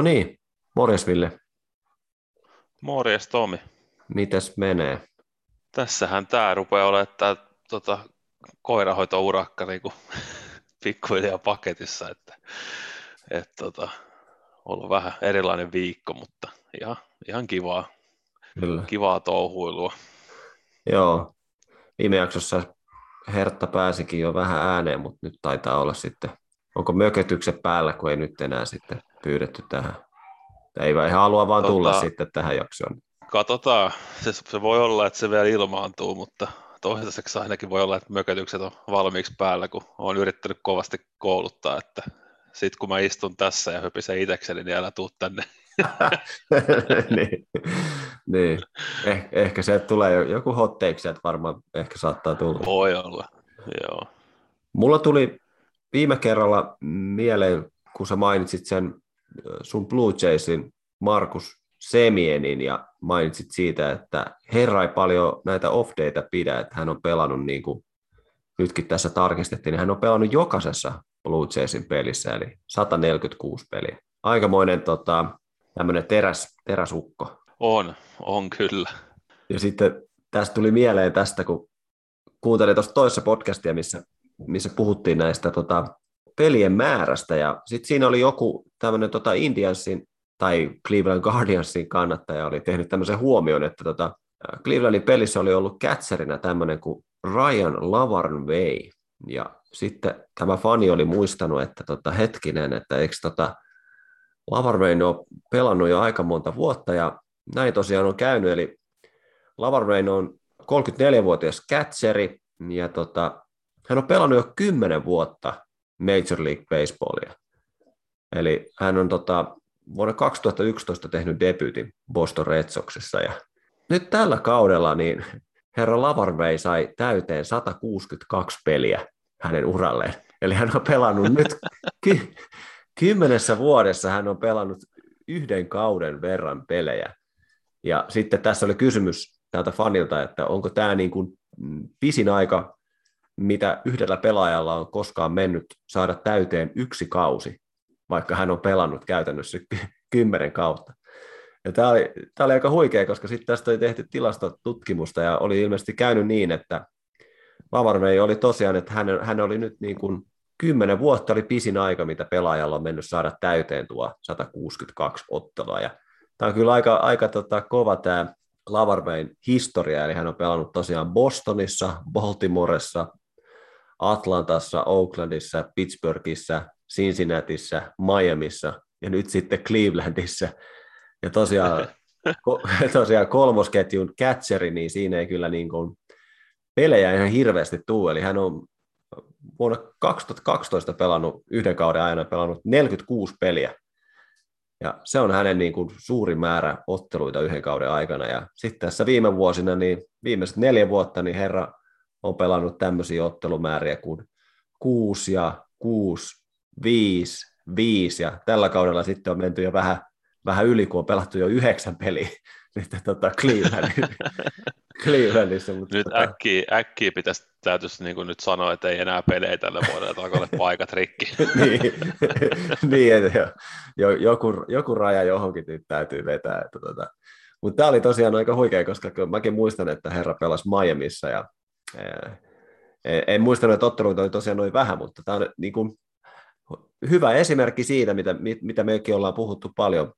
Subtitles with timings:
[0.00, 0.40] No niin,
[0.76, 1.40] morjes Ville.
[2.80, 3.60] Morjes Tomi.
[4.14, 5.08] Mites menee?
[5.72, 7.36] Tässähän tämä rupeaa olemaan tämä
[7.70, 7.98] tota,
[8.62, 9.94] koirahoitourakka niin kuin,
[10.84, 12.36] pikkuhiljaa paketissa, että
[13.30, 13.88] et, tota,
[14.64, 16.48] ollut vähän erilainen viikko, mutta
[16.82, 16.96] ihan,
[17.28, 17.88] ihan kivaa,
[18.60, 18.82] Kyllä.
[18.86, 19.92] kivaa touhuilua.
[20.90, 21.34] Joo,
[21.98, 22.62] viime jaksossa
[23.32, 26.30] Hertta pääsikin jo vähän ääneen, mutta nyt taitaa olla sitten,
[26.74, 29.94] onko mökötykset päällä, kun ei nyt enää sitten pyydetty tähän.
[30.80, 32.96] Ei vaan ihan halua vaan tota, tulla sitten tähän jaksoon.
[33.30, 36.46] Katsotaan, se, se voi olla, että se vielä ilmaantuu, mutta
[36.80, 42.02] toistaiseksi ainakin voi olla, että mökötykset on valmiiksi päällä, kun olen yrittänyt kovasti kouluttaa, että
[42.52, 45.42] sitten kun mä istun tässä ja höpisen itsekseni, niin älä tuu tänne.
[47.16, 47.46] niin,
[48.26, 48.60] niin.
[49.04, 52.60] Eh, ehkä se tulee joku hot että varmaan ehkä saattaa tulla.
[52.64, 53.28] Voi olla,
[53.82, 54.06] joo.
[54.72, 55.38] Mulla tuli
[55.92, 56.76] viime kerralla
[57.14, 58.94] mieleen, kun sä mainitsit sen
[59.62, 65.92] sun Blue Jaysin Markus Semienin ja mainitsit siitä, että herra ei paljon näitä off
[66.30, 67.84] pidä, että hän on pelannut niin kuin
[68.58, 73.98] nytkin tässä tarkistettiin, niin hän on pelannut jokaisessa Blue Jaysin pelissä, eli 146 peliä.
[74.22, 75.24] Aikamoinen tota,
[75.74, 77.36] tämmöinen teräs, teräsukko.
[77.60, 78.90] On, on kyllä.
[79.50, 81.68] Ja sitten tästä tuli mieleen tästä, kun
[82.40, 84.02] kuuntelin tuossa toisessa podcastia, missä,
[84.46, 85.84] missä puhuttiin näistä tota,
[86.40, 92.60] pelien määrästä, ja sitten siinä oli joku tämmöinen tota Indiansin tai Cleveland Guardiansin kannattaja oli
[92.60, 94.12] tehnyt tämmöisen huomion, että tota,
[94.64, 98.78] Clevelandin pelissä oli ollut catcherina tämmöinen kuin Ryan Lavarnway,
[99.26, 103.54] ja sitten tämä fani oli muistanut, että tota, hetkinen, että eikö tota,
[104.50, 107.18] Lavarnway ole pelannut jo aika monta vuotta, ja
[107.54, 108.76] näin tosiaan on käynyt, eli
[109.58, 112.38] Lavarnway on 34-vuotias catcheri,
[112.68, 113.42] ja tota,
[113.88, 115.69] hän on pelannut jo 10 vuotta
[116.00, 117.34] Major League Baseballia.
[118.36, 119.56] Eli hän on tota,
[119.94, 123.32] vuonna 2011 tehnyt debyytin Boston Red Soxissa ja
[123.90, 125.24] nyt tällä kaudella niin
[125.76, 129.06] herra Lavarvei sai täyteen 162 peliä
[129.40, 130.14] hänen uralleen.
[130.42, 131.56] Eli hän on pelannut nyt
[132.04, 132.34] ky-
[133.00, 134.78] kymmenessä vuodessa hän on pelannut
[135.28, 137.14] yhden kauden verran pelejä.
[137.84, 141.38] Ja sitten tässä oli kysymys tältä fanilta, että onko tämä niin kuin
[142.00, 142.78] pisin aika,
[143.40, 147.60] mitä yhdellä pelaajalla on koskaan mennyt saada täyteen yksi kausi
[148.10, 149.58] vaikka hän on pelannut käytännössä
[150.10, 150.92] kymmenen kautta.
[151.64, 155.60] Ja tämä, oli, tämä oli aika huikea, koska sitten tästä oli tehty tilastotutkimusta ja oli
[155.60, 156.86] ilmeisesti käynyt niin, että
[157.72, 160.22] Vavarmei oli tosiaan, että hän, hän oli nyt niin kuin
[160.58, 165.80] kymmenen vuotta oli pisin aika, mitä pelaajalla on mennyt saada täyteen tuo 162 ottelua.
[165.80, 165.90] Ja
[166.38, 168.34] tämä on kyllä aika, aika tota, kova tämä
[168.68, 173.06] Lavarmein historia, eli hän on pelannut tosiaan Bostonissa, Baltimoressa,
[174.00, 176.62] Atlantassa, Oaklandissa, Pittsburghissa,
[176.94, 180.48] Cincinnatiissa, Miamiissa ja nyt sitten Clevelandissa.
[181.22, 181.88] Ja tosiaan,
[182.44, 182.60] ko,
[182.92, 185.96] tosiaan kolmosketjun catcheri, niin siinä ei kyllä niin kuin
[186.74, 188.12] pelejä ihan hirveästi tule.
[188.12, 188.66] Eli hän on
[189.58, 193.74] vuonna 2012 pelannut yhden kauden ajan pelannut 46 peliä.
[194.80, 198.26] Ja se on hänen niin kuin suurin määrä otteluita yhden kauden aikana.
[198.26, 201.72] Ja sitten tässä viime vuosina, niin viimeiset neljä vuotta, niin herra
[202.22, 204.24] on pelannut tämmöisiä ottelumääriä kuin
[204.78, 206.44] 6 ja 6
[206.82, 210.00] viisi, viisi ja tällä kaudella sitten on menty jo vähän,
[210.44, 212.28] vähän yli, kun on pelattu jo yhdeksän peliä
[212.76, 213.30] nyt tota
[215.02, 215.72] Clevelandissa.
[215.72, 216.20] Mutta nyt tota...
[216.20, 220.38] äkkiä, äkkiä pitäisi, täytyisi niin nyt sanoa, että ei enää pelejä tällä vuodella, että alkaa
[220.38, 221.32] olla paikat rikki.
[221.54, 221.80] niin,
[222.90, 223.52] niin että jo,
[223.96, 226.62] jo, joku, joku raja johonkin nyt täytyy vetää.
[226.64, 227.06] Että tota.
[227.62, 231.44] Mutta tämä oli tosiaan aika huikea, koska mäkin muistan, että herra pelasi Miamiissa ja
[233.26, 235.98] en, muistanut, että otteluita oli tosiaan noin vähän, mutta tämä on niin kuin,
[237.10, 240.12] hyvä esimerkki siitä, mitä, mitä mekin ollaan puhuttu paljon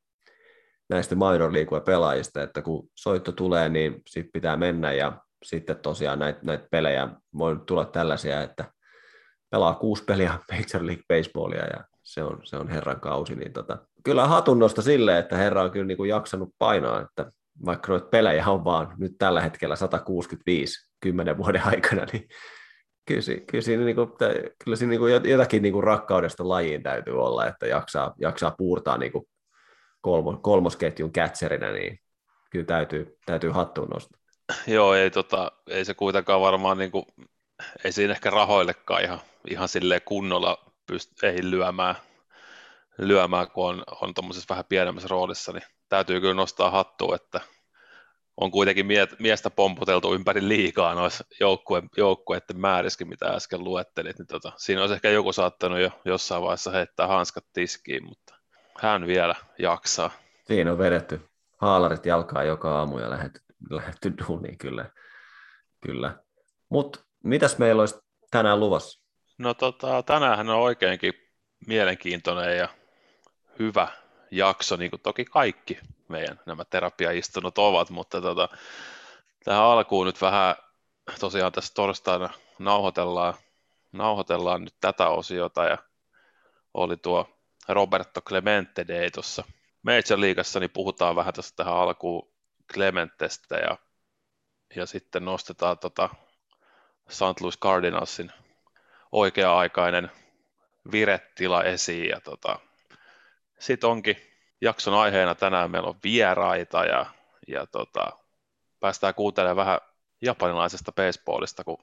[0.90, 1.52] näistä minor
[1.84, 7.08] pelaajista, että kun soitto tulee, niin sit pitää mennä ja sitten tosiaan näitä, näitä pelejä.
[7.38, 8.64] Voi tulla tällaisia, että
[9.50, 13.78] pelaa kuusi peliä Major League Baseballia ja se on, se on herran kausi, niin tota,
[14.04, 17.32] kyllä hatunnosta sille, että herra on kyllä niin kuin jaksanut painaa, että
[17.66, 22.28] vaikka noita pelejä on vaan nyt tällä hetkellä 165 kymmenen vuoden aikana, niin
[23.06, 24.08] kyllä, kyllä siinä, niin kuin,
[24.64, 28.98] kyllä siinä niin kuin jotakin niin kuin rakkaudesta lajiin täytyy olla, että jaksaa, jaksaa puurtaa
[28.98, 29.24] niin kuin
[30.00, 31.98] kolmo, kolmosketjun catcherinä, niin
[32.50, 34.20] kyllä täytyy, täytyy hattuun nostaa.
[34.66, 37.04] Joo, ei, tota, ei se kuitenkaan varmaan, niin kuin,
[37.84, 39.20] ei siinä ehkä rahoillekaan ihan,
[39.50, 41.94] ihan silleen kunnolla pysty, ei lyömään,
[42.98, 47.40] lyömään kun on, on tuommoisessa vähän pienemmässä roolissa, niin täytyy kyllä nostaa hattua, että
[48.36, 48.86] on kuitenkin
[49.18, 54.94] miestä pomputeltu ympäri liikaa noissa joukkue, joukkueiden määrissäkin, mitä äsken luettelit, niin tota, siinä olisi
[54.94, 58.34] ehkä joku saattanut jo jossain vaiheessa heittää hanskat tiskiin, mutta
[58.80, 60.10] hän vielä jaksaa.
[60.46, 61.20] Siinä on vedetty
[61.58, 63.40] haalarit jalkaa joka aamu ja lähetty,
[63.70, 64.90] lähetty duuniin kyllä.
[65.80, 66.18] kyllä.
[66.68, 67.98] Mutta mitäs meillä olisi
[68.30, 69.02] tänään luvassa?
[69.38, 71.14] No tota, tänään on oikeinkin
[71.66, 72.68] mielenkiintoinen ja
[73.58, 73.88] hyvä
[74.32, 78.48] jakso, niin kuin toki kaikki meidän nämä terapiaistunut ovat, mutta tota,
[79.44, 80.54] tähän alkuun nyt vähän
[81.20, 83.34] tosiaan tässä torstaina nauhoitellaan,
[83.92, 85.78] nauhoitellaan nyt tätä osiota ja
[86.74, 87.38] oli tuo
[87.68, 89.44] Roberto Clemente Day tuossa
[89.82, 92.32] Major Leagueassa, niin puhutaan vähän tästä tähän alkuun
[92.72, 93.76] Clementestä ja,
[94.76, 96.08] ja sitten nostetaan tota
[97.08, 97.40] St.
[97.40, 98.32] Louis Cardinalsin
[99.12, 100.10] oikea-aikainen
[100.92, 102.58] virettila esiin ja tota,
[103.62, 104.16] sitten onkin
[104.60, 107.06] jakson aiheena tänään meillä on vieraita ja,
[107.48, 108.12] ja tota,
[108.80, 109.78] päästään kuuntelemaan vähän
[110.22, 111.78] japanilaisesta baseballista, kun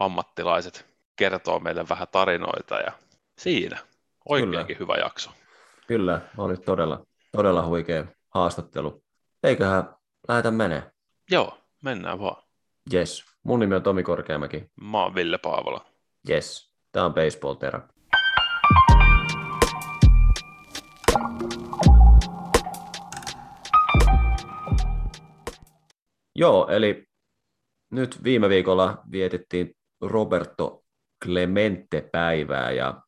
[0.00, 0.86] ammattilaiset
[1.16, 2.92] kertoo meille vähän tarinoita ja
[3.38, 3.78] siinä
[4.28, 4.78] oikeinkin Kyllä.
[4.78, 5.30] hyvä jakso.
[5.86, 9.02] Kyllä, oli todella, todella huikea haastattelu.
[9.42, 9.94] Eiköhän
[10.28, 10.82] lähetä menee.
[11.30, 12.42] Joo, mennään vaan.
[12.94, 13.24] Yes.
[13.42, 14.70] Mun nimi on Tomi Korkeamäki.
[14.80, 15.86] Mä oon Ville Paavola.
[16.30, 16.74] Yes.
[16.92, 17.88] Tää on Baseball Tera.
[26.42, 27.06] Joo, eli
[27.90, 30.84] nyt viime viikolla vietettiin Roberto
[31.24, 33.02] Clemente-päivää ja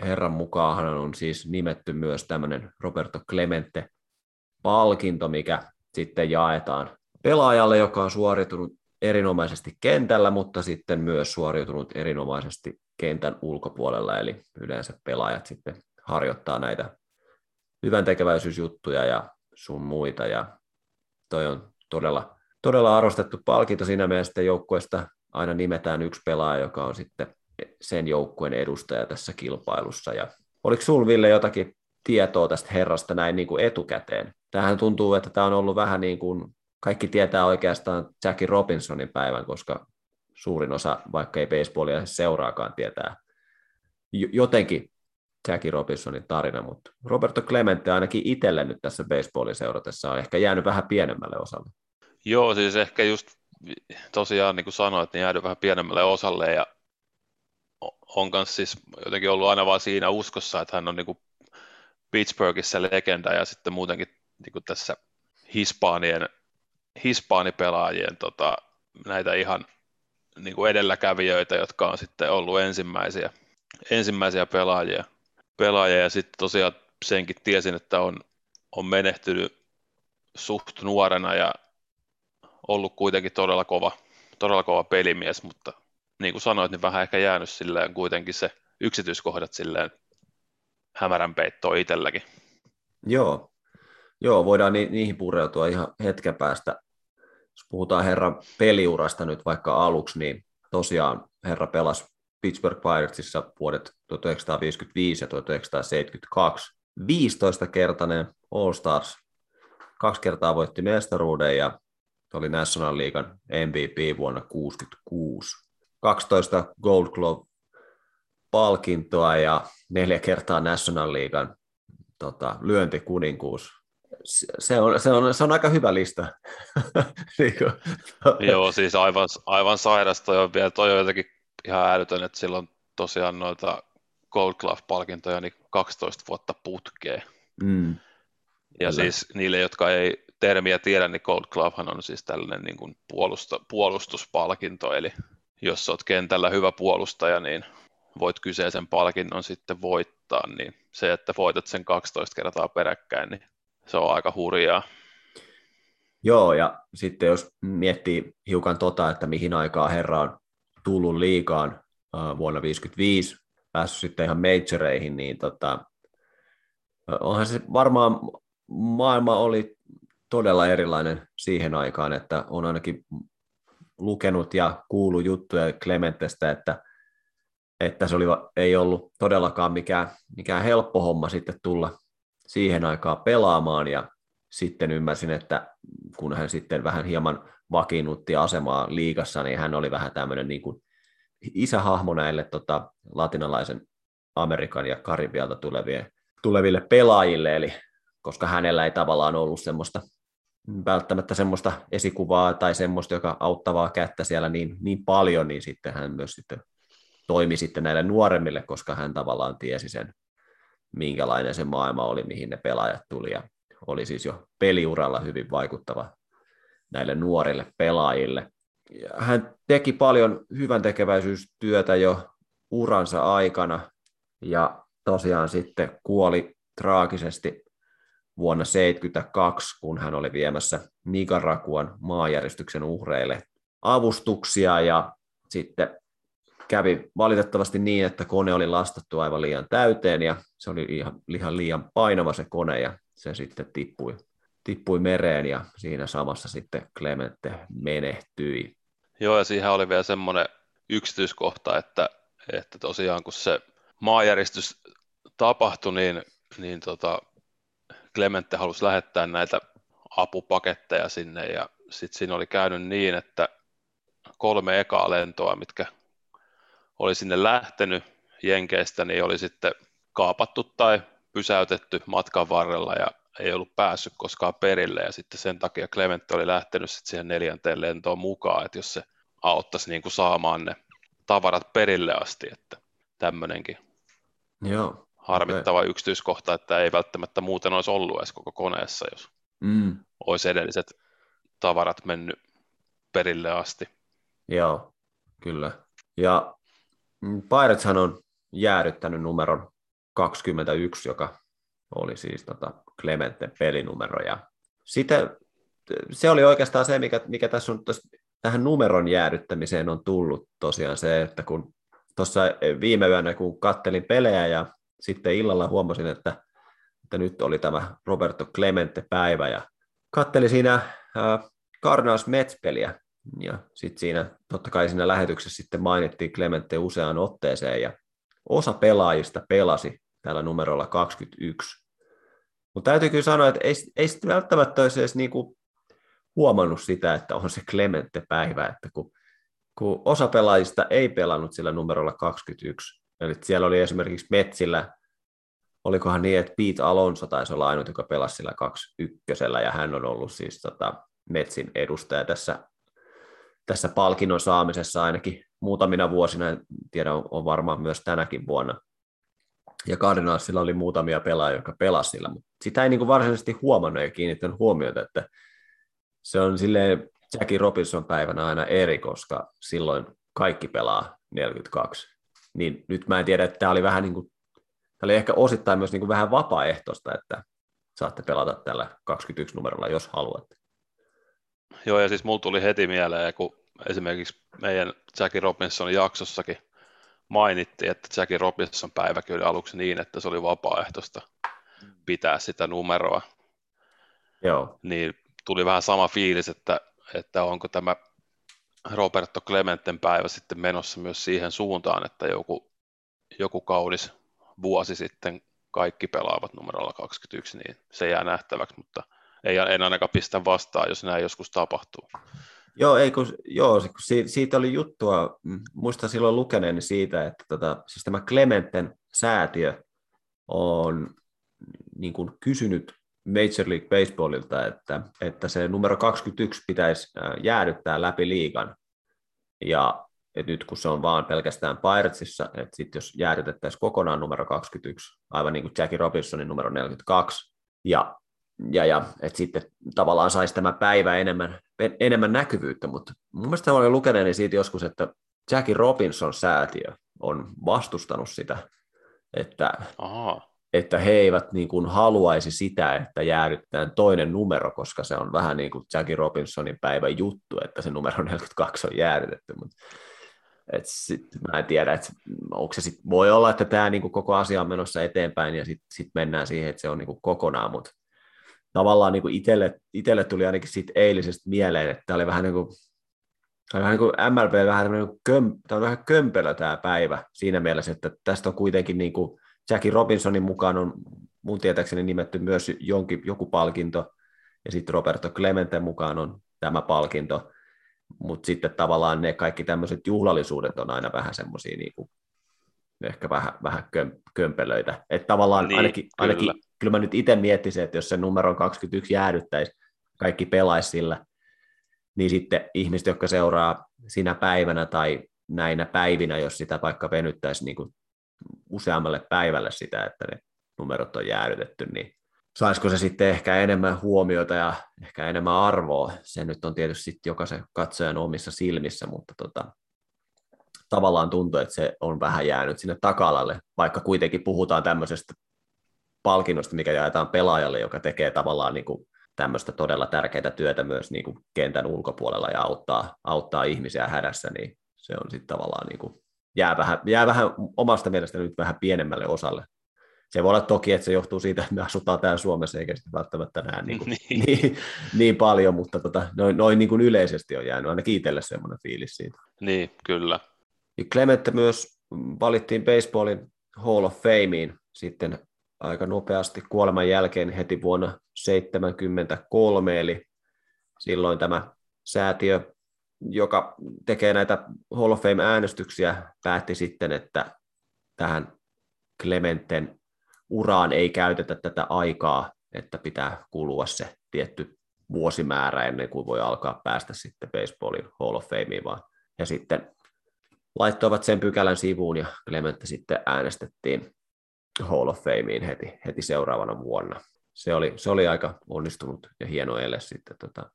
[0.00, 5.62] herran mukaan on siis nimetty myös tämmöinen Roberto Clemente-palkinto, mikä
[5.94, 8.72] sitten jaetaan pelaajalle, joka on suoriutunut
[9.02, 16.96] erinomaisesti kentällä, mutta sitten myös suoriutunut erinomaisesti kentän ulkopuolella, eli yleensä pelaajat sitten harjoittaa näitä
[17.82, 20.58] hyvän tekeväisyysjuttuja ja sun muita, ja
[21.28, 26.94] toi on todella, todella arvostettu palkinto siinä mielessä, joukkueesta aina nimetään yksi pelaaja, joka on
[26.94, 27.34] sitten
[27.80, 30.14] sen joukkueen edustaja tässä kilpailussa.
[30.14, 30.28] Ja
[30.64, 34.32] oliko sinulla Ville jotakin tietoa tästä herrasta näin niin kuin etukäteen?
[34.50, 36.44] Tähän tuntuu, että tämä on ollut vähän niin kuin,
[36.80, 39.86] kaikki tietää oikeastaan Jackie Robinsonin päivän, koska
[40.34, 43.16] suurin osa, vaikka ei baseballia seuraakaan, tietää
[44.12, 44.90] jotenkin
[45.48, 50.64] Jackie Robinsonin tarina, mutta Roberto Clemente ainakin itselle nyt tässä baseballin seuratessa on ehkä jäänyt
[50.64, 51.70] vähän pienemmälle osalle.
[52.24, 53.26] Joo, siis ehkä just
[54.12, 56.66] tosiaan niin kuin sanoit, niin jäänyt vähän pienemmälle osalle ja
[58.16, 61.18] on kanssa siis jotenkin ollut aina vaan siinä uskossa, että hän on niin kuin
[62.10, 64.06] Pittsburghissa legenda ja sitten muutenkin
[64.44, 64.96] niin kuin tässä
[65.54, 66.28] Hispaanien,
[67.04, 68.56] hispaanipelaajien tota,
[69.06, 69.66] näitä ihan
[70.38, 73.30] niin kuin edelläkävijöitä, jotka on sitten ollut ensimmäisiä,
[73.90, 75.04] ensimmäisiä pelaajia,
[75.60, 76.72] pelaajia ja sitten tosiaan
[77.04, 78.16] senkin tiesin, että on,
[78.76, 79.58] on menehtynyt
[80.36, 81.52] suht nuorena ja
[82.68, 83.92] ollut kuitenkin todella kova,
[84.38, 85.72] todella kova pelimies, mutta
[86.22, 89.90] niin kuin sanoit, niin vähän ehkä jäänyt silleen kuitenkin se yksityiskohdat silleen
[90.96, 92.22] hämärän peittoon itselläkin.
[93.06, 93.50] Joo,
[94.20, 96.82] Joo voidaan ni- niihin pureutua ihan hetken päästä.
[97.50, 102.04] Jos puhutaan herran peliurasta nyt vaikka aluksi, niin tosiaan herra pelasi
[102.40, 106.80] Pittsburgh Piratesissa vuodet 1955 ja 1972.
[107.00, 109.18] 15-kertainen All Stars,
[110.00, 111.80] kaksi kertaa voitti mestaruuden ja
[112.34, 115.70] oli National Leaguean MVP vuonna 1966.
[116.00, 121.56] 12 Gold Glove-palkintoa ja neljä kertaa National Leaguean
[122.18, 123.70] tota, lyöntikuninkuus.
[124.58, 126.26] Se on, se, on, se on aika hyvä lista.
[127.38, 127.54] niin
[128.40, 130.20] Joo, siis aivan, aivan sairas.
[130.20, 131.24] Toi on, vielä, toi on jotenkin
[131.68, 133.82] ihan älytön, että silloin tosiaan noita
[134.30, 137.22] Gold Glove-palkintoja niin 12 vuotta putkeen.
[137.62, 137.90] Mm.
[137.90, 137.96] Ja
[138.78, 138.92] Kyllä.
[138.92, 143.60] siis niille, jotka ei termiä tiedä, niin Gold Glove on siis tällainen niin kuin puolusta,
[143.68, 145.12] puolustuspalkinto, eli
[145.62, 147.64] jos olet kentällä hyvä puolustaja, niin
[148.18, 153.42] voit kyseisen palkinnon sitten voittaa, niin se, että voitat sen 12 kertaa peräkkäin, niin
[153.86, 154.82] se on aika hurjaa.
[156.22, 160.38] Joo, ja sitten jos miettii hiukan tota, että mihin aikaan herra on
[160.84, 161.80] tullut liikaan
[162.12, 163.36] vuonna 1955,
[163.72, 165.84] päässyt sitten ihan majoreihin, niin tota,
[167.20, 168.20] onhan se varmaan
[168.70, 169.76] maailma oli
[170.30, 173.04] todella erilainen siihen aikaan, että on ainakin
[173.98, 176.82] lukenut ja kuullut juttuja Clementestä, että,
[177.80, 178.24] että se oli,
[178.56, 181.98] ei ollut todellakaan mikään, mikään helppo homma sitten tulla
[182.46, 184.08] siihen aikaan pelaamaan ja
[184.50, 185.74] sitten ymmärsin, että
[186.16, 190.82] kun hän sitten vähän hieman vakiinnutti asemaa liigassa, niin hän oli vähän tämmöinen niin kuin
[191.54, 193.80] isähahmo näille tota, latinalaisen
[194.36, 196.10] Amerikan ja Karibialta tuleville,
[196.42, 197.72] tuleville pelaajille, eli
[198.22, 200.00] koska hänellä ei tavallaan ollut semmoista
[200.84, 206.12] välttämättä semmoista esikuvaa tai semmoista, joka auttavaa kättä siellä niin, niin paljon, niin sitten hän
[206.12, 206.62] myös sitten
[207.26, 210.14] toimi sitten näille nuoremmille, koska hän tavallaan tiesi sen,
[210.96, 213.30] minkälainen se maailma oli, mihin ne pelaajat tuli.
[213.30, 213.42] Ja
[213.86, 216.12] oli siis jo peliuralla hyvin vaikuttava
[216.90, 218.52] näille nuorille pelaajille.
[219.18, 222.28] Hän teki paljon hyvän tekeväisyystyötä jo
[222.70, 223.90] uransa aikana
[224.42, 227.62] ja tosiaan sitten kuoli traagisesti
[228.38, 233.42] vuonna 1972, kun hän oli viemässä Nicaraguan maanjäristyksen uhreille
[233.82, 235.12] avustuksia ja
[235.48, 236.00] sitten
[236.68, 241.56] kävi valitettavasti niin, että kone oli lastattu aivan liian täyteen ja se oli ihan, ihan
[241.56, 244.16] liian painava se kone ja se sitten tippui,
[244.70, 248.76] tippui mereen ja siinä samassa sitten Clemente menehtyi.
[249.20, 250.46] Joo ja siihen oli vielä semmoinen
[250.88, 252.08] yksityiskohta, että,
[252.52, 253.60] että tosiaan kun se
[254.00, 254.82] maanjäristys
[255.36, 256.22] tapahtui, niin,
[256.58, 257.18] niin tota,
[258.14, 259.60] Clemente halusi lähettää näitä
[260.16, 263.48] apupaketteja sinne ja sitten siinä oli käynyt niin, että
[264.38, 265.86] kolme ekaa lentoa, mitkä
[266.98, 268.04] oli sinne lähtenyt
[268.42, 269.72] Jenkeistä, niin oli sitten
[270.12, 275.88] kaapattu tai pysäytetty matkan varrella ja ei ollut päässyt koskaan perille ja sitten sen takia
[275.88, 279.02] Clemente oli lähtenyt sitten siihen neljänteen lentoon mukaan, että jos se
[279.42, 280.76] auttaisi niin kuin saamaan ne
[281.26, 282.76] tavarat perille asti, että
[283.18, 283.78] tämmöinenkin
[284.62, 285.90] Joo, harmittava okay.
[285.90, 289.28] yksityiskohta, että ei välttämättä muuten olisi ollut edes koko koneessa, jos
[289.60, 289.96] mm.
[290.26, 290.98] olisi edelliset
[291.60, 292.38] tavarat mennyt
[293.12, 293.88] perille asti.
[294.48, 294.94] Joo,
[295.42, 295.72] kyllä.
[296.16, 296.54] Ja
[297.20, 298.18] Pirateshan on
[298.52, 299.72] jäädyttänyt numeron
[300.14, 301.40] 21, joka
[301.94, 304.24] oli siis tota Clemente pelinumero.
[304.24, 304.38] Ja
[304.84, 305.36] sitä,
[306.10, 307.82] se oli oikeastaan se, mikä, mikä tässä on
[308.42, 311.74] tähän numeron jäädyttämiseen on tullut tosiaan se, että kun
[312.16, 312.40] tuossa
[312.80, 314.66] viime yönä, kun kattelin pelejä ja
[315.00, 316.44] sitten illalla huomasin, että,
[317.04, 319.68] että nyt oli tämä Roberto Clemente-päivä ja
[320.10, 321.50] kattelin siinä äh,
[321.82, 323.00] Cardinals Mets-peliä
[323.40, 327.92] ja sitten siinä totta kai siinä lähetyksessä sitten mainittiin Clemente useaan otteeseen ja
[328.48, 331.86] osa pelaajista pelasi tällä numerolla 21.
[332.74, 335.56] Mutta täytyy kyllä sanoa, että ei, ei välttämättä olisi edes niinku
[336.36, 339.12] huomannut sitä, että on se Clemente-päivä, että kun,
[339.78, 344.92] kun osa pelaajista ei pelannut sillä numerolla 21, eli siellä oli esimerkiksi Metsillä,
[345.84, 350.04] olikohan niin, että Pete Alonso taisi olla ainut, joka pelasi sillä 21, ja hän on
[350.04, 350.94] ollut siis tota,
[351.30, 352.64] Metsin edustaja tässä,
[353.66, 356.60] tässä palkinnon saamisessa ainakin muutamina vuosina, en
[356.90, 358.80] tiedä on, on varmaan myös tänäkin vuonna.
[359.86, 364.02] Ja Cardinalsilla oli muutamia pelaajia, jotka pelasivat sillä, mutta sitä ei niin kuin varsinaisesti huomannut
[364.02, 365.28] ja kiinnittänyt huomiota, että
[366.22, 372.08] se on silleen Jackie Robinson päivänä aina eri, koska silloin kaikki pelaa 42.
[372.54, 375.78] Niin nyt mä en tiedä, että tämä oli vähän niin kuin, tämä oli ehkä osittain
[375.78, 377.44] myös niin kuin vähän vapaaehtoista, että
[377.98, 380.56] saatte pelata tällä 21 numerolla, jos haluatte.
[381.86, 383.56] Joo, ja siis mulla tuli heti mieleen, kun
[383.88, 386.56] esimerkiksi meidän Jackie Robinson jaksossakin
[387.30, 391.22] mainittiin, että Jackie Robinson päiväkin oli aluksi niin, että se oli vapaaehtoista
[392.06, 393.20] pitää sitä numeroa.
[394.42, 394.78] Joo.
[394.82, 396.80] Niin tuli vähän sama fiilis, että,
[397.14, 397.96] että onko tämä
[398.90, 402.72] Roberto Clementen päivä sitten menossa myös siihen suuntaan, että joku,
[403.38, 404.12] joku kaunis
[404.62, 409.02] vuosi sitten kaikki pelaavat numerolla 21, niin se jää nähtäväksi, mutta
[409.44, 412.08] ei, en ainakaan pistä vastaan, jos näin joskus tapahtuu.
[412.76, 415.38] Joo, ei, kun, joo siitä, siitä oli juttua,
[415.74, 419.82] muista silloin lukeneeni siitä, että tota, siis tämä Clementen säätiö
[420.48, 421.10] on
[421.96, 422.92] niin kuin kysynyt
[423.24, 427.08] Major League Baseballilta, että, että se numero 21 pitäisi
[427.42, 428.76] jäädyttää läpi liigan.
[429.64, 434.46] Ja että nyt kun se on vaan pelkästään Piratesissa, että sitten jos jäädytettäisiin kokonaan numero
[434.46, 438.19] 21, aivan niin kuin Jackie Robinsonin numero 42, ja,
[438.72, 439.62] ja, ja että sitten
[439.94, 441.58] tavallaan saisi tämä päivä enemmän,
[442.00, 445.08] enemmän näkyvyyttä, mutta mun mielestä olen lukeneeni siitä joskus, että
[445.50, 448.58] Jackie Robinson säätiö on vastustanut sitä,
[449.34, 455.16] että, Aha että he eivät niin kuin haluaisi sitä, että jäädyttää toinen numero, koska se
[455.16, 459.76] on vähän niin kuin Jackie Robinsonin päivän juttu, että se numero 42 on jäädytetty, mutta
[460.72, 462.08] et sit, mä en tiedä, että
[462.54, 465.64] onko se sit, voi olla, että tämä niin kuin koko asia on menossa eteenpäin ja
[465.64, 467.90] sitten sit mennään siihen, että se on niin kuin kokonaan, mutta
[468.72, 472.66] tavallaan niin itselle, itselle tuli ainakin siitä eilisestä mieleen, että tämä oli vähän niin kuin
[473.70, 477.24] Tämä vähän niin kuin MLB vähän, niin kuin köm, tämä on vähän kömpelö tämä päivä
[477.32, 480.94] siinä mielessä, että tästä on kuitenkin niin kuin Jackie Robinsonin mukaan on
[481.42, 484.12] mun tietääkseni nimetty myös jonkin, joku palkinto,
[484.64, 487.50] ja sitten Roberto Clementen mukaan on tämä palkinto,
[488.18, 492.10] mutta sitten tavallaan ne kaikki tämmöiset juhlallisuudet on aina vähän semmoisia niin kuin,
[493.04, 495.04] ehkä vähän, vähän köm, kömpelöitä.
[495.10, 496.12] Että tavallaan niin, ainakin, kyllä.
[496.18, 499.72] ainakin, kyllä mä nyt itse miettisin, että jos se numero 21 jäädyttäisi,
[500.18, 501.24] kaikki pelaisi sillä,
[502.16, 507.76] niin sitten ihmiset, jotka seuraa sinä päivänä tai näinä päivinä, jos sitä vaikka venyttäisi niin
[507.76, 507.94] kuin
[508.70, 510.38] useammalle päivälle sitä, että ne
[510.78, 512.12] numerot on jäädytetty, niin
[512.58, 516.12] saisiko se sitten ehkä enemmän huomiota ja ehkä enemmän arvoa.
[516.22, 519.72] Se nyt on tietysti sitten jokaisen katsojan omissa silmissä, mutta tota,
[520.90, 525.34] tavallaan tuntuu, että se on vähän jäänyt sinne takalalle, vaikka kuitenkin puhutaan tämmöisestä
[526.22, 531.24] palkinnosta, mikä jaetaan pelaajalle, joka tekee tavallaan niin kuin tämmöistä todella tärkeää työtä myös niin
[531.24, 536.14] kuin kentän ulkopuolella ja auttaa, auttaa ihmisiä hädässä, niin se on sitten tavallaan niin kuin,
[536.56, 539.64] jää, vähän, jää vähän omasta mielestä nyt vähän pienemmälle osalle.
[540.30, 543.12] Se voi olla toki, että se johtuu siitä, että me asutaan täällä Suomessa, eikä sitten
[543.12, 544.76] välttämättä näe niin, kuin, niin.
[545.18, 549.16] niin, paljon, mutta tota, noin, noin niin kuin yleisesti on jäänyt aina kiitelle semmoinen fiilis
[549.16, 549.38] siitä.
[549.60, 550.40] Niin, kyllä.
[551.04, 552.00] Clemente myös
[552.40, 555.38] valittiin baseballin Hall of Fameen sitten
[555.80, 560.24] aika nopeasti kuoleman jälkeen heti vuonna 1973, eli
[561.00, 561.72] silloin tämä
[562.04, 562.72] säätiö,
[563.20, 563.74] joka
[564.06, 564.64] tekee näitä
[564.94, 567.54] Hall of Fame-äänestyksiä, päätti sitten, että
[568.16, 568.52] tähän
[569.22, 570.00] Clementen
[570.50, 574.78] uraan ei käytetä tätä aikaa, että pitää kulua se tietty
[575.12, 579.02] vuosimäärä ennen kuin voi alkaa päästä sitten baseballin Hall of Fameen, vaan
[579.38, 579.90] ja sitten
[580.78, 584.14] laittoivat sen pykälän sivuun ja Clemente sitten äänestettiin
[584.82, 587.20] Hall of Fameen heti, heti seuraavana vuonna.
[587.54, 590.70] Se oli, se oli aika onnistunut ja hieno ele sitten tota,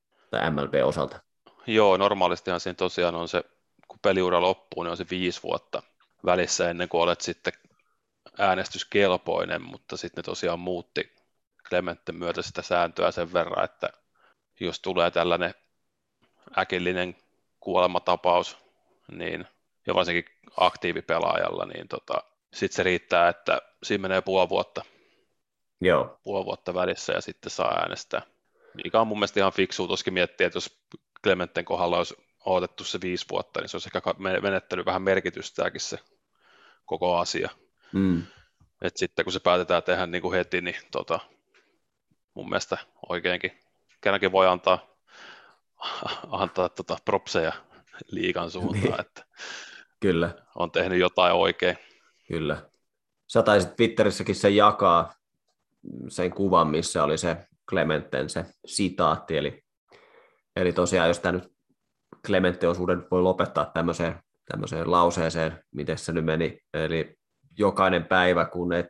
[0.51, 1.19] MLB-osalta.
[1.67, 3.43] Joo, normaalistihan siinä tosiaan on se,
[3.87, 5.83] kun peliura loppuu, niin on se viisi vuotta
[6.25, 7.53] välissä ennen kuin olet sitten
[8.39, 11.15] äänestyskelpoinen, mutta sitten ne tosiaan muutti
[11.69, 13.89] Clementten myötä sitä sääntöä sen verran, että
[14.59, 15.53] jos tulee tällainen
[16.57, 17.15] äkillinen
[17.59, 18.57] kuolematapaus,
[19.11, 19.47] niin
[19.87, 20.25] ja varsinkin
[20.57, 22.23] aktiivipelaajalla, niin tota,
[22.53, 24.85] sitten se riittää, että siinä menee puoli vuotta,
[25.81, 26.19] Joo.
[26.23, 28.21] puoli vuotta välissä ja sitten saa äänestää.
[28.83, 30.79] Mikä on mun mielestä ihan fiksu toskin miettiä, että jos
[31.23, 35.99] Clementen kohdalla olisi odotettu se viisi vuotta, niin se olisi ehkä menettänyt vähän merkitystääkin se
[36.85, 37.49] koko asia.
[37.93, 38.23] Mm.
[38.81, 41.19] Et sitten kun se päätetään tehdä niin kuin heti, niin tota,
[42.33, 42.77] mun mielestä
[43.09, 43.59] oikeinkin
[44.01, 44.87] kenenkin voi antaa,
[46.41, 47.53] antaa tota propseja
[48.11, 49.01] liikan suuntaan, niin.
[49.01, 49.25] että
[50.05, 50.33] Kyllä.
[50.55, 51.77] on tehnyt jotain oikein.
[52.27, 52.57] Kyllä.
[53.27, 55.13] Sä taisit Twitterissäkin sen jakaa,
[56.07, 57.37] sen kuvan, missä oli se
[57.69, 59.63] Clementen se sitaatti, eli,
[60.55, 61.53] eli tosiaan jos tämä nyt
[62.27, 64.19] Clemente-osuuden voi lopettaa tämmöiseen,
[64.51, 67.15] tämmöiseen lauseeseen, miten se nyt meni, eli
[67.57, 68.87] jokainen päivä, kun et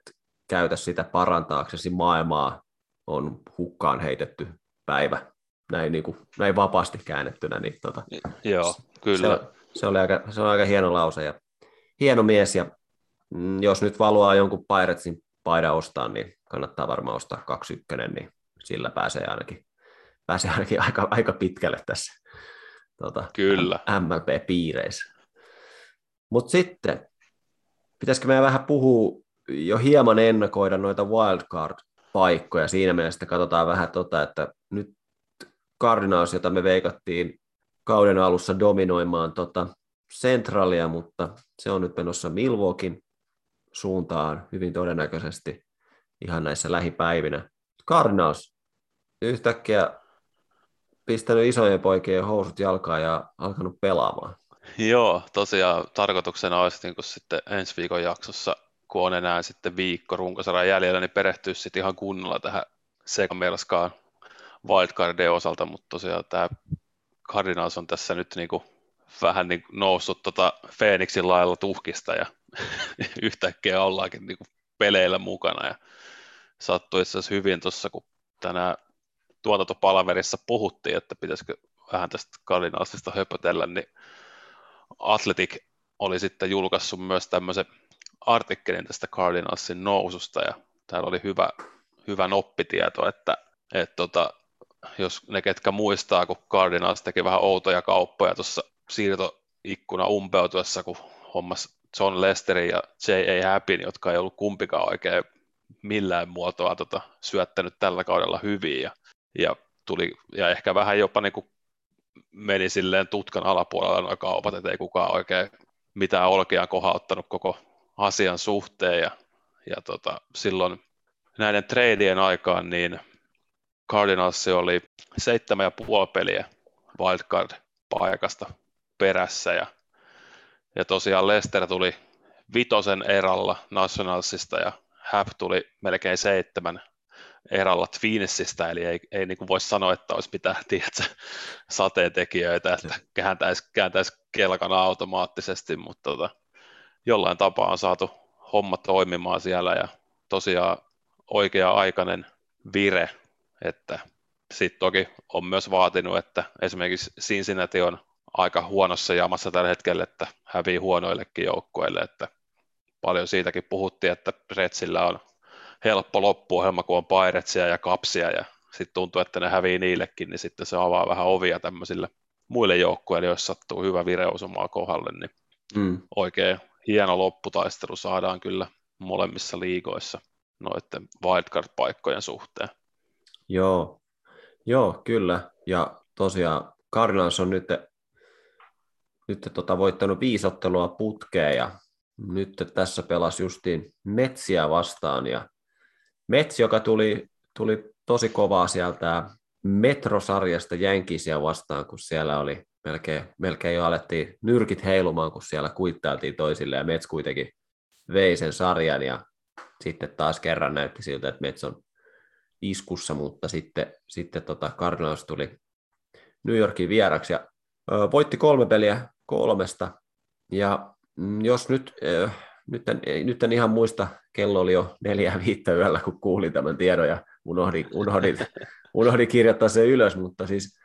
[0.49, 2.61] käytä sitä parantaaksesi maailmaa,
[3.07, 4.47] on hukkaan heitetty
[4.85, 5.31] päivä.
[5.71, 7.59] Näin, niin kuin, näin vapaasti käännettynä.
[7.59, 8.03] Niin, tota,
[8.43, 9.37] Joo, kyllä.
[9.37, 11.33] Se, se, oli aika, se oli aika hieno lause ja
[11.99, 12.55] hieno mies.
[12.55, 12.65] Ja
[13.33, 18.29] mm, jos nyt valuaa jonkun Piratesin paidan ostaa, niin kannattaa varmaan ostaa 21, niin
[18.63, 19.65] sillä pääsee ainakin,
[20.25, 22.13] pääsee ainakin aika, aika pitkälle tässä
[22.97, 23.79] tota, Kyllä.
[23.99, 25.13] MLP-piireissä.
[26.29, 27.07] Mutta sitten
[27.99, 32.67] pitäisikö meidän vähän puhua, jo hieman ennakoida noita wildcard-paikkoja.
[32.67, 34.89] Siinä mielessä katsotaan vähän tota, että nyt
[35.81, 37.39] Cardinals, jota me veikattiin
[37.85, 39.67] kauden alussa dominoimaan tota
[40.21, 41.29] Centralia, mutta
[41.61, 43.03] se on nyt menossa Milwaukeein
[43.71, 45.65] suuntaan hyvin todennäköisesti
[46.21, 47.49] ihan näissä lähipäivinä.
[47.89, 48.55] Cardinals
[49.21, 49.89] yhtäkkiä
[51.05, 54.35] pistänyt isojen poikien housut jalkaan ja alkanut pelaamaan.
[54.77, 58.55] Joo, tosiaan tarkoituksena olisi niin kuin sitten ensi viikon jaksossa,
[58.87, 62.63] kun on enää sitten viikko runkosarjan jäljellä, niin perehtyä sitten ihan kunnolla tähän
[63.05, 63.91] sekamerskaan
[64.67, 66.49] wildcardien osalta, mutta tosiaan tämä
[67.31, 68.63] Cardinals on tässä nyt niin kuin
[69.21, 72.25] vähän niin kuin noussut tota Phoenixin lailla tuhkista ja
[73.21, 75.67] yhtäkkiä ollaankin niin kuin peleillä mukana.
[75.67, 75.75] Ja
[76.59, 78.03] sattui itse asiassa hyvin tuossa, kun
[78.41, 78.75] tänään
[79.41, 81.57] tuotantopalaverissa puhuttiin, että pitäisikö
[81.93, 83.87] vähän tästä Cardinalsista höpötellä, niin
[84.99, 85.55] Athletic
[85.99, 87.65] oli sitten julkaissut myös tämmöisen
[88.21, 90.53] artikkelin tästä Cardinalsin noususta ja
[90.87, 91.49] täällä oli hyvä,
[92.07, 93.37] hyvä oppitieto, että,
[93.73, 94.33] että tota,
[94.97, 100.97] jos ne ketkä muistaa, kun Cardinals teki vähän outoja kauppoja tuossa siirtoikkuna umpeutuessa, kun
[101.33, 103.51] hommas John Lesterin ja J.A.
[103.51, 105.23] Happin, jotka ei ollut kumpikaan oikein
[105.81, 108.91] millään muotoa tota, syöttänyt tällä kaudella hyvin ja,
[109.39, 111.49] ja, tuli, ja ehkä vähän jopa niin kuin
[112.31, 115.49] meni silleen tutkan alapuolella nuo kaupat, että ei kukaan oikein
[115.93, 117.57] mitään olkea kohauttanut koko
[117.97, 119.11] asian suhteen ja,
[119.69, 120.83] ja tota, silloin
[121.37, 122.99] näiden treidien aikaan niin
[123.91, 124.81] Cardinals oli
[125.17, 126.45] seitsemän ja puoli peliä
[126.99, 128.53] wildcard-paikasta
[128.97, 129.65] perässä ja,
[130.75, 131.95] ja tosiaan Lester tuli
[132.53, 134.71] vitosen eralla Nationalsista ja
[135.11, 136.81] Hap tuli melkein seitsemän
[137.51, 141.03] eralla Twinsistä, eli ei, ei niin kuin voi sanoa, että olisi mitään tiedätkö,
[141.69, 146.29] sateentekijöitä, että kääntäisi, kääntäisi kelkana automaattisesti, mutta tota,
[147.05, 148.11] jollain tapaa on saatu
[148.53, 149.87] homma toimimaan siellä ja
[150.29, 150.77] tosiaan
[151.31, 152.25] oikea-aikainen
[152.73, 153.09] vire,
[153.61, 153.99] että
[154.53, 157.97] sitten toki on myös vaatinut, että esimerkiksi Cincinnati on
[158.37, 162.27] aika huonossa jamassa tällä hetkellä, että hävii huonoillekin joukkueille, että
[163.01, 165.19] paljon siitäkin puhuttiin, että Retsillä on
[165.85, 170.39] helppo loppuohjelma, kun on Pairetsia ja Kapsia ja sitten tuntuu, että ne hävii niillekin, niin
[170.39, 172.09] sitten se avaa vähän ovia tämmöisille
[172.47, 175.29] muille joukkueille, jos sattuu hyvä vire osumaan kohdalle, niin
[175.75, 176.01] mm.
[176.15, 180.21] oikein hieno lopputaistelu saadaan kyllä molemmissa liigoissa
[180.59, 182.69] noiden wildcard-paikkojen suhteen.
[183.49, 184.01] Joo,
[184.65, 185.51] Joo kyllä.
[185.67, 187.63] Ja tosiaan Cardinals on nyt,
[189.27, 191.71] nyt tota voittanut viisottelua putkeen ja
[192.27, 195.49] nyt tässä pelasi justiin Metsiä vastaan ja
[196.27, 197.27] Metsi, joka tuli,
[197.57, 199.29] tuli tosi kovaa sieltä
[199.63, 206.35] metrosarjasta Jänkisiä vastaan, kun siellä oli melkein, melkein jo alettiin nyrkit heilumaan, kun siellä kuittailtiin
[206.35, 207.49] toisille ja Mets kuitenkin
[208.13, 209.25] vei sen sarjan ja
[209.83, 211.84] sitten taas kerran näytti siltä, että Mets on
[212.61, 215.57] iskussa, mutta sitten, sitten tota Cardinals tuli
[216.43, 217.47] New Yorkin vieraksi ja
[217.91, 219.91] ö, voitti kolme peliä kolmesta.
[220.51, 222.29] Ja mm, jos nyt, ö,
[222.67, 226.77] nyt, en, nyt en ihan muista, kello oli jo neljä viittä yöllä, kun kuulin tämän
[226.77, 228.37] tiedon ja unohdin, unohdin,
[228.93, 230.79] unohdin kirjoittaa sen ylös, mutta siis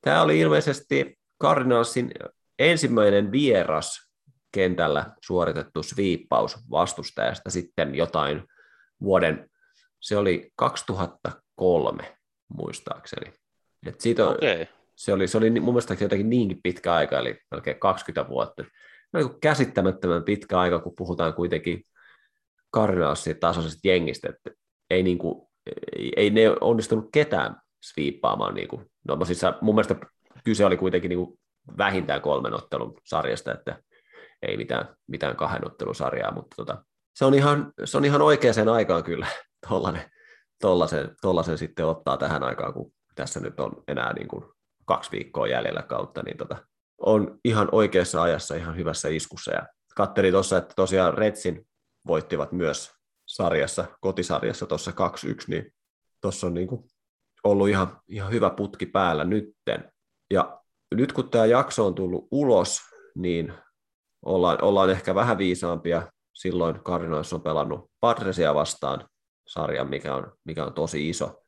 [0.00, 2.10] tämä oli ilmeisesti Cardinalsin
[2.58, 4.06] ensimmäinen vieras
[4.52, 8.42] kentällä suoritettu sviippaus vastustajasta sitten jotain
[9.00, 9.50] vuoden
[10.00, 12.16] se oli 2003
[12.48, 13.32] muistaakseni.
[13.86, 14.66] Et siitä on, okay.
[14.96, 18.64] se, oli, se oli mun mielestä jotenkin niinkin pitkä aika, eli melkein 20 vuotta.
[19.12, 21.82] No, niin käsittämättömän pitkä aika, kun puhutaan kuitenkin
[22.74, 24.50] Cardinalsin tasoisesta jengistä, että
[24.90, 25.48] ei, niin kuin,
[25.96, 28.54] ei, ei ne onnistunut ketään sviippaamaan.
[28.54, 28.86] Niin kuin.
[29.08, 29.96] No, siis mun mielestä
[30.44, 31.38] kyse oli kuitenkin niin kuin
[31.78, 33.82] vähintään kolmen ottelun sarjasta, että
[34.42, 38.68] ei mitään, mitään kahden ottelun sarjaa, mutta tota, se, on ihan, se on ihan oikeaan
[38.68, 39.26] aikaan kyllä
[39.68, 40.10] tollainen,
[40.60, 44.44] tollaisen, tollaisen sitten ottaa tähän aikaan, kun tässä nyt on enää niin kuin
[44.84, 46.56] kaksi viikkoa jäljellä kautta, niin tota,
[46.98, 49.52] on ihan oikeassa ajassa ihan hyvässä iskussa.
[49.52, 49.66] Ja
[49.96, 51.66] katselin tuossa, että tosiaan Retsin
[52.06, 52.92] voittivat myös
[53.26, 54.94] sarjassa, kotisarjassa tuossa 2-1,
[55.48, 55.74] niin
[56.20, 56.84] tuossa on niin kuin
[57.44, 59.92] ollut ihan, ihan hyvä putki päällä nytten.
[60.30, 60.60] Ja
[60.94, 62.80] nyt kun tämä jakso on tullut ulos,
[63.14, 63.54] niin
[64.24, 66.12] ollaan, ollaan ehkä vähän viisaampia.
[66.34, 69.08] Silloin Cardinals on pelannut Padresia vastaan
[69.46, 71.42] sarjan, mikä on, mikä on tosi iso.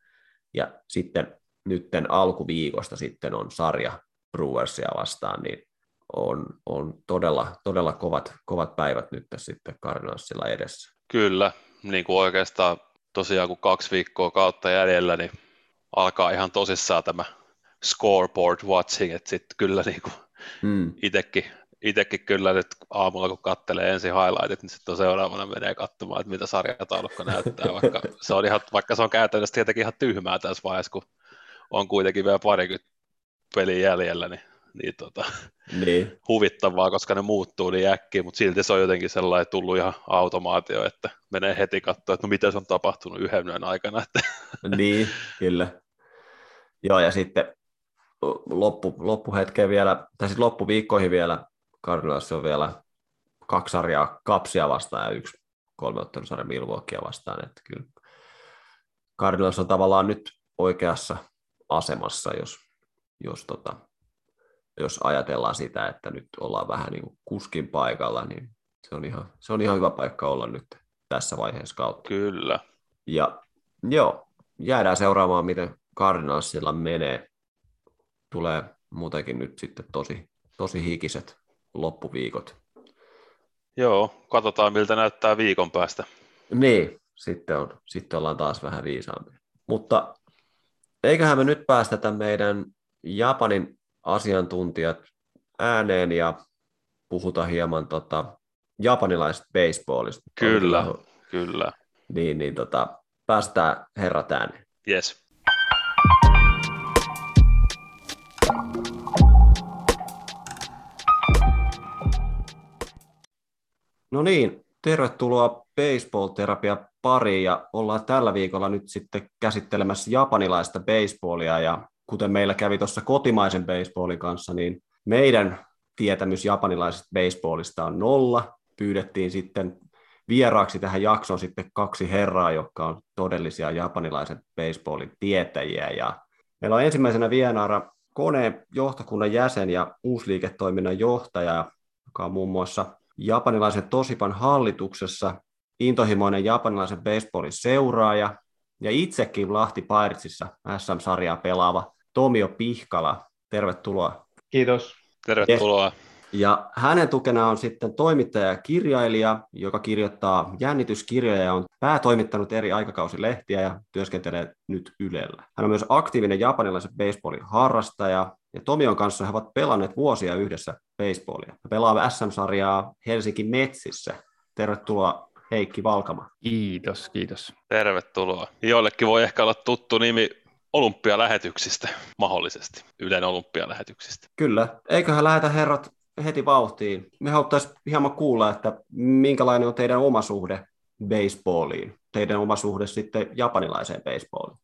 [0.55, 3.99] Ja sitten nytten alkuviikosta sitten on sarja
[4.33, 5.63] Brewersia vastaan, niin
[6.17, 10.95] on, on todella, todella kovat, kovat päivät nyt tässä sitten Cardinalsilla edessä.
[11.13, 12.77] Kyllä, niin kuin oikeastaan
[13.13, 15.31] tosiaan kun kaksi viikkoa kautta jäljellä, niin
[15.97, 17.25] alkaa ihan tosissaan tämä
[17.85, 20.13] scoreboard watching, että sitten kyllä niin kuin
[20.63, 20.95] hmm.
[21.03, 21.45] itsekin
[21.83, 26.47] itsekin kyllä nyt aamulla, kun katselee ensin highlightit, niin sitten seuraavana menee katsomaan, että mitä
[26.47, 30.93] sarjataulukko näyttää, vaikka se on, ihan, vaikka se on käytännössä tietenkin ihan tyhmää tässä vaiheessa,
[30.93, 31.03] kun
[31.71, 32.89] on kuitenkin vielä parikymmentä
[33.55, 34.41] peliä jäljellä, niin,
[34.83, 35.25] niin, tota,
[35.85, 36.21] niin.
[36.29, 40.85] huvittavaa, koska ne muuttuu niin äkkiä, mutta silti se on jotenkin sellainen tullut ihan automaatio,
[40.85, 44.03] että menee heti katsoa, että no mitä se on tapahtunut yhden yön aikana.
[44.03, 44.21] Että.
[44.77, 45.81] Niin, kyllä.
[46.83, 47.55] Joo, ja sitten
[48.51, 51.45] loppu, loppuhetkeen vielä, tai sitten loppuviikkoihin vielä
[51.89, 52.83] Cardinals on vielä
[53.47, 55.39] kaksi sarjaa kapsia vastaan ja yksi
[55.77, 57.47] kolmeottelusarja Milwaukeea vastaan.
[57.47, 57.85] Että kyllä
[59.21, 61.17] Cardinals on tavallaan nyt oikeassa
[61.69, 62.59] asemassa, jos,
[63.25, 63.77] jos, tota,
[64.81, 68.51] jos ajatellaan sitä, että nyt ollaan vähän niin kuin kuskin paikalla, niin
[68.89, 70.67] se on, ihan, se on ihan hyvä paikka olla nyt
[71.09, 72.09] tässä vaiheessa kautta.
[72.09, 72.61] Kyllä.
[73.07, 73.43] Ja
[73.83, 77.29] joo, jäädään seuraamaan, miten Cardinalsilla menee.
[78.33, 82.57] Tulee muutenkin nyt sitten tosi, tosi hikiset loppuviikot.
[83.77, 86.05] Joo, katsotaan miltä näyttää viikon päästä.
[86.55, 89.39] Niin, sitten, on, sitten ollaan taas vähän viisaampia.
[89.67, 90.15] Mutta
[91.05, 92.65] eiköhän me nyt päästetä meidän
[93.03, 94.99] Japanin asiantuntijat
[95.59, 96.35] ääneen ja
[97.09, 98.39] puhuta hieman tota,
[98.79, 100.23] japanilaisesta baseballista.
[100.35, 100.87] Kyllä,
[101.31, 101.73] kyllä.
[102.09, 104.67] Niin, niin tota, päästään herrat ääneen.
[104.89, 105.28] Yes.
[114.11, 121.89] No niin, tervetuloa baseball-terapia pariin ja ollaan tällä viikolla nyt sitten käsittelemässä japanilaista baseballia ja
[122.07, 125.67] kuten meillä kävi tuossa kotimaisen baseballin kanssa, niin meidän
[125.97, 128.59] tietämys japanilaisesta baseballista on nolla.
[128.77, 129.79] Pyydettiin sitten
[130.29, 136.19] vieraaksi tähän jaksoon sitten kaksi herraa, jotka on todellisia japanilaisen baseballin tietäjiä ja
[136.61, 141.73] meillä on ensimmäisenä vieraana koneen johtokunnan jäsen ja uusliiketoiminnan johtaja,
[142.07, 142.87] joka on muun muassa
[143.19, 145.35] japanilaisen Tosipan hallituksessa
[145.81, 148.37] intohimoinen japanilaisen baseballin seuraaja
[148.81, 153.25] ja itsekin Lahti Piretsissa SM-sarjaa pelaava Tomio Pihkala.
[153.51, 154.27] Tervetuloa.
[154.51, 154.95] Kiitos.
[155.27, 155.93] Tervetuloa.
[156.33, 162.73] Ja hänen tukena on sitten toimittaja ja kirjailija, joka kirjoittaa jännityskirjoja ja on päätoimittanut eri
[162.73, 165.43] aikakausilehtiä ja työskentelee nyt Ylellä.
[165.57, 170.75] Hän on myös aktiivinen japanilaisen baseballin harrastaja ja Tomion kanssa he ovat pelanneet vuosia yhdessä
[171.03, 171.53] baseballia.
[171.53, 174.15] He pelaavat SM-sarjaa Helsinki Metsissä.
[174.55, 176.31] Tervetuloa Heikki Valkama.
[176.43, 177.53] Kiitos, kiitos.
[177.69, 178.47] Tervetuloa.
[178.63, 180.29] Joillekin voi ehkä olla tuttu nimi
[180.73, 181.89] olympialähetyksistä
[182.19, 184.27] mahdollisesti, Ylen olympialähetyksistä.
[184.37, 184.69] Kyllä.
[184.89, 187.07] Eiköhän lähetä herrat heti vauhtiin.
[187.21, 190.65] Me haluttaisiin hieman kuulla, että minkälainen on teidän oma suhde
[191.09, 194.59] baseballiin, teidän oma suhde sitten japanilaiseen baseballiin.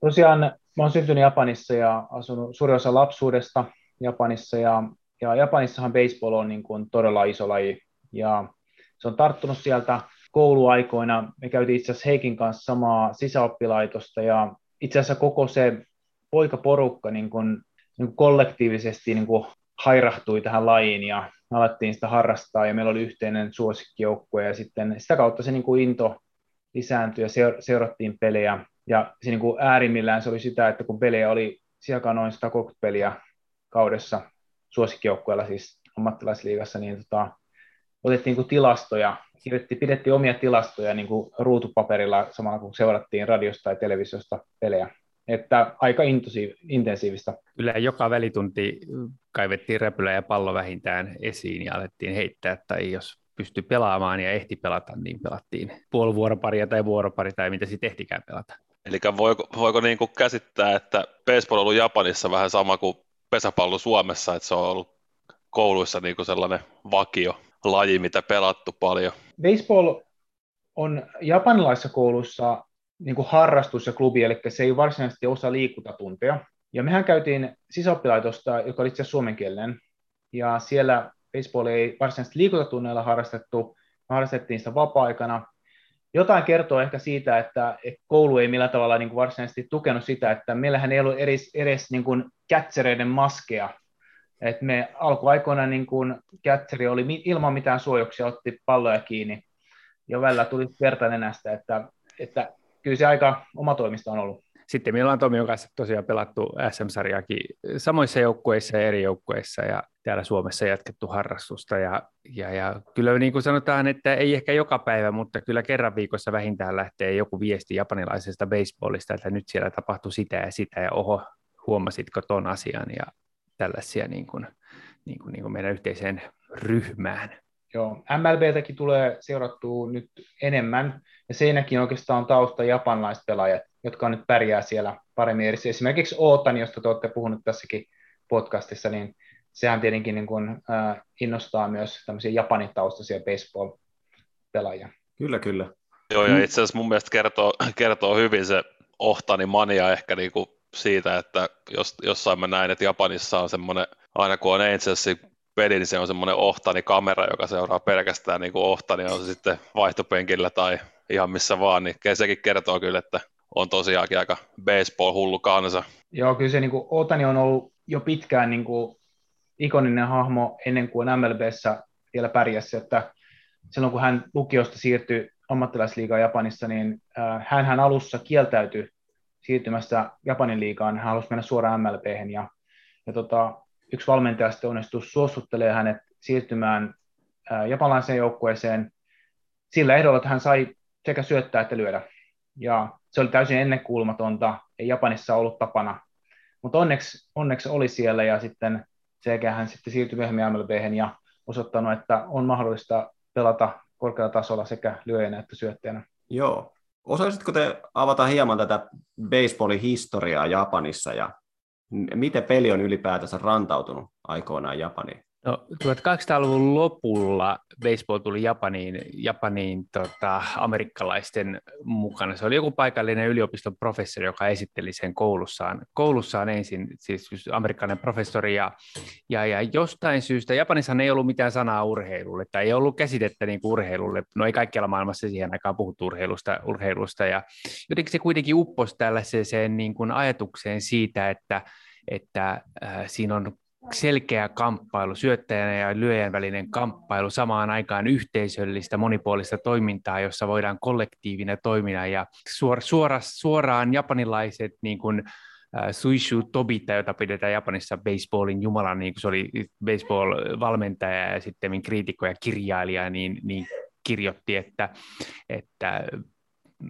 [0.00, 0.40] Tosiaan
[0.76, 3.64] mä oon syntynyt Japanissa ja asunut suurin osa lapsuudesta
[4.00, 4.82] Japanissa ja,
[5.20, 8.48] ja Japanissahan baseball on niin kuin todella iso laji ja
[8.98, 10.00] se on tarttunut sieltä
[10.32, 11.32] kouluaikoina.
[11.42, 15.86] Me käytiin itse asiassa Heikin kanssa samaa sisäoppilaitosta ja itse asiassa koko se
[16.30, 17.62] poikaporukka niin kuin,
[17.98, 19.46] niin kuin kollektiivisesti niin kuin
[19.84, 25.16] hairahtui tähän lajiin ja alettiin sitä harrastaa ja meillä oli yhteinen suosikkijoukkue ja sitten sitä
[25.16, 26.16] kautta se niin kuin into
[26.74, 27.28] lisääntyi ja
[27.60, 28.64] seurattiin pelejä.
[28.86, 32.80] Ja se niin kuin äärimmillään se oli sitä, että kun pelejä oli siellä noin 130
[32.80, 33.12] peliä
[33.68, 34.22] kaudessa
[34.70, 37.30] suosikkijoukkueella siis ammattilaisliigassa, niin tota,
[38.04, 39.16] otettiin niin tilastoja,
[39.80, 44.90] pidettiin omia tilastoja niin kuin ruutupaperilla samalla kun seurattiin radiosta tai televisiosta pelejä
[45.30, 46.02] että aika
[46.68, 47.34] intensiivistä.
[47.56, 48.80] Kyllä joka välitunti
[49.32, 54.56] kaivettiin räpylä ja pallo vähintään esiin ja alettiin heittää, tai jos pystyi pelaamaan ja ehti
[54.56, 58.54] pelata, niin pelattiin puolivuoroparia tai vuoropari tai mitä sitten ehtikään pelata.
[58.84, 62.94] Eli voiko, voiko niin kuin käsittää, että baseball on ollut Japanissa vähän sama kuin
[63.30, 64.96] pesäpallo Suomessa, että se on ollut
[65.50, 69.12] kouluissa niin kuin sellainen vakio laji, mitä pelattu paljon?
[69.42, 70.00] Baseball
[70.76, 72.64] on japanilaisissa kouluissa
[73.00, 76.44] niin kuin harrastus ja klubi, eli se ei varsinaisesti osa liikuntatunteja.
[76.72, 79.78] Ja mehän käytiin sisäoppilaitosta, joka oli itse suomenkielinen,
[80.32, 83.76] ja siellä baseball ei varsinaisesti liikuntatunneilla harrastettu,
[84.08, 85.46] me harrastettiin sitä vapaa-aikana.
[86.14, 90.54] Jotain kertoo ehkä siitä, että, koulu ei millään tavalla niin kuin varsinaisesti tukenut sitä, että
[90.54, 93.74] meillähän ei ollut edes, edes niin kuin kätsereiden maskeja.
[94.40, 99.42] Et me alkuaikoina niin kuin kätseri oli ilman mitään suojuksia, otti palloja kiinni,
[100.08, 104.44] ja välillä tuli verta nenästä, että, että kyllä se aika oma toimista on ollut.
[104.70, 107.40] Sitten meillä on Tomion kanssa tosiaan pelattu SM-sarjaakin
[107.76, 111.78] samoissa joukkueissa ja eri joukkueissa ja täällä Suomessa jatkettu harrastusta.
[111.78, 115.96] Ja, ja, ja kyllä niin kuin sanotaan, että ei ehkä joka päivä, mutta kyllä kerran
[115.96, 120.92] viikossa vähintään lähtee joku viesti japanilaisesta baseballista, että nyt siellä tapahtui sitä ja sitä ja
[120.92, 121.22] oho,
[121.66, 123.04] huomasitko ton asian ja
[123.56, 124.46] tällaisia niin kuin,
[125.04, 126.22] niin kuin, niin kuin meidän yhteiseen
[126.54, 127.30] ryhmään.
[127.74, 130.10] Joo, MLBtäkin tulee seurattua nyt
[130.42, 135.54] enemmän, ja siinäkin oikeastaan on tausta japanilaiset pelaajat, jotka on nyt pärjää siellä paremmin.
[135.64, 137.84] Esimerkiksi Ootan, josta te olette puhunut tässäkin
[138.28, 139.14] podcastissa, niin
[139.52, 144.88] sehän tietenkin niin kuin, äh, innostaa myös tämmöisiä japanitaustaisia baseball-pelaajia.
[145.18, 145.70] Kyllä, kyllä.
[146.10, 148.62] Joo, ja itse asiassa mun mielestä kertoo, kertoo hyvin se
[148.98, 153.86] Ohtani mania ehkä niin kuin siitä, että jos, jossain mä näin, että Japanissa on semmoinen,
[154.14, 158.52] aina kun on Angelsin peli, niin se on semmoinen ohtani kamera, joka seuraa pelkästään niin
[158.52, 160.78] kuin ohtani, on se sitten vaihtopenkillä tai
[161.10, 163.20] ihan missä vaan, niin sekin kertoo kyllä, että
[163.54, 165.82] on tosiaankin aika baseball-hullu kansa.
[166.12, 168.96] Joo, kyllä se niin kuin, Otani on ollut jo pitkään niin kuin,
[169.58, 171.82] ikoninen hahmo ennen kuin MLBssä
[172.14, 173.14] vielä pärjäsi, että
[173.70, 178.88] silloin kun hän lukiosta siirtyi ammattilaisliigaan Japanissa, niin äh, hän alussa kieltäytyi
[179.40, 182.48] siirtymästä Japanin liigaan, hän halusi mennä suoraan MLBhen ja,
[183.06, 186.94] ja tota, yksi valmentaja sitten onnistui suostuttelee hänet siirtymään
[187.68, 188.90] japanilaiseen joukkueeseen
[189.70, 190.74] sillä ehdolla, että hän sai
[191.06, 192.02] sekä syöttää että lyödä.
[192.56, 196.00] Ja se oli täysin ennenkuulumatonta, ei Japanissa ollut tapana.
[196.62, 198.84] Mutta onneksi, onneksi oli siellä ja sitten
[199.20, 205.02] sekä hän sitten siirtyi myöhemmin MLB ja osoittanut, että on mahdollista pelata korkealla tasolla sekä
[205.04, 206.04] lyöjänä että syöttäjänä.
[206.30, 206.74] Joo.
[207.04, 208.88] Osaisitko te avata hieman tätä
[209.30, 211.30] baseballin historiaa Japanissa ja
[211.90, 215.24] miten peli on ylipäätänsä rantautunut aikoinaan Japaniin?
[215.44, 222.36] No, 1800-luvun lopulla baseball tuli Japaniin, Japaniin tota, amerikkalaisten mukana.
[222.36, 228.54] Se oli joku paikallinen yliopiston professori, joka esitteli sen koulussaan, koulussaan ensin, siis amerikkalainen professori.
[228.54, 228.72] Ja,
[229.28, 233.60] ja, ja jostain syystä, Japanissa ei ollut mitään sanaa urheilulle, tai ei ollut käsitettä niin
[233.60, 234.22] kuin urheilulle.
[234.36, 237.42] No ei kaikkialla maailmassa siihen aikaan puhuttu urheilusta, urheilusta ja
[237.90, 241.62] jotenkin se kuitenkin upposi tällaiseen niin kuin ajatukseen siitä, että,
[242.08, 243.52] että äh, siinä on
[243.92, 251.58] selkeä kamppailu, syöttäjän ja lyöjän välinen kamppailu, samaan aikaan yhteisöllistä monipuolista toimintaa, jossa voidaan kollektiivinen
[251.62, 258.62] toimia ja suor, suora, suoraan japanilaiset niin kuin, uh, Suishu Tobita, jota pidetään Japanissa baseballin
[258.62, 259.50] jumalan, niin kuin se oli
[259.84, 263.66] baseball-valmentaja ja sitten kriitikko ja kirjailija, niin, niin
[264.06, 264.88] kirjoitti, että,
[265.48, 266.04] että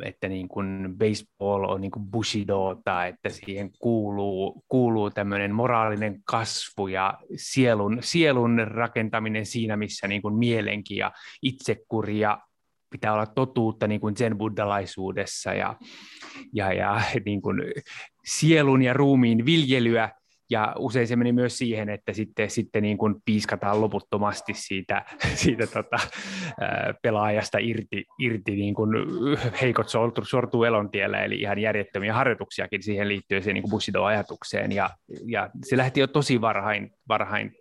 [0.04, 6.86] että niin kuin baseball on niin kuin bushidota, että siihen kuuluu, kuuluu tämmöinen moraalinen kasvu
[6.86, 12.38] ja sielun, sielun rakentaminen siinä, missä niin kuin mielenki ja itsekuri ja
[12.90, 15.76] pitää olla totuutta niin kuin zen-buddhalaisuudessa ja,
[16.52, 17.62] ja, ja niin kuin
[18.24, 20.10] sielun ja ruumiin viljelyä
[20.50, 25.04] ja usein se meni myös siihen, että sitten, sitten niin kuin piiskataan loputtomasti siitä,
[25.42, 25.98] siitä tota,
[27.02, 28.90] pelaajasta irti, irti niin kuin
[29.60, 29.88] heikot
[30.22, 34.72] sortuu elontiellä, eli ihan järjettömiä harjoituksiakin siihen liittyen siihen niin Bushido-ajatukseen.
[34.72, 34.90] Ja,
[35.26, 37.52] ja se lähti jo tosi varhain, varhain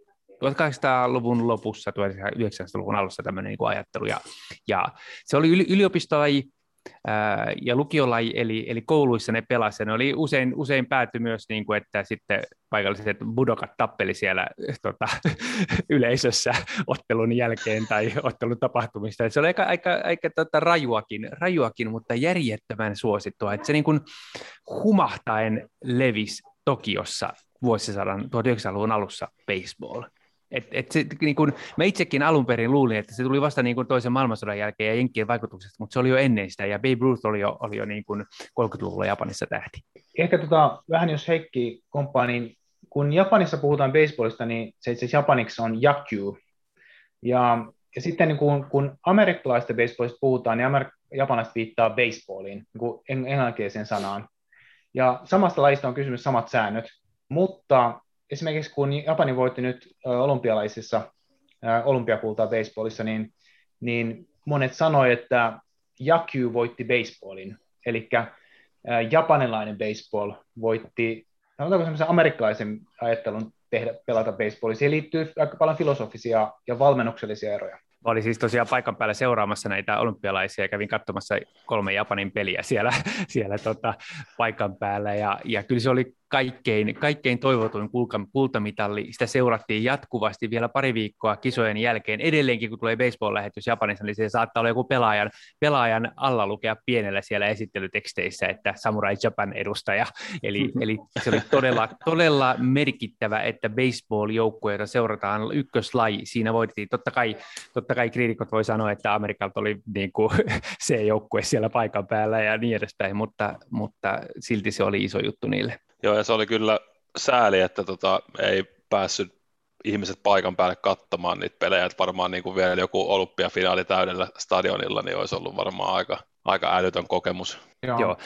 [0.46, 4.06] 1800-luvun lopussa, 1900-luvun alussa tämmöinen niin ajattelu.
[4.06, 4.20] Ja,
[4.68, 4.86] ja
[5.26, 6.44] se oli yliopistolaji,
[7.62, 11.78] ja lukiolaji, eli, eli kouluissa ne pelasi, ne oli usein, usein pääty myös, niin kuin,
[11.78, 14.48] että sitten paikalliset budokat tappeli siellä
[14.82, 15.06] tota,
[15.90, 16.52] yleisössä
[16.88, 19.26] ottelun jälkeen tai ottelun tapahtumista.
[19.26, 23.84] Et se oli aika, aika, aika tota, rajuakin, rajuakin, mutta järjettömän suosittua, että se niin
[23.84, 24.00] kuin
[24.70, 30.04] humahtaen levisi Tokiossa vuosisadan 1900-luvun alussa baseball.
[30.52, 33.76] Et, et se, niin kun, mä itsekin alun perin luulin, että se tuli vasta niin
[33.76, 36.98] kun toisen maailmansodan jälkeen ja Jenkkien vaikutuksesta, mutta se oli jo ennen sitä, ja Babe
[37.02, 38.26] Ruth oli jo, oli jo niin kun
[38.62, 39.80] 30-luvulla Japanissa tähti.
[40.18, 42.56] Ehkä tota, vähän jos Heikki komppaa, niin
[42.90, 46.38] kun Japanissa puhutaan baseballista, niin se itse japaniksi on yakyu.
[47.22, 52.64] Ja, ja sitten niin kun, kun amerikkalaista baseballista puhutaan, niin amer- japanilaiset viittaa baseballiin,
[53.08, 54.28] niin englanninkieliseen sanaan.
[54.94, 56.86] Ja samasta lajista on kysymys samat säännöt,
[57.30, 58.00] mutta
[58.32, 61.12] esimerkiksi kun Japani voitti nyt olympialaisissa
[61.86, 63.34] olympiakultaa baseballissa, niin,
[63.80, 65.60] niin monet sanoivat, että
[66.00, 68.10] Jakyu voitti baseballin, eli
[69.12, 74.76] japanilainen baseball voitti, sanotaanko semmoisen amerikkalaisen ajattelun tehdä, pelata baseballia.
[74.76, 77.80] Siihen liittyy aika paljon filosofisia ja valmennuksellisia eroja.
[78.06, 82.62] Mä olin siis tosiaan paikan päällä seuraamassa näitä olympialaisia ja kävin katsomassa kolme Japanin peliä
[82.62, 82.92] siellä,
[83.28, 83.94] siellä tota,
[84.38, 87.90] paikan päällä ja, ja kyllä se oli kaikkein, kaikkein toivotuin
[88.32, 89.08] kultamitalli.
[89.12, 92.22] Sitä seurattiin jatkuvasti vielä pari viikkoa kisojen jälkeen.
[92.22, 97.22] Edelleenkin, kun tulee baseball-lähetys Japanissa, niin se saattaa olla joku pelaajan, pelaajan alla lukea pienellä
[97.22, 100.06] siellä esittelyteksteissä, että Samurai Japan edustaja.
[100.44, 106.90] Eli, eli se oli todella, todella merkittävä, että baseball-joukkue, jota seurataan ykköslaji, siinä voitettiin.
[106.90, 107.36] Totta kai,
[107.74, 110.30] totta kai kriitikot voi sanoa, että Amerikalta oli niin kuin
[110.88, 115.48] se joukkue siellä paikan päällä ja niin edespäin, mutta, mutta silti se oli iso juttu
[115.48, 115.80] niille.
[116.04, 116.80] Joo, ja se oli kyllä
[117.18, 119.40] sääli, että tota, ei päässyt
[119.84, 125.02] ihmiset paikan päälle katsomaan niitä pelejä, että varmaan niin kuin vielä joku olympiafinaali täydellä stadionilla,
[125.02, 127.60] niin olisi ollut varmaan aika, aika älytön kokemus.
[127.84, 128.18] Joo, Joo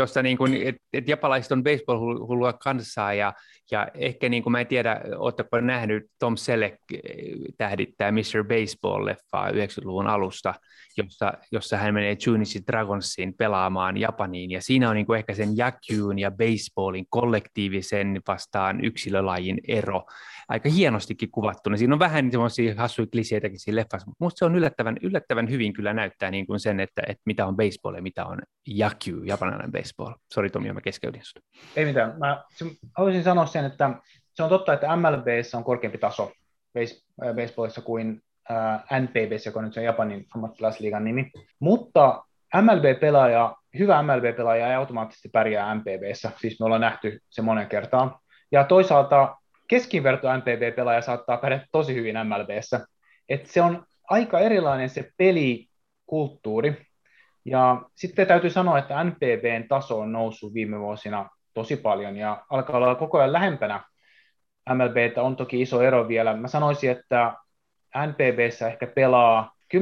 [0.00, 3.32] tuossa niin kuin, että et japalaiset on baseball-hullua kansaa ja,
[3.70, 7.00] ja ehkä niin kuin mä en tiedä, oletteko nähnyt Tom Selleck eh,
[7.58, 8.44] tähdittää Mr.
[8.44, 10.54] Baseball-leffaa 90-luvun alusta,
[10.96, 15.56] jossa, jossa hän menee Junichi Dragonsiin pelaamaan Japaniin ja siinä on niin kuin ehkä sen
[15.56, 20.06] jakyyn ja baseballin kollektiivisen vastaan yksilölajin ero
[20.50, 21.76] aika hienostikin kuvattuna.
[21.76, 25.72] Siinä on vähän semmoisia hassuja kliseitäkin siinä leffassa, mutta minusta se on yllättävän, yllättävän hyvin
[25.72, 29.72] kyllä näyttää niin kuin sen, että, että mitä on baseball ja mitä on jakyu, japanilainen
[29.72, 30.14] baseball.
[30.34, 31.44] Sori Tomi, mä keskeytin sinut.
[31.76, 32.18] Ei mitään.
[32.18, 32.44] Mä
[32.96, 33.90] haluaisin sanoa sen, että
[34.34, 36.32] se on totta, että MLBssä on korkeampi taso
[36.78, 41.30] äh, baseballissa kuin äh, NPBssä, joka on nyt se Japanin ammattilaisliigan nimi.
[41.60, 42.24] Mutta
[42.62, 48.14] MLB-pelaaja, hyvä MLB-pelaaja ei automaattisesti pärjää MPBssä, siis me ollaan nähty se monen kertaan.
[48.52, 49.36] Ja toisaalta
[49.70, 52.86] keskiverto MPB-pelaaja saattaa pärjätä tosi hyvin MLBssä.
[53.28, 56.86] Et se on aika erilainen se pelikulttuuri.
[57.44, 62.76] Ja sitten täytyy sanoa, että NPBn taso on noussut viime vuosina tosi paljon ja alkaa
[62.76, 63.84] olla koko ajan lähempänä
[64.74, 65.22] MLBtä.
[65.22, 66.36] On toki iso ero vielä.
[66.36, 67.34] Mä sanoisin, että
[68.06, 69.78] NPBssä ehkä pelaa 10-2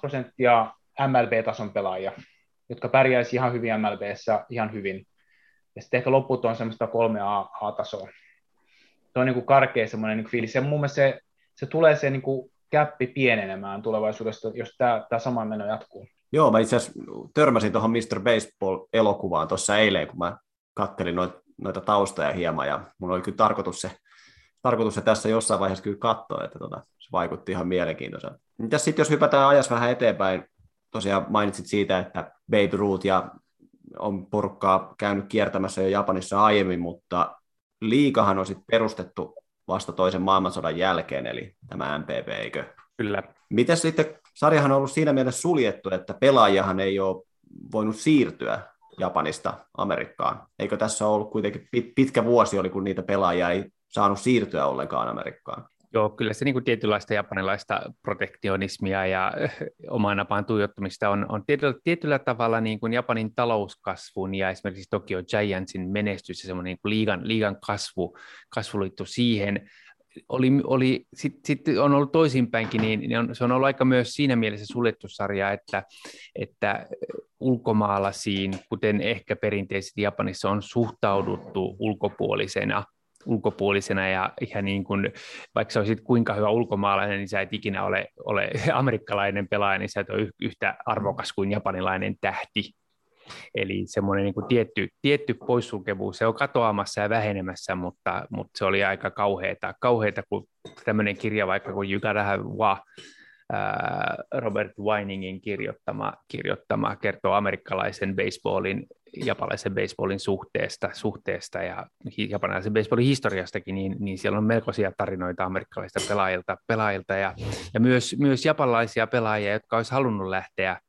[0.00, 0.72] prosenttia
[1.06, 2.12] MLB-tason pelaajia,
[2.68, 5.06] jotka pärjäisi ihan hyvin MLBssä ihan hyvin.
[5.76, 8.08] Ja sitten ehkä loput on semmoista 3A-tasoa
[9.12, 10.54] se on niin kuin karkea semmoinen niin fiilis.
[10.54, 11.20] Ja mun mielestä se,
[11.54, 16.06] se tulee se niin kuin käppi pienenemään tulevaisuudesta, jos tämä, tämä sama meno jatkuu.
[16.32, 17.00] Joo, mä itse asiassa
[17.34, 18.20] törmäsin tuohon Mr.
[18.20, 20.36] Baseball-elokuvaan tuossa eilen, kun mä
[20.74, 23.90] kattelin noita, noita taustoja hieman, ja mulla oli kyllä tarkoitus se,
[24.62, 28.38] tarkoitus se tässä jossain vaiheessa kyllä katsoa, että tota, se vaikutti ihan mielenkiintoiselta.
[28.58, 30.44] Mitäs sitten, jos hypätään ajas vähän eteenpäin,
[30.90, 33.30] tosiaan mainitsit siitä, että Babe Ruth ja
[33.98, 37.37] on porukkaa käynyt kiertämässä jo Japanissa aiemmin, mutta
[37.80, 39.34] liikahan on sitten perustettu
[39.68, 42.64] vasta toisen maailmansodan jälkeen, eli tämä MPP, eikö?
[42.96, 43.22] Kyllä.
[43.50, 47.22] Miten sitten, sarjahan on ollut siinä mielessä suljettu, että pelaajahan ei ole
[47.72, 48.62] voinut siirtyä
[48.98, 50.46] Japanista Amerikkaan.
[50.58, 55.68] Eikö tässä ollut kuitenkin pitkä vuosi oli, kun niitä pelaajia ei saanut siirtyä ollenkaan Amerikkaan?
[55.94, 59.32] Joo, kyllä se niin kuin tietynlaista japanilaista protektionismia ja
[59.90, 65.22] omaan napaan tuijottamista on, on tietyllä, tietyllä tavalla niin kuin Japanin talouskasvun ja esimerkiksi Tokyo
[65.22, 68.16] Giantsin menestys ja semmoinen niin kuin liigan, liigan kasvu,
[68.54, 69.70] kasvu siihen,
[70.28, 74.12] oli, oli sitten sit on ollut toisinpäinkin, niin, niin on, se on ollut aika myös
[74.12, 75.82] siinä mielessä suljettu sarja, että,
[76.34, 76.86] että
[77.40, 82.84] ulkomaalaisiin, kuten ehkä perinteisesti Japanissa on suhtauduttu ulkopuolisena
[83.28, 85.12] ulkopuolisena ja ihan niin kuin,
[85.54, 89.88] vaikka sä olisit kuinka hyvä ulkomaalainen, niin sä et ikinä ole, ole amerikkalainen pelaaja, niin
[89.88, 92.72] sä et ole yhtä arvokas kuin japanilainen tähti.
[93.54, 98.64] Eli semmoinen niin kuin tietty, tietty poissulkevuus, se on katoamassa ja vähenemässä, mutta, mutta se
[98.64, 100.46] oli aika kauheata, kauheata kun
[100.84, 102.80] tämmöinen kirja vaikka kuin You Gotta Have Wa,
[104.34, 108.86] Robert Winingin kirjoittama, kirjoittama kertoo amerikkalaisen baseballin,
[109.16, 111.86] japanilaisen baseballin suhteesta, suhteesta ja
[112.16, 117.34] japanilaisen baseballin historiastakin, niin, niin siellä on melkoisia tarinoita amerikkalaisista pelaajilta, pelaajilta ja,
[117.74, 120.80] ja myös, myös japanilaisia pelaajia, jotka olisi halunnut lähteä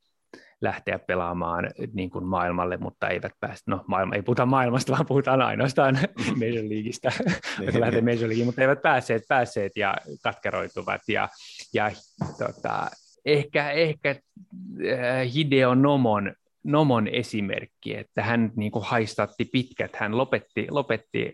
[0.61, 5.41] lähteä pelaamaan niin kuin maailmalle, mutta eivät pääse, no maailma, ei puhuta maailmasta, vaan puhutaan
[5.41, 5.99] ainoastaan
[6.39, 7.11] Major Leagueista,
[7.59, 7.79] niin.
[7.79, 11.01] lähtee Major Leagueen, mutta eivät päässeet, päässeet ja katkeroituvat.
[11.07, 11.29] Ja,
[11.73, 11.91] ja
[12.37, 12.87] tota,
[13.25, 20.67] ehkä, ehkä äh, Hideo Nomon Nomon esimerkki, että hän niin kuin haistatti pitkät, hän lopetti,
[20.69, 21.33] lopetti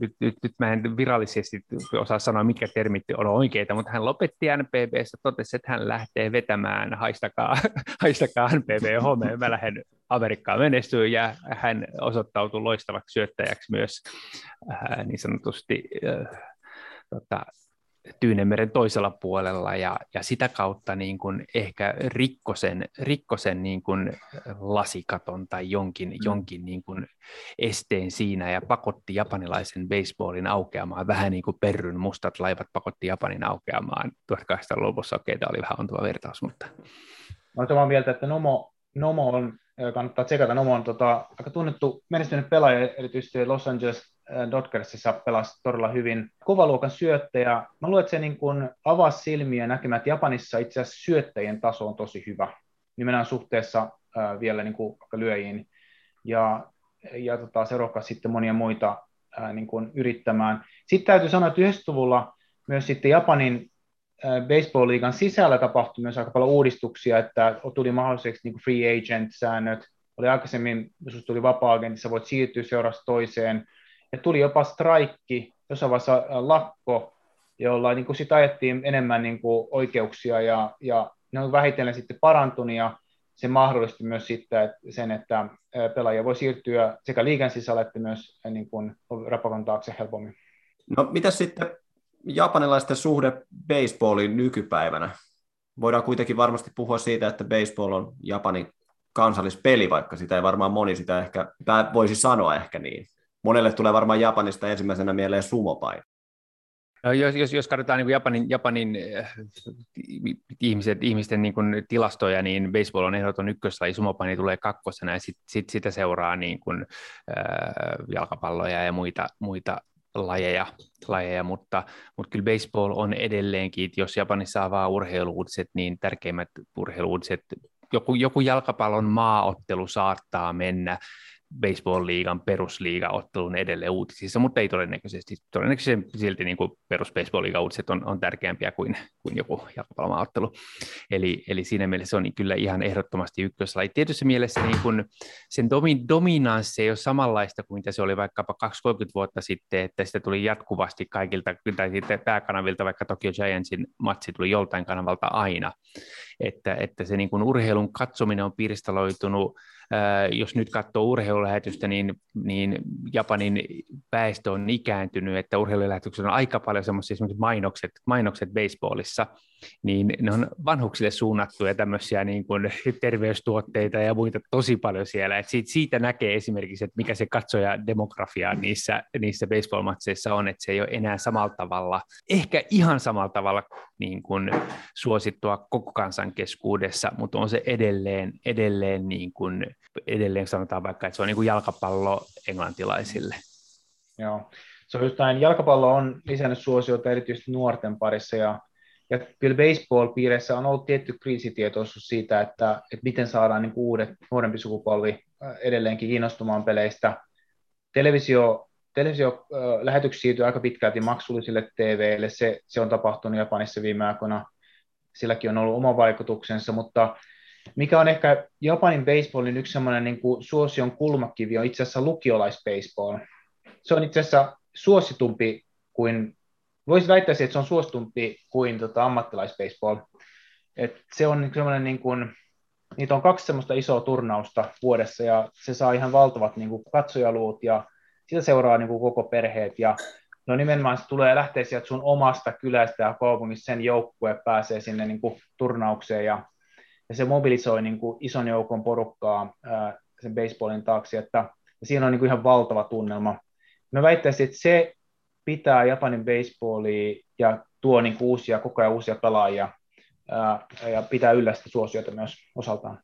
[0.00, 1.60] nyt, nyt, nyt mä en virallisesti
[1.92, 6.94] osaa sanoa, mitkä termit on oikeita, mutta hän lopetti NPBstä, totesi, että hän lähtee vetämään,
[6.94, 7.56] haistakaa,
[8.02, 14.02] haistakaa NPB homeen, mä lähden Amerikkaan menestyy ja hän osoittautui loistavaksi syöttäjäksi myös
[14.72, 16.40] äh, niin sanotusti äh,
[17.10, 17.46] tota,
[18.20, 24.12] Tyynemeren toisella puolella ja, ja sitä kautta niin kuin ehkä rikkosen, rikkosen niin kuin
[24.60, 26.16] lasikaton tai jonkin, mm.
[26.24, 27.06] jonkin niin kuin
[27.58, 33.44] esteen siinä ja pakotti japanilaisen baseballin aukeamaan vähän niin kuin perryn mustat laivat pakotti Japanin
[33.44, 35.16] aukeamaan 1800-luvussa.
[35.16, 36.66] Okei, tämä oli vähän ontava vertaus, mutta...
[37.56, 39.52] Olen samaa mieltä, että Nomo, Nomo on,
[39.94, 44.17] kannattaa tsekata, Nomo on tota, aika tunnettu menestynyt pelaaja, erityisesti Los Angeles
[44.50, 46.30] Dodgersissa pelasi todella hyvin.
[46.44, 47.62] Kovaluokan syöttäjä.
[47.80, 51.88] Mä luulen, että se niin kuin avasi silmiä näkemään, että Japanissa itse asiassa syöttäjien taso
[51.88, 52.52] on tosi hyvä.
[52.96, 55.66] Nimenomaan suhteessa äh, vielä niin kuin lyöjiin.
[56.24, 56.66] Ja,
[57.12, 59.02] ja tota, se rohkaisi sitten monia muita
[59.40, 60.64] äh, niin kuin yrittämään.
[60.86, 62.32] Sitten täytyy sanoa, että 90-luvulla
[62.68, 63.70] myös sitten Japanin
[64.24, 69.88] äh, baseball-liigan sisällä tapahtui myös aika paljon uudistuksia, että tuli mahdolliseksi niin kuin free agent-säännöt.
[70.16, 73.64] Oli aikaisemmin, jos tuli vapaa-agentissa, voit siirtyä seurasta toiseen–
[74.12, 77.14] ja tuli jopa straikki, jossain vaiheessa äh, lakko,
[77.58, 82.18] jolla niin kuin sit ajettiin enemmän niin kuin oikeuksia ja, ja ne on vähitellen sitten
[82.20, 82.98] parantunut ja
[83.34, 85.50] se mahdollisti myös sitten että sen, että äh,
[85.94, 88.96] pelaaja voi siirtyä sekä liigan sisällä että myös äh, niin kuin
[89.26, 90.34] rapakon taakse helpommin.
[90.96, 91.70] No mitä sitten
[92.26, 93.32] japanilaisten suhde
[93.68, 95.10] baseballiin nykypäivänä?
[95.80, 98.72] Voidaan kuitenkin varmasti puhua siitä, että baseball on Japanin
[99.12, 101.52] kansallispeli, vaikka sitä ei varmaan moni sitä ehkä
[101.92, 103.06] voisi sanoa ehkä niin
[103.42, 106.02] monelle tulee varmaan Japanista ensimmäisenä mieleen sumopaini.
[107.04, 109.34] No, jos, jos, jos katsotaan niin Japanin, Japanin äh,
[110.60, 115.36] ihmiset, ihmisten niin kuin tilastoja, niin baseball on ehdoton ykköslaji, sumopaini tulee kakkosena ja sit,
[115.48, 116.86] sit, sitä seuraa niin kuin,
[117.38, 119.78] äh, jalkapalloja ja muita, muita
[120.14, 120.66] lajeja,
[121.08, 121.84] lajeja mutta,
[122.16, 127.44] mutta kyllä baseball on edelleenkin, jos Japanissa avaa urheiluuutiset, niin tärkeimmät urheiluuutiset,
[127.92, 130.98] joku, joku jalkapallon maaottelu saattaa mennä
[131.60, 135.34] baseball-liigan perusliiga-ottelun edelleen uutisissa, mutta ei todennäköisesti.
[135.50, 140.52] Todennäköisesti silti niin kuin perus baseball uutiset on, on tärkeämpiä kuin, kuin joku jalkapallomaaottelu.
[141.10, 143.88] Eli, eli siinä mielessä on kyllä ihan ehdottomasti ykköslaji.
[143.94, 145.04] Tietyssä mielessä niin kuin
[145.50, 148.68] sen domi, dominanssi ei ole samanlaista kuin mitä se oli vaikkapa 20-30
[149.14, 154.50] vuotta sitten, että sitä tuli jatkuvasti kaikilta, tai sitten pääkanavilta, vaikka Tokyo Giantsin matsi tuli
[154.50, 155.72] joltain kanavalta aina.
[156.40, 159.58] Että, että se niin kuin urheilun katsominen on pirstaloitunut,
[160.32, 162.78] jos nyt katsoo urheilulähetystä, niin, niin
[163.12, 163.62] Japanin
[164.12, 169.26] väestö on ikääntynyt, että urheilulähetyksessä on aika paljon semmoisia esimerkiksi mainokset, mainokset baseballissa,
[169.82, 175.38] niin ne on vanhuksille suunnattuja tämmöisiä niin kuin terveystuotteita ja muita tosi paljon siellä.
[175.38, 180.64] Et siitä, siitä näkee esimerkiksi, että mikä se katsoja demografia niissä, niissä baseball-matseissa on, että
[180.64, 183.62] se ei ole enää samalla tavalla, ehkä ihan samalla tavalla
[183.98, 184.50] niin kuin
[184.94, 189.66] suosittua koko kansan keskuudessa, mutta on se edelleen, edelleen, niin kuin,
[190.06, 193.34] edelleen sanotaan vaikka, että se on niin kuin jalkapallo englantilaisille.
[194.18, 194.50] Joo.
[194.88, 198.60] se on just näin, jalkapallo on lisännyt suosiota erityisesti nuorten parissa ja,
[199.10, 204.58] ja kyllä baseball-piireissä on ollut tietty kriisitietoisuus siitä, että, että miten saadaan niin uudet, nuorempi
[204.58, 205.24] sukupolvi
[205.62, 207.16] edelleenkin kiinnostumaan peleistä.
[207.92, 208.67] Televisio,
[208.98, 209.46] televisio
[209.82, 214.46] lähetyksiä siirtyy aika pitkälti maksullisille TVille, se, se on tapahtunut Japanissa viime aikoina,
[215.14, 217.16] silläkin on ollut oma vaikutuksensa, mutta
[217.76, 223.18] mikä on ehkä Japanin baseballin yksi sellainen niin kuin suosion kulmakivi on itse asiassa lukiolaisbaseball.
[223.82, 226.36] Se on itse asiassa suositumpi kuin,
[226.86, 229.96] voisi väittää, että se on suositumpi kuin tota, ammattilaisbaseball.
[230.76, 232.34] Et se on sellainen niin kuin,
[232.96, 237.62] niitä on kaksi semmoista isoa turnausta vuodessa ja se saa ihan valtavat niin kuin katsojaluut
[237.62, 237.84] ja
[238.28, 239.96] sitä seuraa niin kuin koko perheet ja
[240.46, 245.06] no nimenomaan se tulee lähteä sieltä sun omasta kylästä ja kaupungista sen joukkue pääsee sinne
[245.06, 246.44] niin kuin turnaukseen ja,
[247.08, 251.50] ja se mobilisoi niin kuin ison joukon porukkaa ää, sen baseballin taakse, että
[251.80, 253.38] ja siinä on niin kuin ihan valtava tunnelma.
[253.90, 254.94] Mä väittäisin, että se
[255.44, 259.68] pitää Japanin baseballia ja tuo niin kuin uusia, koko ajan uusia pelaajia
[260.30, 262.98] ää, ja pitää yllä sitä suosiota myös osaltaan.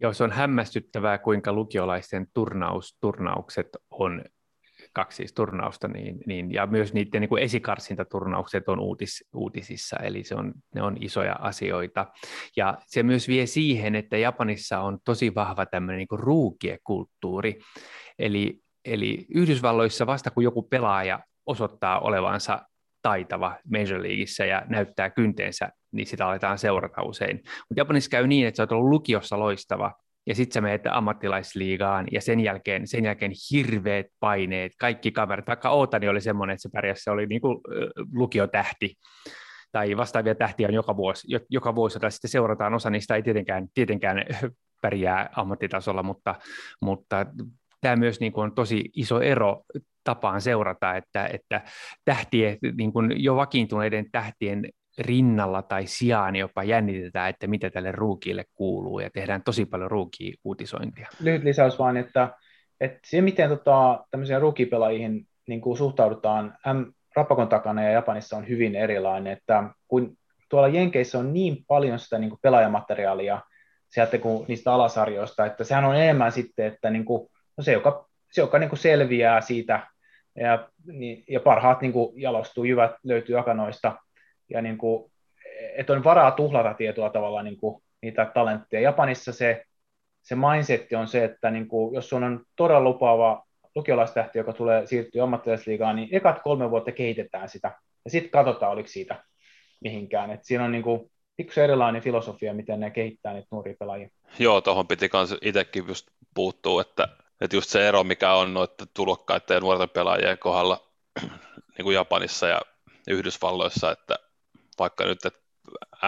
[0.00, 4.22] Joo, se on hämmästyttävää, kuinka lukiolaisten turnaus, turnaukset on
[4.96, 10.24] kaksi siis turnausta, niin, niin, ja myös niiden niin kuin esikarsintaturnaukset on uutis, uutisissa, eli
[10.24, 12.06] se on, ne on isoja asioita.
[12.56, 17.58] Ja se myös vie siihen, että Japanissa on tosi vahva tämmöinen niin ruukiekulttuuri,
[18.18, 22.62] eli, eli Yhdysvalloissa vasta kun joku pelaaja osoittaa olevansa
[23.02, 27.36] taitava Major Leagueissa ja näyttää kynteensä, niin sitä aletaan seurata usein.
[27.36, 29.92] Mutta Japanissa käy niin, että sä oot ollut lukiossa loistava,
[30.26, 35.70] ja sitten sä menet ammattilaisliigaan, ja sen jälkeen, sen jälkeen hirveät paineet, kaikki kaverit, vaikka
[35.70, 37.58] Ootani oli semmoinen, että se pärjäs, se oli niin kuin
[38.12, 38.94] lukiotähti,
[39.72, 43.66] tai vastaavia tähtiä on joka vuosi, joka vuosi, jota sitten seurataan, osa niistä ei tietenkään,
[43.74, 44.24] tietenkään
[44.82, 46.34] pärjää ammattitasolla, mutta,
[46.80, 47.26] mutta
[47.80, 49.62] tämä myös niin kuin on tosi iso ero
[50.04, 51.62] tapaan seurata, että, että
[52.04, 54.68] tähtien, niin kuin jo vakiintuneiden tähtien
[54.98, 61.08] rinnalla tai sijaan jopa jännitetään, että mitä tälle ruukille kuuluu ja tehdään tosi paljon ruuki-uutisointia.
[61.20, 62.28] Lyhyt lisäys vaan, että,
[62.80, 68.48] että se miten tota, tämmöisiä ruukipelaajiin niin kuin suhtaudutaan M, Rapakon takana ja Japanissa on
[68.48, 70.16] hyvin erilainen, että kun
[70.48, 73.40] tuolla Jenkeissä on niin paljon sitä niin kuin pelaajamateriaalia
[73.88, 78.08] sieltä kuin niistä alasarjoista, että sehän on enemmän sitten, että niin kuin, no se, joka,
[78.32, 79.86] se, joka niin kuin selviää siitä
[80.36, 83.98] ja, niin, ja parhaat niin kuin jalostuu, jyvät löytyy akanoista,
[84.48, 85.12] ja niin kuin,
[85.76, 88.82] että on varaa tuhlata tietyllä tavalla niin kuin, niitä talentteja.
[88.82, 89.64] Japanissa se,
[90.22, 93.44] se mindset on se, että niin kuin, jos sun on todella lupaava
[93.74, 97.72] lukiolaistähti, joka tulee siirtyä ammattilaisliigaan, niin ekat kolme vuotta kehitetään sitä,
[98.04, 99.24] ja sitten katsotaan, oliko siitä
[99.80, 100.30] mihinkään.
[100.30, 104.08] Et siinä on niin kuin, pikkusen erilainen filosofia, miten ne kehittää niitä nuoria pelaajia.
[104.38, 107.08] Joo, tuohon piti myös itsekin just puuttua, että,
[107.40, 110.92] että just se ero, mikä on noiden tulokkaiden ja nuorten pelaajien kohdalla
[111.78, 112.60] niin kuin Japanissa ja
[113.08, 114.16] Yhdysvalloissa, että
[114.78, 115.40] vaikka nyt, että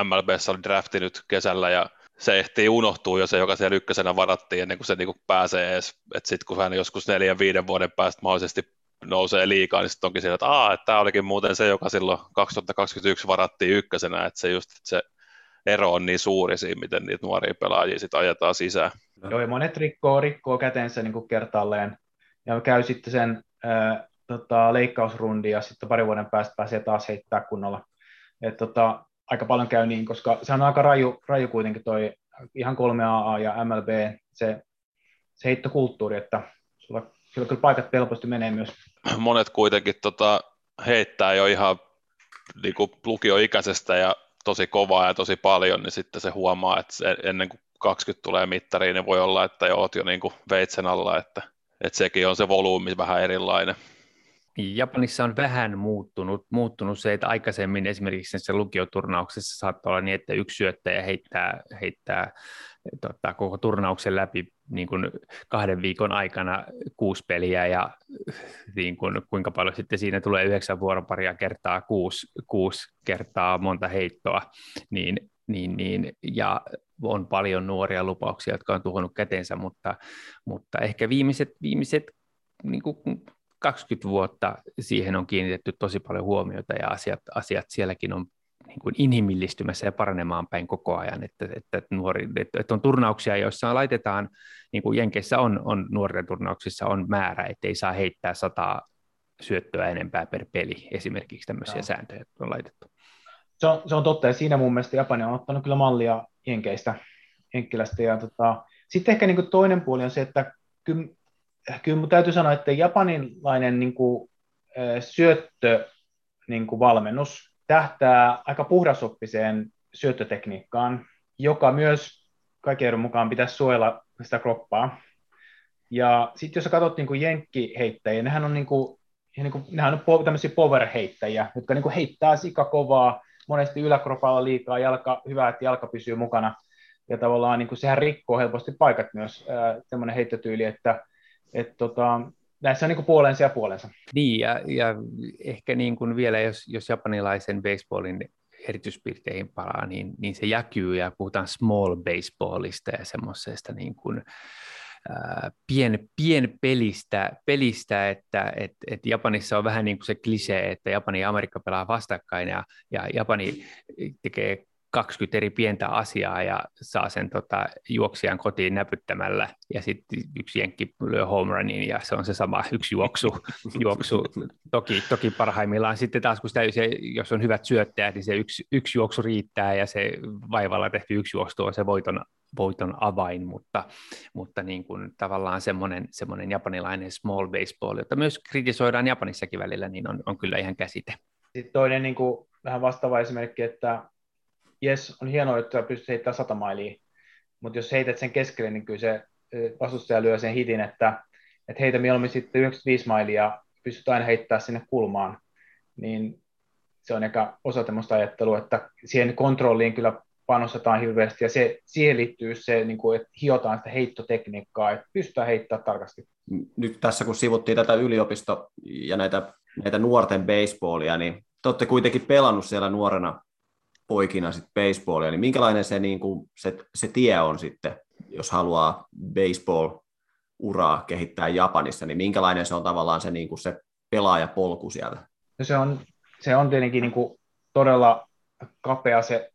[0.04, 4.62] MLBssä oli drafti nyt kesällä ja se ehtii unohtua jo se, joka siellä ykkösenä varattiin
[4.62, 7.92] ennen kuin se niin kuin pääsee edes, että sitten kun hän joskus neljän, viiden vuoden
[7.96, 8.62] päästä mahdollisesti
[9.04, 12.18] nousee liikaa, niin sitten onkin siellä, että, Aa, että tämä olikin muuten se, joka silloin
[12.34, 15.02] 2021 varattiin ykkösenä, että se just, se
[15.66, 18.90] ero on niin suuri siinä, miten niitä nuoria pelaajia sitten ajetaan sisään.
[19.30, 21.96] Joo, ja monet rikkoo, rikkoo kätensä niin kuin kertaalleen,
[22.46, 27.40] ja käy sitten sen äh, tota, leikkausrundi, ja sitten pari vuoden päästä pääsee taas heittää
[27.40, 27.84] kunnolla.
[28.42, 32.12] Et, tota, aika paljon käy niin, koska se on aika raju, raju kuitenkin toi
[32.54, 33.88] ihan 3AA ja MLB,
[34.32, 34.62] se,
[35.34, 36.42] se heittokulttuuri, että
[36.78, 38.72] sulla, sulla kyllä paikat helposti menee myös.
[39.18, 40.40] Monet kuitenkin tota,
[40.86, 41.78] heittää jo ihan
[42.62, 47.16] niin kuin lukioikäisestä ja tosi kovaa ja tosi paljon, niin sitten se huomaa, että se,
[47.22, 50.86] ennen kuin 20 tulee mittariin, niin voi olla, että jo oot jo niin kuin veitsen
[50.86, 51.42] alla, että,
[51.80, 53.74] että sekin on se volyymi vähän erilainen.
[54.58, 60.32] Japanissa on vähän muuttunut, muuttunut se, että aikaisemmin esimerkiksi se lukioturnauksessa saattaa olla niin, että
[60.32, 62.32] yksi syöttäjä heittää, heittää
[63.00, 65.10] tota, koko turnauksen läpi niin kuin
[65.48, 66.64] kahden viikon aikana
[66.96, 67.90] kuusi peliä ja
[68.76, 74.42] niin kuin, kuinka paljon sitten siinä tulee yhdeksän vuoroparia kertaa kuusi, kuusi kertaa monta heittoa,
[74.90, 76.60] niin, niin, niin, ja
[77.02, 79.94] on paljon nuoria lupauksia, jotka on tuhonnut kätensä, mutta,
[80.44, 82.04] mutta ehkä viimeiset, viimeiset
[82.64, 82.96] niin kuin
[83.58, 88.26] 20 vuotta siihen on kiinnitetty tosi paljon huomiota ja asiat, asiat sielläkin on
[88.66, 93.36] niin kuin inhimillistymässä ja paranemaan päin koko ajan, että, että, nuori, että, että on turnauksia,
[93.36, 94.28] joissa laitetaan,
[94.72, 98.82] niin kuin Jenkeissä on, on nuorten turnauksissa on määrä, että ei saa heittää sataa
[99.40, 101.82] syöttöä enempää per peli, esimerkiksi tämmöisiä no.
[101.82, 102.86] sääntöjä on laitettu.
[103.58, 106.94] Se on, se on totta, ja siinä mun mielestä Japani on ottanut kyllä mallia Jenkeistä,
[107.54, 110.52] Jenkkilästä, ja tota, sitten ehkä niin kuin toinen puoli on se, että
[110.84, 111.08] kyllä
[111.82, 114.30] kyllä täytyy sanoa, että japanilainen niin kuin,
[115.00, 115.88] syöttö
[116.48, 121.06] niin kuin valmennus tähtää aika puhdasoppiseen syöttötekniikkaan,
[121.38, 122.28] joka myös
[122.60, 125.00] kaiken mukaan pitäisi suojella sitä kroppaa.
[125.90, 128.98] Ja sitten jos sä katsot niin jenkkiheittäjiä, nehän on, niin kuin,
[129.36, 134.78] niin kuin, nehän on po, tämmöisiä power-heittäjiä, jotka niin kuin heittää sikakovaa, monesti yläkropalla liikaa,
[134.78, 136.54] jalka, hyvä, että jalka pysyy mukana.
[137.10, 139.46] Ja tavallaan niin kuin, sehän rikkoo helposti paikat myös,
[139.86, 141.04] semmoinen heittotyyli, että
[141.52, 142.20] et, tota,
[142.60, 143.88] näissä on niin kuin puolensa ja puolensa.
[144.14, 144.94] Niin, ja, ja
[145.44, 148.18] ehkä niin kuin vielä, jos, jos japanilaisen baseballin
[148.68, 154.22] erityispiirteihin palaa, niin, niin se jäkyy ja puhutaan small baseballista ja semmoisesta niin kuin,
[155.66, 160.90] pien, pien pelistä, pelistä että et, et Japanissa on vähän niin kuin se klisee, että
[160.90, 163.64] Japani ja Amerikka pelaa vastakkain ja, ja Japani
[164.22, 170.58] tekee 20 eri pientä asiaa ja saa sen tota, juoksijan kotiin näpyttämällä ja sitten yksi
[170.58, 173.36] jenkki lyö home runin ja se on se sama yksi juoksu,
[173.84, 174.24] juoksu.
[174.70, 178.64] Toki, toki parhaimmillaan sitten taas kun sitä, se, jos on hyvät syöttäjät, niin se yksi,
[178.72, 180.12] yksi juoksu riittää ja se
[180.50, 182.24] vaivalla tehty yksi juoksu on se voiton,
[182.58, 183.84] voiton avain, mutta,
[184.34, 190.08] mutta niin kuin tavallaan semmoinen, semmoinen japanilainen small baseball, jota myös kritisoidaan Japanissakin välillä, niin
[190.10, 191.14] on, on kyllä ihan käsite.
[191.56, 194.02] Sitten toinen niin kuin, vähän vastaava esimerkki, että
[194.82, 196.94] jes, on hienoa, että pystyt heittämään sata mailia,
[197.60, 199.22] mutta jos heität sen keskelle, niin kyllä se
[199.80, 201.22] vastustaja lyö sen hitin, että,
[201.68, 205.38] että heitä mieluummin sitten 95 mailia pystyt aina heittämään sinne kulmaan,
[205.96, 206.42] niin
[207.02, 212.16] se on ehkä osa tämmöistä ajattelua, että siihen kontrolliin kyllä panostetaan hirveästi, ja se, siihen
[212.16, 216.28] liittyy se, niin kuin, että hiotaan sitä heittotekniikkaa, että pystytään heittämään tarkasti.
[216.76, 219.52] Nyt tässä kun sivuttiin tätä yliopisto- ja näitä,
[219.84, 223.40] näitä nuorten baseballia, niin te olette kuitenkin pelannut siellä nuorena
[224.08, 227.96] poikina sit baseballia, niin minkälainen se, niin kuin, se, se tie on sitten,
[228.28, 233.80] jos haluaa baseball-uraa kehittää Japanissa, niin minkälainen se on tavallaan se, niin kuin se
[234.10, 235.26] pelaajapolku siellä?
[235.58, 236.00] No se, on,
[236.40, 237.40] se on tietenkin niin kuin
[237.72, 238.28] todella
[238.80, 239.50] kapea se,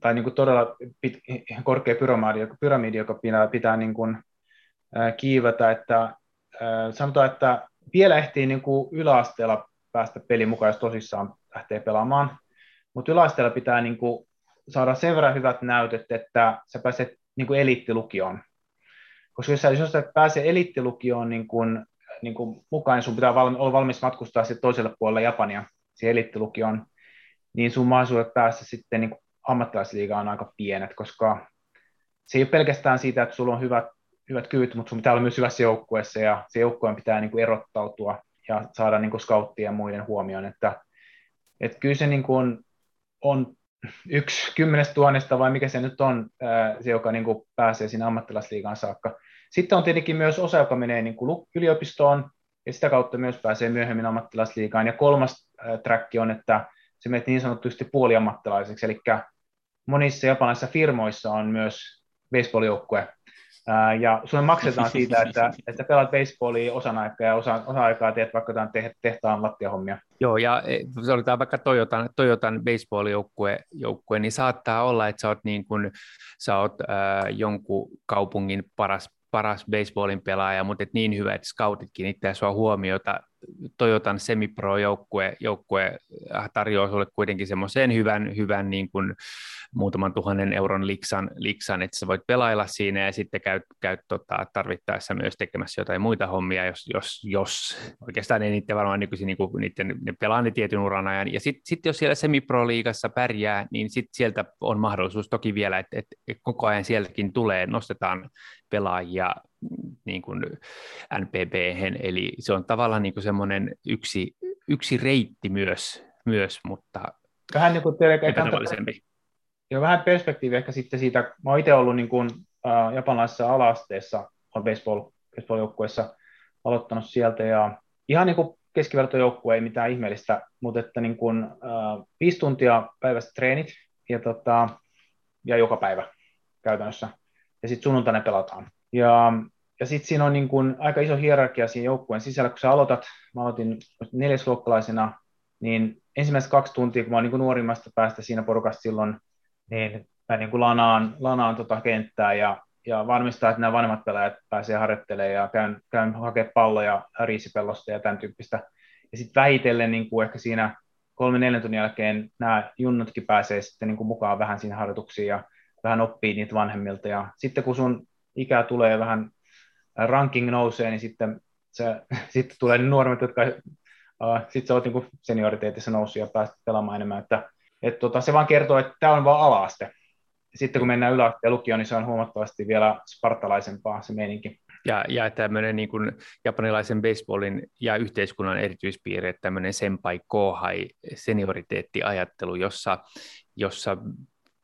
[0.00, 1.18] tai niin kuin todella pit,
[1.64, 4.18] korkea pyramidi, pyramidi joka pitää, pitää niin kuin,
[4.96, 6.12] äh, kiivetä, että äh,
[6.90, 12.38] sanotaan, että vielä ehtii niin kuin yläasteella päästä pelin mukaan, jos tosissaan lähtee pelaamaan,
[12.94, 14.26] mutta yläasteella pitää niin kuin
[14.68, 18.40] saada sen verran hyvät näytöt, että sä pääset niin kuin eliittilukioon.
[19.32, 21.86] Koska jos sä, jos sä pääset eliittilukioon niin kuin,
[22.22, 25.64] niin kuin mukaan, niin sun pitää valmi, olla valmis matkustaa sitten toiselle puolelle Japania,
[25.94, 26.86] siihen eliittilukioon,
[27.52, 29.14] niin sun mahdollisuudet päästä sitten niin
[29.48, 31.46] ammattilaisliigaan on aika pienet, koska
[32.26, 33.84] se ei ole pelkästään siitä, että sulla on hyvät,
[34.28, 37.42] hyvät kyvyt, mutta sun pitää olla myös hyvässä joukkueessa, ja se joukkueen pitää niin kuin
[37.42, 38.18] erottautua
[38.48, 40.80] ja saada niin kuin scouttien ja muiden huomioon, että,
[41.60, 42.64] että kyllä se niin kuin, on
[44.08, 46.30] yksi kymmenestä tuhannesta vai mikä se nyt on,
[46.80, 49.16] se joka niin kuin pääsee sinne ammattilaisliigaan saakka.
[49.50, 52.30] Sitten on tietenkin myös osa, joka menee niin kuin yliopistoon
[52.66, 54.86] ja sitä kautta myös pääsee myöhemmin ammattilaisliigaan.
[54.86, 55.50] Ja kolmas
[55.82, 56.66] track on, että
[56.98, 59.00] se menee niin sanotusti puoliammattilaiseksi, eli
[59.86, 62.02] monissa japanilaisissa firmoissa on myös
[62.32, 63.08] baseball-joukkue,
[64.00, 68.34] ja sulle maksetaan siitä, että, että pelaat baseballia osan aikaa ja osa, osa aikaa teet
[68.34, 68.70] vaikka jotain
[69.02, 69.98] tehtaan lattiahommia.
[70.20, 75.28] Joo, ja e, se olitaan vaikka Toyotan, Toyotan baseball-joukkue, joukkue, niin saattaa olla, että sä
[75.28, 75.90] oot, niin kun,
[76.38, 81.88] sä oot äh, jonkun kaupungin paras paras baseballin pelaaja, mutta et niin hyvä, että scoutit
[81.92, 83.20] kiinnittää sua huomiota.
[83.76, 85.98] Toyotan semipro-joukkue joukkue
[86.54, 89.14] tarjoaa sulle kuitenkin semmoisen hyvän, hyvän niin kuin
[89.74, 94.46] muutaman tuhannen euron liksan, liksan, että sä voit pelailla siinä ja sitten käyt, käyt tota,
[94.52, 97.76] tarvittaessa myös tekemässä jotain muita hommia, jos, jos, jos
[98.06, 101.32] oikeastaan ei niiden varmaan kuin, niin kuin, niiden, ne pelaa ne tietyn uran ajan.
[101.32, 105.98] Ja sitten sit jos siellä semipro-liigassa pärjää, niin sit sieltä on mahdollisuus toki vielä, että,
[105.98, 108.30] että koko ajan sieltäkin tulee, nostetaan
[108.70, 109.34] pelaajia
[110.04, 110.42] niin kuin
[111.18, 111.54] NPB,
[112.00, 114.36] eli se on tavallaan niin kuin semmoinen yksi,
[114.68, 117.00] yksi reitti myös, myös mutta
[117.54, 117.96] vähän niin kuin
[118.28, 119.02] epätavallisempi.
[119.70, 122.30] Ja vähän perspektiivi ehkä sitten siitä, mä oon itse ollut niin kuin,
[122.66, 125.00] äh, japanilaisessa alasteessa, on baseball,
[125.36, 126.16] baseball-joukkueessa
[126.64, 132.06] aloittanut sieltä, ja ihan niin kuin keskivertojoukkue ei mitään ihmeellistä, mutta että niin kuin, äh,
[132.20, 133.68] viisi tuntia päivästä treenit,
[134.08, 134.68] ja, tota,
[135.44, 136.08] ja joka päivä
[136.62, 137.08] käytännössä,
[137.62, 138.70] ja sitten sunnuntaina pelataan.
[138.92, 139.32] Ja,
[139.80, 143.04] ja sitten siinä on niin kuin aika iso hierarkia siinä joukkueen sisällä, kun sä aloitat,
[143.34, 143.78] mä aloitin
[144.12, 145.12] neljäsluokkalaisena,
[145.60, 149.16] niin ensimmäiset kaksi tuntia, kun mä olin niin nuorimmasta päästä siinä porukasta silloin,
[149.70, 154.34] niin mä niin kuin lanaan, lanaan tota kenttää ja, ja varmistaa, että nämä vanhemmat pelaajat
[154.50, 158.62] pääsee harjoittelemaan ja käyn, käyn hakemaan palloja riisipellosta ja tämän tyyppistä.
[159.12, 160.76] Ja sitten vähitellen niin kuin ehkä siinä
[161.14, 165.44] kolme neljän tunnin jälkeen nämä junnutkin pääsee sitten niin kuin mukaan vähän siinä harjoituksiin ja
[165.84, 167.08] vähän oppii niitä vanhemmilta.
[167.08, 168.06] Ja sitten kun sun
[168.36, 169.30] ikä tulee vähän
[169.96, 171.84] ranking nousee, niin sitten, se,
[172.34, 173.42] sitten tulee ne nuoremmat, jotka
[174.24, 177.18] Uh, Sitten sä oot niin senioriteetissä noussut ja päästä pelaamaan enemmän.
[177.18, 177.50] Että,
[177.82, 179.90] et, tota, se vaan kertoo, että tämä on vaan alaaste.
[180.54, 184.60] Sitten kun mennään yläasteen lukioon, niin se on huomattavasti vielä spartalaisempaa se meininki.
[184.86, 186.12] Ja, ja tämmöinen niin kuin
[186.44, 192.98] japanilaisen baseballin ja yhteiskunnan erityispiirre, tämmöinen senpai kohai senioriteettiajattelu, jossa,
[193.56, 193.96] jossa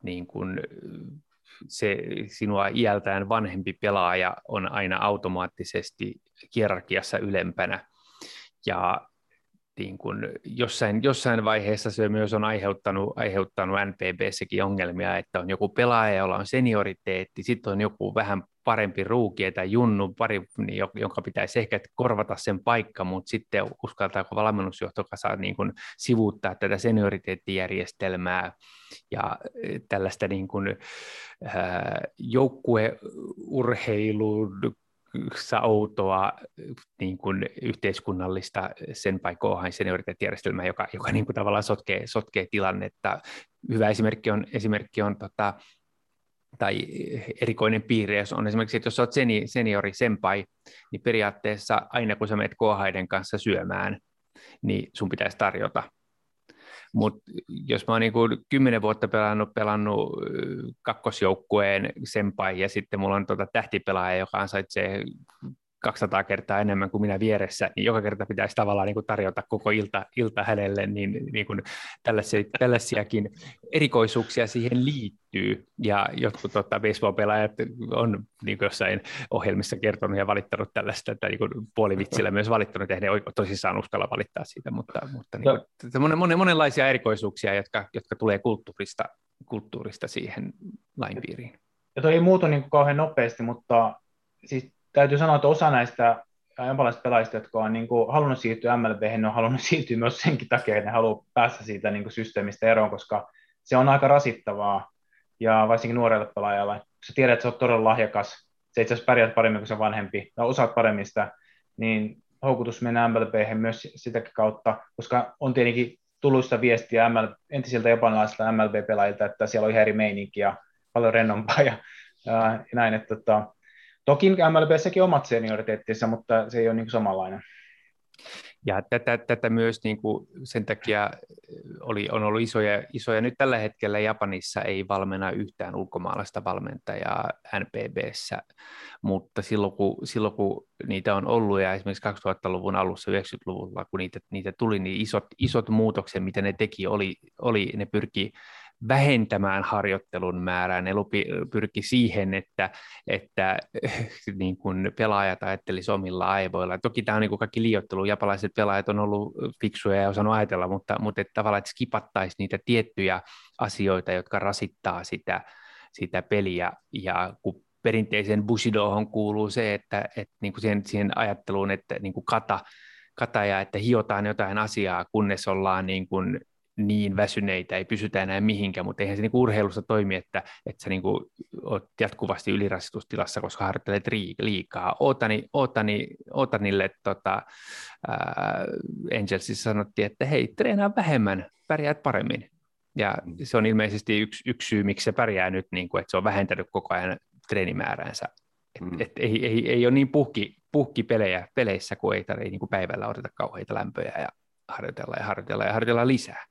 [0.03, 0.59] niin kuin
[1.67, 6.15] se sinua iältään vanhempi pelaaja on aina automaattisesti
[6.55, 7.85] hierarkiassa ylempänä.
[8.65, 9.07] Ja
[9.79, 15.69] niin kuin jossain, jossain vaiheessa se myös on aiheuttanut, aiheuttanut NPBssäkin ongelmia, että on joku
[15.69, 21.21] pelaaja, jolla on senioriteetti, sitten on joku vähän parempi ruuki tai junnu, pari, niin jonka
[21.21, 28.51] pitäisi ehkä korvata sen paikka, mutta sitten uskaltaako valmennusjohto saa niin kuin sivuuttaa tätä senioriteettijärjestelmää
[29.11, 30.77] ja eh, tällaista niin kuin,
[31.45, 31.53] äh,
[32.17, 34.75] joukkueurheilun
[35.61, 36.31] outoa
[37.01, 43.19] niin kuin yhteiskunnallista sen paikoihin senioriteettijärjestelmää, joka, joka niin kuin tavallaan sotkee, sotkee tilannetta.
[43.71, 45.53] Hyvä esimerkki on, esimerkki on tota,
[46.57, 46.87] tai
[47.41, 48.47] erikoinen piirre, on.
[48.47, 50.45] Esimerkiksi, että jos olet seni, seniori senpai,
[50.91, 53.97] niin periaatteessa aina kun sä menet kohaiden kanssa syömään,
[54.61, 55.83] niin sun pitäisi tarjota.
[56.93, 60.19] Mutta jos mä oon niin kuin kymmenen vuotta pelannut, pelannut
[60.81, 65.03] kakkosjoukkueen senpai ja sitten mulla on tuota tähtipelaaja, joka ansaitsee
[65.79, 69.69] 200 kertaa enemmän kuin minä vieressä, niin joka kerta pitäisi tavallaan niin kuin tarjota koko
[69.71, 71.61] ilta, ilta hänelle, niin, niin kuin
[72.03, 73.29] tällaisia, tällaisiakin
[73.71, 77.51] erikoisuuksia siihen liittyy, ja jotkut tota, baseball-pelaajat
[77.91, 79.01] on niin kuin jossain
[79.31, 81.39] ohjelmissa kertonut ja valittanut tällaista, että niin
[81.75, 85.59] puolivitsillä myös valittanut, että he tosissaan uskalla valittaa siitä, mutta, mutta niin
[85.91, 89.03] kuin, monen, monen, monenlaisia erikoisuuksia, jotka, jotka tulee kulttuurista,
[89.45, 90.53] kulttuurista siihen
[90.97, 91.59] lain piiriin.
[91.95, 93.95] Ja toi ei muutu niin kuin kauhean nopeasti, mutta
[94.45, 96.23] siis täytyy sanoa, että osa näistä
[96.57, 100.47] japanilaisista pelaajista, jotka on niin kuin, halunnut siirtyä MLB, ne on halunnut siirtyä myös senkin
[100.47, 103.31] takia, että ne haluaa päästä siitä niin kuin, systeemistä eroon, koska
[103.63, 104.91] se on aika rasittavaa,
[105.39, 106.81] ja varsinkin nuorelle pelaajalle.
[107.07, 108.29] Sä tiedät, että sä oot todella lahjakas,
[108.75, 111.31] sä itse asiassa pärjät paremmin kuin se vanhempi, tai osaat paremmin sitä,
[111.77, 118.51] niin houkutus mennä MLB myös sitäkin kautta, koska on tietenkin tullut viestiä ML, entisiltä japanilaisilta
[118.51, 120.55] MLB-pelaajilta, että siellä on ihan eri meininki ja
[120.93, 121.77] paljon rennompaa ja,
[122.25, 123.47] ja näin, että tota,
[124.07, 127.41] Toki MLBssäkin omat senioriteettinsa, mutta se ei ole niin samanlainen.
[128.65, 131.09] Ja tätä, tätä myös niin kuin sen takia
[131.81, 133.21] oli, on ollut isoja, isoja.
[133.21, 137.29] Nyt tällä hetkellä Japanissa ei valmenna yhtään ulkomaalaista valmentajaa
[137.59, 138.41] NPBssä,
[139.01, 144.19] mutta silloin kun, silloin kun niitä on ollut ja esimerkiksi 2000-luvun alussa, 90-luvulla, kun niitä,
[144.31, 148.31] niitä tuli, niin isot, isot muutokset, mitä ne teki, oli, oli ne pyrki
[148.87, 150.81] vähentämään harjoittelun määrää.
[150.81, 152.69] Ne lupi, pyrki siihen, että,
[153.07, 153.57] että
[154.39, 156.77] niin kuin pelaajat ajattelisivat omilla aivoilla.
[156.77, 158.05] Toki tämä on niin kuin kaikki liiottelu.
[158.05, 162.59] Japalaiset pelaajat on ollut fiksuja ja osannut ajatella, mutta, mutta että tavallaan että skipattaisiin niitä
[162.65, 163.21] tiettyjä
[163.59, 165.41] asioita, jotka rasittaa sitä,
[165.93, 166.71] sitä peliä.
[166.93, 172.13] Ja kun perinteisen Bushidohon kuuluu se, että, että niin kuin siihen, siihen ajatteluun, että niin
[172.13, 172.59] kuin kata,
[173.15, 176.39] kata ja että hiotaan jotain asiaa, kunnes ollaan niin kuin
[176.77, 180.89] niin väsyneitä, ei pysytä enää mihinkään, mutta eihän se niin urheilussa toimi, että, että sä
[180.89, 181.25] niin kuin
[181.63, 184.07] oot jatkuvasti ylirasitustilassa, koska harjoittelet
[184.41, 184.95] liikaa.
[184.99, 187.41] Ootani, Ootani, Ootanille tota,
[188.07, 188.65] ää,
[189.19, 192.49] Angelsissa sanottiin, että hei, treenaa vähemmän, pärjäät paremmin.
[192.95, 196.17] Ja se on ilmeisesti yksi, yksi syy, miksi se pärjää nyt, niin kuin, että se
[196.17, 197.17] on vähentänyt koko ajan
[197.49, 198.25] treenimääränsä.
[198.75, 199.01] Et, mm.
[199.01, 202.69] et ei, ei, ei ole niin puhki, puhki pelejä, peleissä, kun ei tarvitse niin kuin
[202.69, 204.27] päivällä odota kauheita lämpöjä ja
[204.67, 206.45] harjoitella ja harjoitella ja harjoitella lisää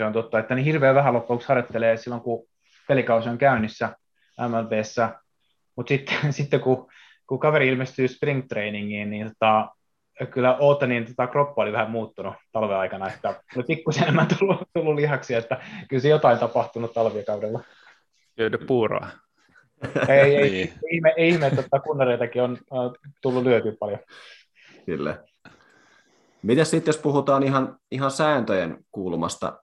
[0.00, 2.46] se on totta, että niin hirveän vähän loppuksi harjoittelee silloin, kun
[2.88, 3.96] pelikausi on käynnissä
[4.48, 5.20] MLBssä,
[5.76, 6.88] mutta sitten, sitten kun,
[7.26, 9.68] kun kaveri ilmestyy spring trainingiin, niin tota,
[10.30, 14.94] kyllä Ootanin tota, kroppa oli vähän muuttunut talven aikana, että oli pikkusen enemmän tullut, tullut
[14.94, 17.60] lihaksi, että kyllä se jotain tapahtunut talvikaudella.
[18.36, 19.08] Syödä puuroa.
[20.08, 20.72] Ei, ei, niin.
[20.90, 22.92] ihme, ei ihme, että tota kunnareitakin on uh,
[23.22, 24.00] tullut lyötyä paljon.
[24.86, 25.16] Kyllä.
[26.42, 29.62] Mitäs sitten, jos puhutaan ihan, ihan sääntöjen kulmasta,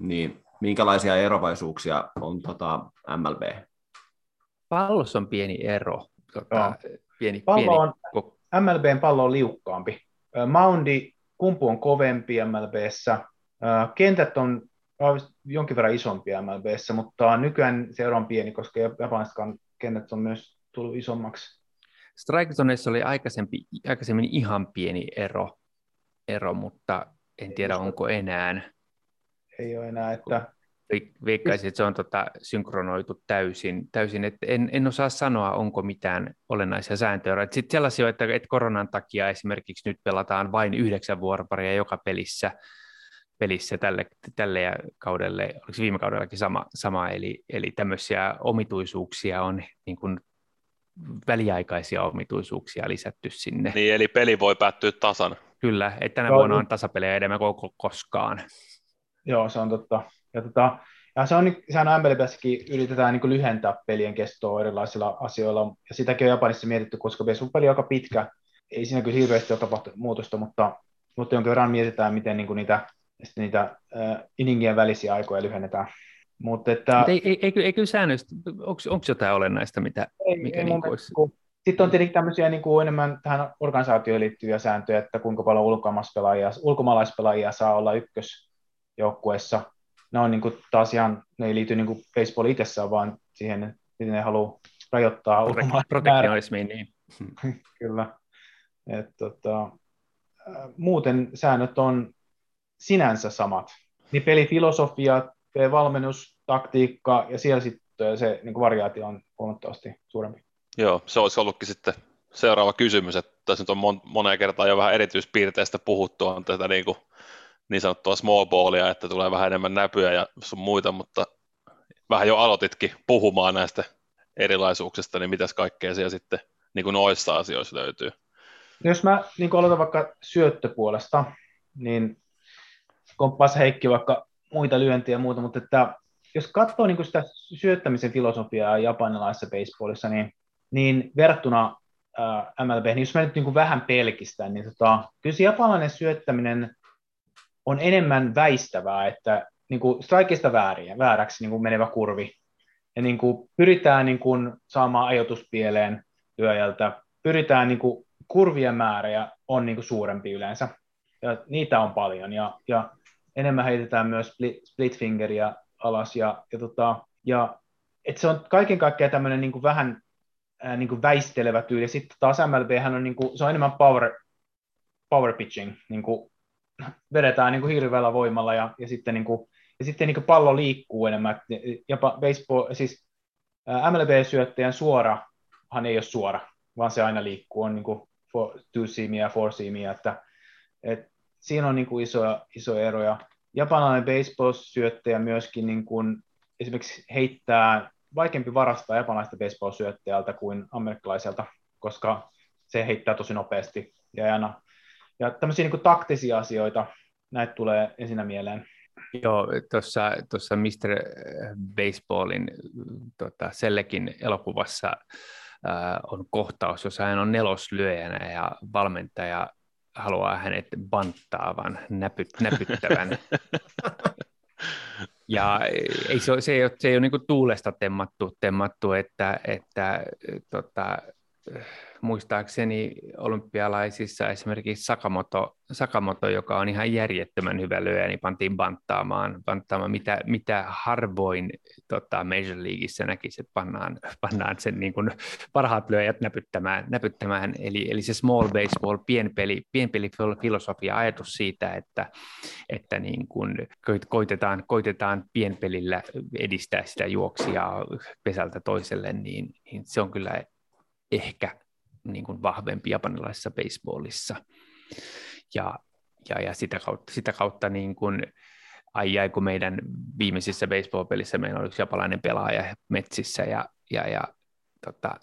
[0.00, 3.42] niin minkälaisia erovaisuuksia on tota MLB?
[4.68, 6.06] Pallossa on pieni ero.
[6.32, 6.74] Tota,
[7.18, 7.92] pieni, pallo pieni...
[8.14, 10.00] on, MLBn pallo on liukkaampi.
[10.46, 13.24] Moundi, kumpu on kovempi MLBssä.
[13.94, 14.62] Kentät on
[15.44, 20.58] jonkin verran isompi MLBssä, mutta nykyään se ero on pieni, koska japanilaisetkaan kentät on myös
[20.72, 21.60] tullut isommaksi.
[22.16, 25.58] Strikezoneissa oli aikaisempi, aikaisemmin ihan pieni ero,
[26.28, 27.06] ero mutta
[27.38, 28.70] en tiedä onko enää
[29.60, 30.52] ei ole enää, että
[31.24, 34.24] Veikkaisin, että se on tota, synkronoitu täysin, täysin.
[34.24, 37.48] Et en, en osaa sanoa, onko mitään olennaisia sääntöjä.
[37.50, 42.52] Sitten sellaisia, että, että koronan takia esimerkiksi nyt pelataan vain yhdeksän vuoroparia joka pelissä,
[43.38, 44.06] pelissä tälle,
[44.36, 50.20] tälle kaudelle, oliko se viime kaudellakin sama, sama eli, eli tämmöisiä omituisuuksia on niin kuin
[51.26, 53.72] väliaikaisia omituisuuksia lisätty sinne.
[53.74, 55.36] Niin, eli peli voi päättyä tasan.
[55.58, 58.42] Kyllä, että tänä vuonna on tasapelejä enemmän kuin koskaan.
[59.26, 60.02] Joo, se on totta.
[60.34, 60.78] Ja, tota,
[61.16, 66.26] ja se on, sehän on MLBssäkin yritetään niin lyhentää pelien kestoa erilaisilla asioilla, ja sitäkin
[66.26, 68.30] on Japanissa mietitty, koska baseball-peli on aika pitkä,
[68.70, 70.76] ei siinä kyllä hirveästi ole tapahtunut muutosta, mutta,
[71.16, 72.86] mutta jonkin verran mietitään, miten niin niitä,
[73.36, 75.86] niitä äh, inningien välisiä aikoja lyhennetään.
[76.42, 80.58] Mutta että, ei, ei, ei, ei kyllä säännöistä, onko, onko jotain olennaista, mitä, ei, mikä
[80.58, 81.12] ei niin olisi?
[81.64, 86.50] Sitten on tietenkin tämmöisiä niin kuin enemmän tähän organisaatioon liittyviä sääntöjä, että kuinka paljon ulkomaalaispelaajia,
[86.62, 87.92] ulkomaalaispelaajia saa olla
[88.90, 89.62] ykkösjoukkueessa.
[90.12, 93.74] Ne on niin kuin taas ihan, ne ei liity niin kuin baseball itsessään, vaan siihen,
[93.98, 94.58] miten ne haluaa
[94.92, 95.46] rajoittaa
[95.88, 96.88] Protektionismiin, niin.
[97.78, 98.14] Kyllä.
[98.86, 99.70] Et, tota,
[100.76, 102.12] muuten säännöt on
[102.78, 103.70] sinänsä samat.
[104.12, 105.28] Niin pelifilosofia,
[105.70, 110.42] valmennus, taktiikka ja siellä sitten se niin kuin variaatio on huomattavasti suurempi.
[110.78, 111.94] Joo, se olisi ollutkin sitten
[112.32, 116.68] seuraava kysymys, että tässä nyt on mon, moneen kertaan jo vähän erityispiirteistä puhuttu, on tätä
[116.68, 116.96] niin, kuin,
[117.70, 121.26] niin sanottua small ballia, että tulee vähän enemmän näpyjä ja sun muita, mutta
[122.10, 123.84] vähän jo aloititkin puhumaan näistä
[124.36, 126.38] erilaisuuksista, niin mitäs kaikkea siellä sitten
[126.74, 128.10] niin kuin noissa asioissa löytyy?
[128.84, 131.24] Jos mä niin aloitan vaikka syöttöpuolesta,
[131.76, 132.16] niin
[133.16, 135.94] komppas Heikki vaikka muita lyöntiä ja muuta, mutta että
[136.34, 137.22] jos katsoo niin sitä
[137.54, 140.32] syöttämisen filosofiaa japanilaisessa baseballissa, niin,
[140.70, 141.76] niin verrattuna
[142.64, 146.76] MLB, niin jos mä nyt niin vähän pelkistän, niin tota, kyllä se japanilainen syöttäminen
[147.66, 152.32] on enemmän väistävää, että niin kuin strikeista vääriä, vääräksi niin kuin menevä kurvi.
[152.96, 156.04] Ja niin kuin pyritään niin kuin saamaan ajoituspieleen
[156.38, 160.68] lyöjältä, pyritään niin kuin kurvien määrä on niin kuin suurempi yleensä.
[161.22, 162.32] Ja niitä on paljon.
[162.32, 162.90] Ja, ja
[163.36, 166.96] enemmän heitetään myös split fingeria alas ja, ja, tota,
[167.26, 167.58] ja
[168.04, 170.02] et se on kaiken kaikkiaan tämmöinen niin vähän
[170.62, 171.88] ää, niin kuin väistelevä tyyli.
[171.88, 174.12] Sitten taas MLB on, niin kuin, se on enemmän power,
[175.08, 176.29] power pitching, niin kuin,
[177.12, 180.56] vedetään niin kuin hirveällä voimalla ja, ja sitten, niin kuin, ja sitten niin kuin pallo
[180.56, 181.40] liikkuu enemmän.
[181.88, 183.06] Jopa baseball, siis
[183.90, 186.40] MLB-syöttäjän suorahan ei ole suora,
[186.76, 190.22] vaan se aina liikkuu, on niin kuin for, two seamia ja four seamia, että,
[190.82, 191.08] et
[191.40, 193.18] siinä on niin kuin isoja, isoja eroja
[193.54, 196.16] japanilainen baseball-syöttäjä myöskin niin kuin
[196.60, 201.46] esimerkiksi heittää vaikeampi varastaa japanilaista baseball-syöttäjältä kuin amerikkalaiselta,
[201.78, 202.30] koska
[202.66, 204.62] se heittää tosi nopeasti ja aina.
[205.20, 206.86] Ja tämmöisiä niin kuin taktisia asioita,
[207.30, 208.66] näitä tulee ensinnä mieleen.
[209.22, 210.90] Joo, tuossa, tuossa Mr.
[211.76, 212.50] Baseballin
[213.18, 219.50] tota, Sellekin elokuvassa äh, on kohtaus, jossa hän on neloslyöjänä ja valmentaja
[219.96, 223.18] haluaa hänet banttaavan, näpyt, näpyttävän.
[225.28, 225.60] ja
[226.08, 230.04] ei se, se ei ole, se ei ole niin tuulesta temmattu, temmattu että, että
[230.50, 230.98] tota,
[232.00, 239.90] muistaakseni olympialaisissa esimerkiksi Sakamoto, Sakamoto, joka on ihan järjettömän hyvä lyöjä, niin pantiin banttaamaan, banttaamaan
[239.90, 241.50] mitä, mitä harvoin
[241.88, 245.10] tota, Major Leagueissa näkisi, että pannaan, pannaan sen niin kuin
[245.52, 247.54] parhaat lyöjät näpyttämään, näpyttämään.
[247.58, 250.10] Eli, eli se small baseball, pienpeli, pienpeli
[250.40, 252.10] filosofia, ajatus siitä, että,
[252.68, 253.68] että niin kuin
[254.08, 256.02] koitetaan, koitetaan pienpelillä
[256.38, 257.70] edistää sitä juoksia
[258.24, 260.42] pesältä toiselle, niin, niin se on kyllä
[261.10, 261.56] ehkä
[262.04, 264.36] niin kuin vahvempi japanilaisessa baseballissa.
[265.54, 265.78] Ja,
[266.28, 268.22] ja, ja sitä kautta, sitä kautta niin kuin,
[268.94, 269.78] ai ai, kun meidän
[270.18, 274.22] viimeisissä baseball-pelissä meillä oli yksi japalainen pelaaja metsissä ja, ja, ja
[274.86, 275.14] tota,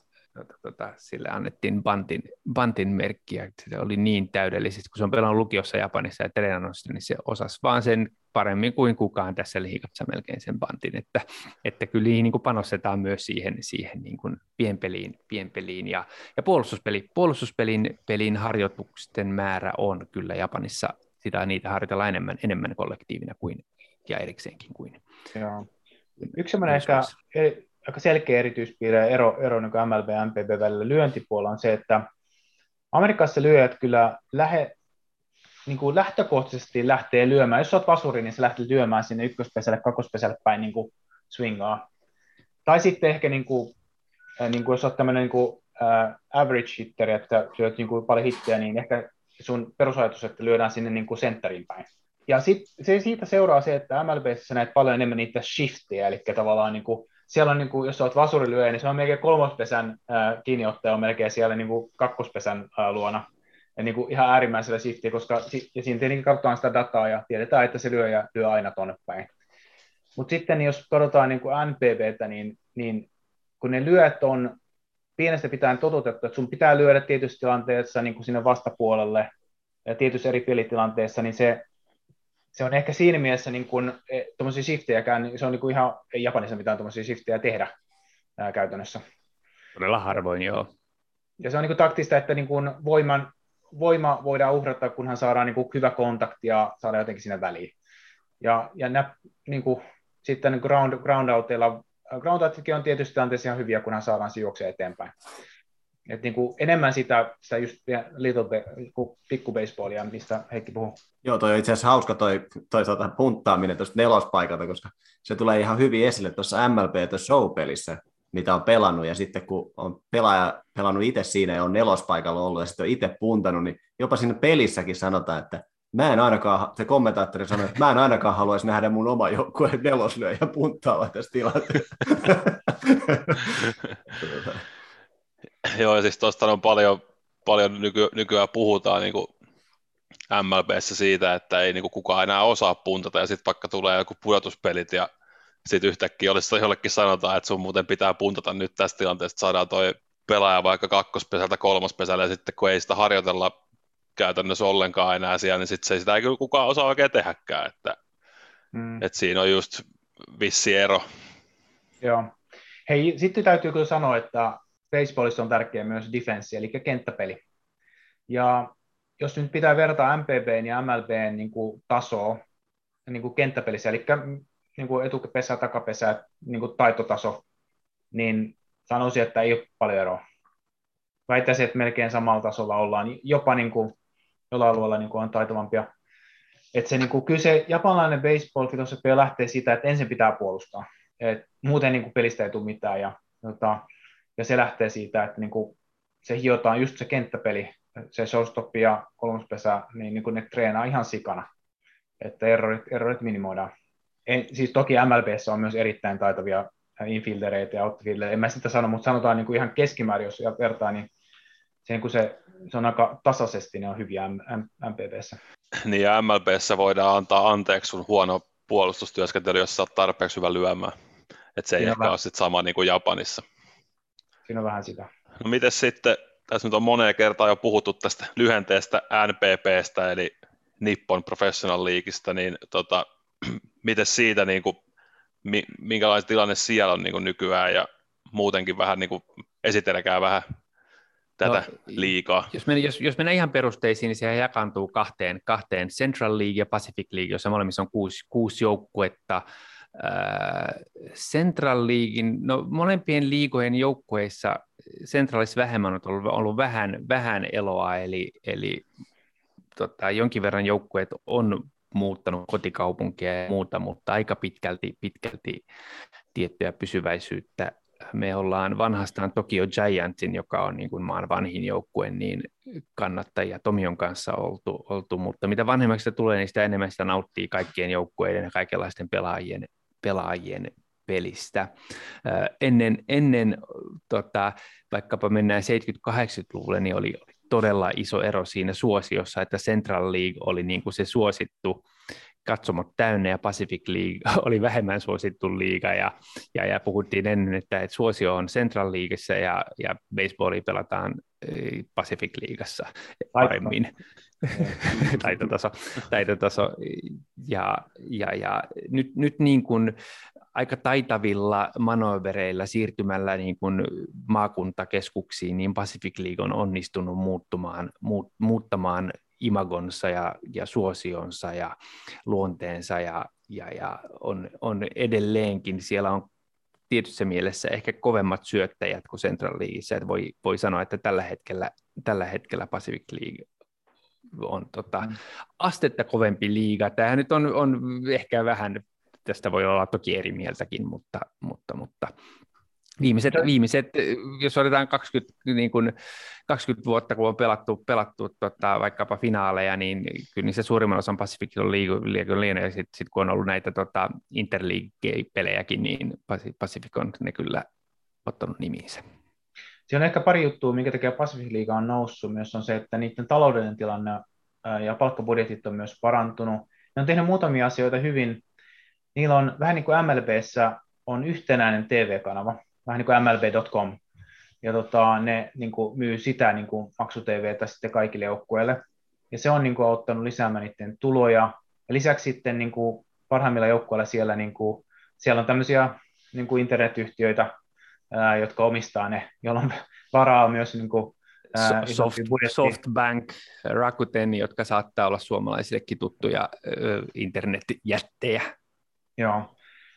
[0.61, 2.23] tota, sille annettiin bantin,
[2.53, 3.51] bantin merkkiä.
[3.69, 7.59] Se oli niin täydellisesti, kun se on pelannut lukiossa Japanissa ja treenannut niin se osasi
[7.63, 11.21] vaan sen paremmin kuin kukaan tässä liikassa melkein sen bantin, että,
[11.65, 16.05] että kyllä niin kuin panostetaan myös siihen, siihen niin kuin pienpeliin, pienpeliin ja,
[16.37, 23.33] ja puolustuspeli, puolustuspelin pelin harjoitusten määrä on kyllä Japanissa, sitä niitä harjoitellaan enemmän, enemmän kollektiivina
[23.39, 23.65] kuin
[24.09, 25.01] ja erikseenkin kuin.
[25.39, 25.67] Joo.
[26.37, 27.01] Yksi sellainen ehkä
[27.87, 32.01] aika selkeä erityispiirre ero, ero niin MLB ja MPB välillä lyöntipuolella on se, että
[32.91, 34.75] Amerikassa lyöjät kyllä lähe,
[35.67, 37.59] niin kuin lähtökohtaisesti lähtee lyömään.
[37.59, 40.91] Jos olet vasuri, niin se lähtee lyömään sinne ykköspesälle, kakkospesälle päin niin kuin
[41.29, 41.89] swingaa.
[42.65, 43.75] Tai sitten ehkä, niin kuin,
[44.41, 48.05] äh, niin kuin jos olet tämmöinen niin kuin, äh, average hitter, että lyöt niin kuin
[48.05, 49.09] paljon hittejä, niin ehkä
[49.41, 51.85] sun perusajatus, että lyödään sinne niin kuin sentteriin päin.
[52.27, 56.73] ja sit, se, siitä seuraa se, että MLBssä näet paljon enemmän niitä shiftejä, eli tavallaan
[56.73, 60.43] niin kuin, siellä on, niin kuin, jos olet vasurilyöjä, niin se on melkein kolmospesän äh,
[60.43, 63.25] kiinniottaja on melkein siellä niin kuin kakkospesän äh, luona.
[63.77, 65.41] Ja niin kuin ihan äärimmäisellä shiftiä, koska
[65.75, 69.27] ja siinä tietenkin katsotaan sitä dataa ja tiedetään, että se lyöjä lyö aina tuonne päin.
[70.17, 73.09] Mutta sitten jos katsotaan niin kuin NPVtä, niin, niin
[73.59, 74.57] kun ne lyöt on
[75.15, 79.29] pienestä pitäen totutettu, että sun pitää lyödä tietyissä tilanteessa niin kuin sinne vastapuolelle
[79.85, 81.63] ja tietyissä eri pelitilanteissa, niin se,
[82.57, 85.75] se on ehkä siinä mielessä niin kuin, e, tuommoisia shiftejäkään, niin se on niin kuin
[85.75, 87.67] ihan, ei Japanissa mitään tuommoisia shiftejä tehdä
[88.37, 89.01] ää, käytännössä.
[89.73, 90.67] Todella harvoin, joo.
[91.39, 93.31] Ja se on niin kuin taktista, että niin kuin voiman,
[93.79, 97.71] voima voidaan uhrata, kunhan saadaan niin kuin hyvä kontakti ja saadaan jotenkin sinne väliin.
[98.43, 99.15] Ja, ja nä,
[99.47, 99.81] niin kuin,
[100.23, 101.83] sitten ground, ground outilla,
[102.19, 105.11] ground outitkin on tietysti tilanteessa ihan hyviä, kunhan saadaan se juoksee eteenpäin.
[106.09, 107.75] Et niin kuin enemmän sitä, sitä just
[108.17, 108.63] little be,
[109.29, 110.93] pikku baseballia, mistä Heikki puhuu.
[111.23, 114.89] Joo, toi on itse asiassa hauska toi, toi tuota punttaaminen tuosta nelospaikalta, koska
[115.23, 117.97] se tulee ihan hyvin esille tuossa MLB Show-pelissä,
[118.31, 122.61] mitä on pelannut, ja sitten kun on pelaaja pelannut itse siinä ja on nelospaikalla ollut,
[122.61, 126.85] ja sitten on itse puntannut, niin jopa siinä pelissäkin sanotaan, että mä en ainakaan, se
[126.85, 131.95] kommentaattori sanoi, että mä en ainakaan haluaisi nähdä mun oma joukkueen neloslyöjä punttaava tässä tilanteessa.
[135.77, 137.01] Joo, ja siis tuosta on paljon,
[137.45, 139.27] paljon nyky, nykyään puhutaan niin kuin
[140.43, 144.13] MLBssä siitä, että ei niin kuin kukaan enää osaa puntata, ja sitten vaikka tulee joku
[144.23, 145.09] pudotuspelit, ja
[145.65, 149.95] sitten yhtäkkiä olisi jollekin sanotaan, että sun muuten pitää puntata nyt tästä tilanteesta, saadaan toi
[150.27, 153.67] pelaaja vaikka kakkospesältä kolmospesällä, ja sitten kun ei sitä harjoitella
[154.15, 157.97] käytännössä ollenkaan enää siellä, niin sitten se sitä ei kyllä kukaan osaa oikein tehdäkään, että,
[158.71, 159.03] mm.
[159.03, 159.81] että siinä on just
[160.39, 161.01] vissi ero.
[162.01, 162.23] Joo.
[162.89, 164.57] Hei, sitten täytyy kyllä sanoa, että
[164.91, 167.43] baseballissa on tärkeä myös defense, eli kenttäpeli.
[168.27, 168.69] Ja
[169.21, 172.37] jos nyt pitää verrata MPBn ja MLBn niin kuin tasoa
[173.09, 174.05] niin kuin kenttäpelissä, eli
[174.77, 177.43] niin kuin etukepesä, takapesä, niin kuin taitotaso,
[178.13, 180.25] niin sanoisin, että ei ole paljon eroa.
[181.29, 183.93] Väittäisin, että melkein samalla tasolla ollaan, jopa niin kuin
[184.51, 185.87] jollain alueella niin kuin on taitavampia.
[186.73, 190.85] Että se niin kuin, kyllä se japanilainen baseball filosofia lähtee siitä, että ensin pitää puolustaa.
[191.19, 193.01] Et muuten niin kuin pelistä ei tule mitään.
[193.01, 193.79] Ja, tota,
[194.37, 195.77] ja se lähtee siitä, että niin kuin,
[196.21, 197.69] se hiotaan just se kenttäpeli,
[198.11, 201.47] se showstop ja kolmospesä, niin, niin kuin ne treenaa ihan sikana.
[202.21, 203.71] Että errorit, errorit minimoidaan.
[204.27, 206.69] En, siis toki MLBssä on myös erittäin taitavia
[207.05, 210.91] infieldereitä ja outfieldereitä, en mä sitä sano, mutta sanotaan niin kuin ihan keskimäärin, jos vertaa,
[210.91, 211.09] niin
[211.83, 212.39] sen kun se,
[212.71, 214.29] se on aika tasaisesti, ne on hyviä
[214.89, 215.37] MPPssä.
[215.85, 220.93] Niin ja MLBssä voidaan antaa anteeksi sun huono puolustustyöskentely, jos sä oot tarpeeksi hyvä lyömään.
[221.57, 222.11] Että se ei ehkä vähän...
[222.11, 223.41] ole sit sama niin kuin Japanissa.
[224.47, 225.09] Siinä on vähän sitä.
[225.43, 226.17] No miten sitten,
[226.47, 230.37] tässä nyt on moneen kertaan jo puhuttu tästä lyhenteestä NPPstä, eli
[230.79, 233.05] Nippon Professional Leagueista, niin tota,
[233.85, 234.77] miten siitä, niin kuin,
[235.79, 237.87] minkälainen tilanne siellä on niin kuin nykyään ja
[238.31, 239.21] muutenkin vähän niin kuin
[239.63, 240.41] esitelläkää vähän
[241.37, 242.49] tätä no, liikaa.
[242.53, 246.65] Jos mennään, jos, jos mennään ihan perusteisiin, niin se jakaantuu kahteen, kahteen Central League ja
[246.65, 249.41] Pacific League, jossa molemmissa on kuusi, kuusi joukkuetta.
[251.13, 254.59] Central Leaguein, no molempien liigojen joukkueissa
[255.05, 258.85] Centralissa vähemmän on ollut, ollut vähän, vähän eloa, eli, eli
[259.77, 265.65] tota, jonkin verran joukkueet on muuttanut kotikaupunkia ja muuta, mutta aika pitkälti, pitkälti
[266.33, 267.71] tiettyä pysyväisyyttä.
[268.13, 272.43] Me ollaan vanhastaan Tokyo Giantsin, joka on niin kuin maan vanhin joukkue, niin
[272.95, 277.47] kannattajia Tomion kanssa oltu, oltu, mutta mitä vanhemmaksi se tulee, niin sitä enemmän sitä nauttii
[277.47, 279.65] kaikkien joukkueiden ja kaikenlaisten pelaajien,
[280.01, 280.71] pelaajien
[281.05, 281.67] pelistä.
[282.61, 283.57] Ennen, ennen
[284.09, 284.53] tota,
[284.91, 285.61] vaikkapa mennään
[286.09, 290.93] 70-80-luvulle, niin oli, oli todella iso ero siinä suosiossa, että Central League oli niin kuin
[290.93, 291.83] se suosittu
[292.47, 296.11] katsomot täynnä ja Pacific League oli vähemmän suosittu liiga ja,
[296.55, 301.15] ja, ja puhuttiin ennen, että, että suosio on Central Leagueissa ja, ja baseballia pelataan
[301.95, 302.85] Pacific Leagueassa
[303.31, 303.95] paremmin.
[305.23, 305.71] Taitotaso,
[306.09, 306.69] taitotaso.
[307.47, 309.93] Ja, ja, ja nyt, nyt niin kuin
[310.53, 313.83] aika taitavilla manövereillä siirtymällä niin kuin
[314.27, 321.77] maakuntakeskuksiin, niin Pacific League on onnistunut muuttumaan, muut, muuttamaan imagonsa ja, ja suosionsa ja
[322.25, 326.29] luonteensa ja, ja, ja on, on edelleenkin, siellä on
[326.89, 331.71] tietyssä mielessä ehkä kovemmat syöttäjät kuin Central Leagueissa, että voi, voi sanoa, että tällä hetkellä,
[332.03, 333.45] tällä hetkellä Pacific League
[334.41, 335.15] on tota, mm.
[335.59, 336.89] astetta kovempi liiga.
[336.89, 338.83] Tämä nyt on, on ehkä vähän,
[339.23, 342.07] tästä voi olla toki eri mieltäkin, mutta, mutta, mutta
[343.01, 343.89] Viimeiset, viimeiset,
[344.39, 345.93] jos otetaan 20, niin kuin
[346.47, 350.03] 20 vuotta, kun on pelattu, pelattu tota, vaikkapa finaaleja, niin
[350.33, 353.71] kyllä niin se suurimman osan Pacific on liikunut ja sitten sit, kun on ollut näitä
[353.71, 356.13] tota, Interleague-pelejäkin, niin
[356.59, 357.63] Pacific on ne kyllä
[358.25, 359.03] ottanut nimiinsä.
[359.87, 362.97] Siinä on ehkä pari juttua, minkä takia Pacific Liiga on noussut, myös on se, että
[362.97, 364.11] niiden taloudellinen tilanne
[364.85, 366.61] ja palkkabudjetit on myös parantunut.
[366.95, 368.43] Ne on tehnyt muutamia asioita hyvin.
[369.15, 372.55] Niillä on vähän niin kuin MLBssä on yhtenäinen TV-kanava,
[372.87, 373.97] vähän niin kuin MLB.com,
[374.63, 378.81] ja tota, ne niin kuin, myy sitä niin kuin maksu-TVtä sitten kaikille joukkueille,
[379.31, 381.53] ja se on niin kuin, auttanut lisäämään niiden tuloja,
[381.87, 384.85] ja lisäksi sitten niin kuin, parhaimmilla joukkueilla siellä, niin kuin,
[385.17, 385.89] siellä on tämmöisiä
[386.33, 387.53] niin kuin internetyhtiöitä,
[388.11, 389.73] ää, jotka omistaa ne, jolloin
[390.13, 391.15] varaa myös niin kuin,
[391.57, 393.33] ää, Soft, Softbank,
[393.63, 398.41] Rakuten, jotka saattaa olla suomalaisillekin tuttuja ö, internetjättejä.
[399.17, 399.55] Joo,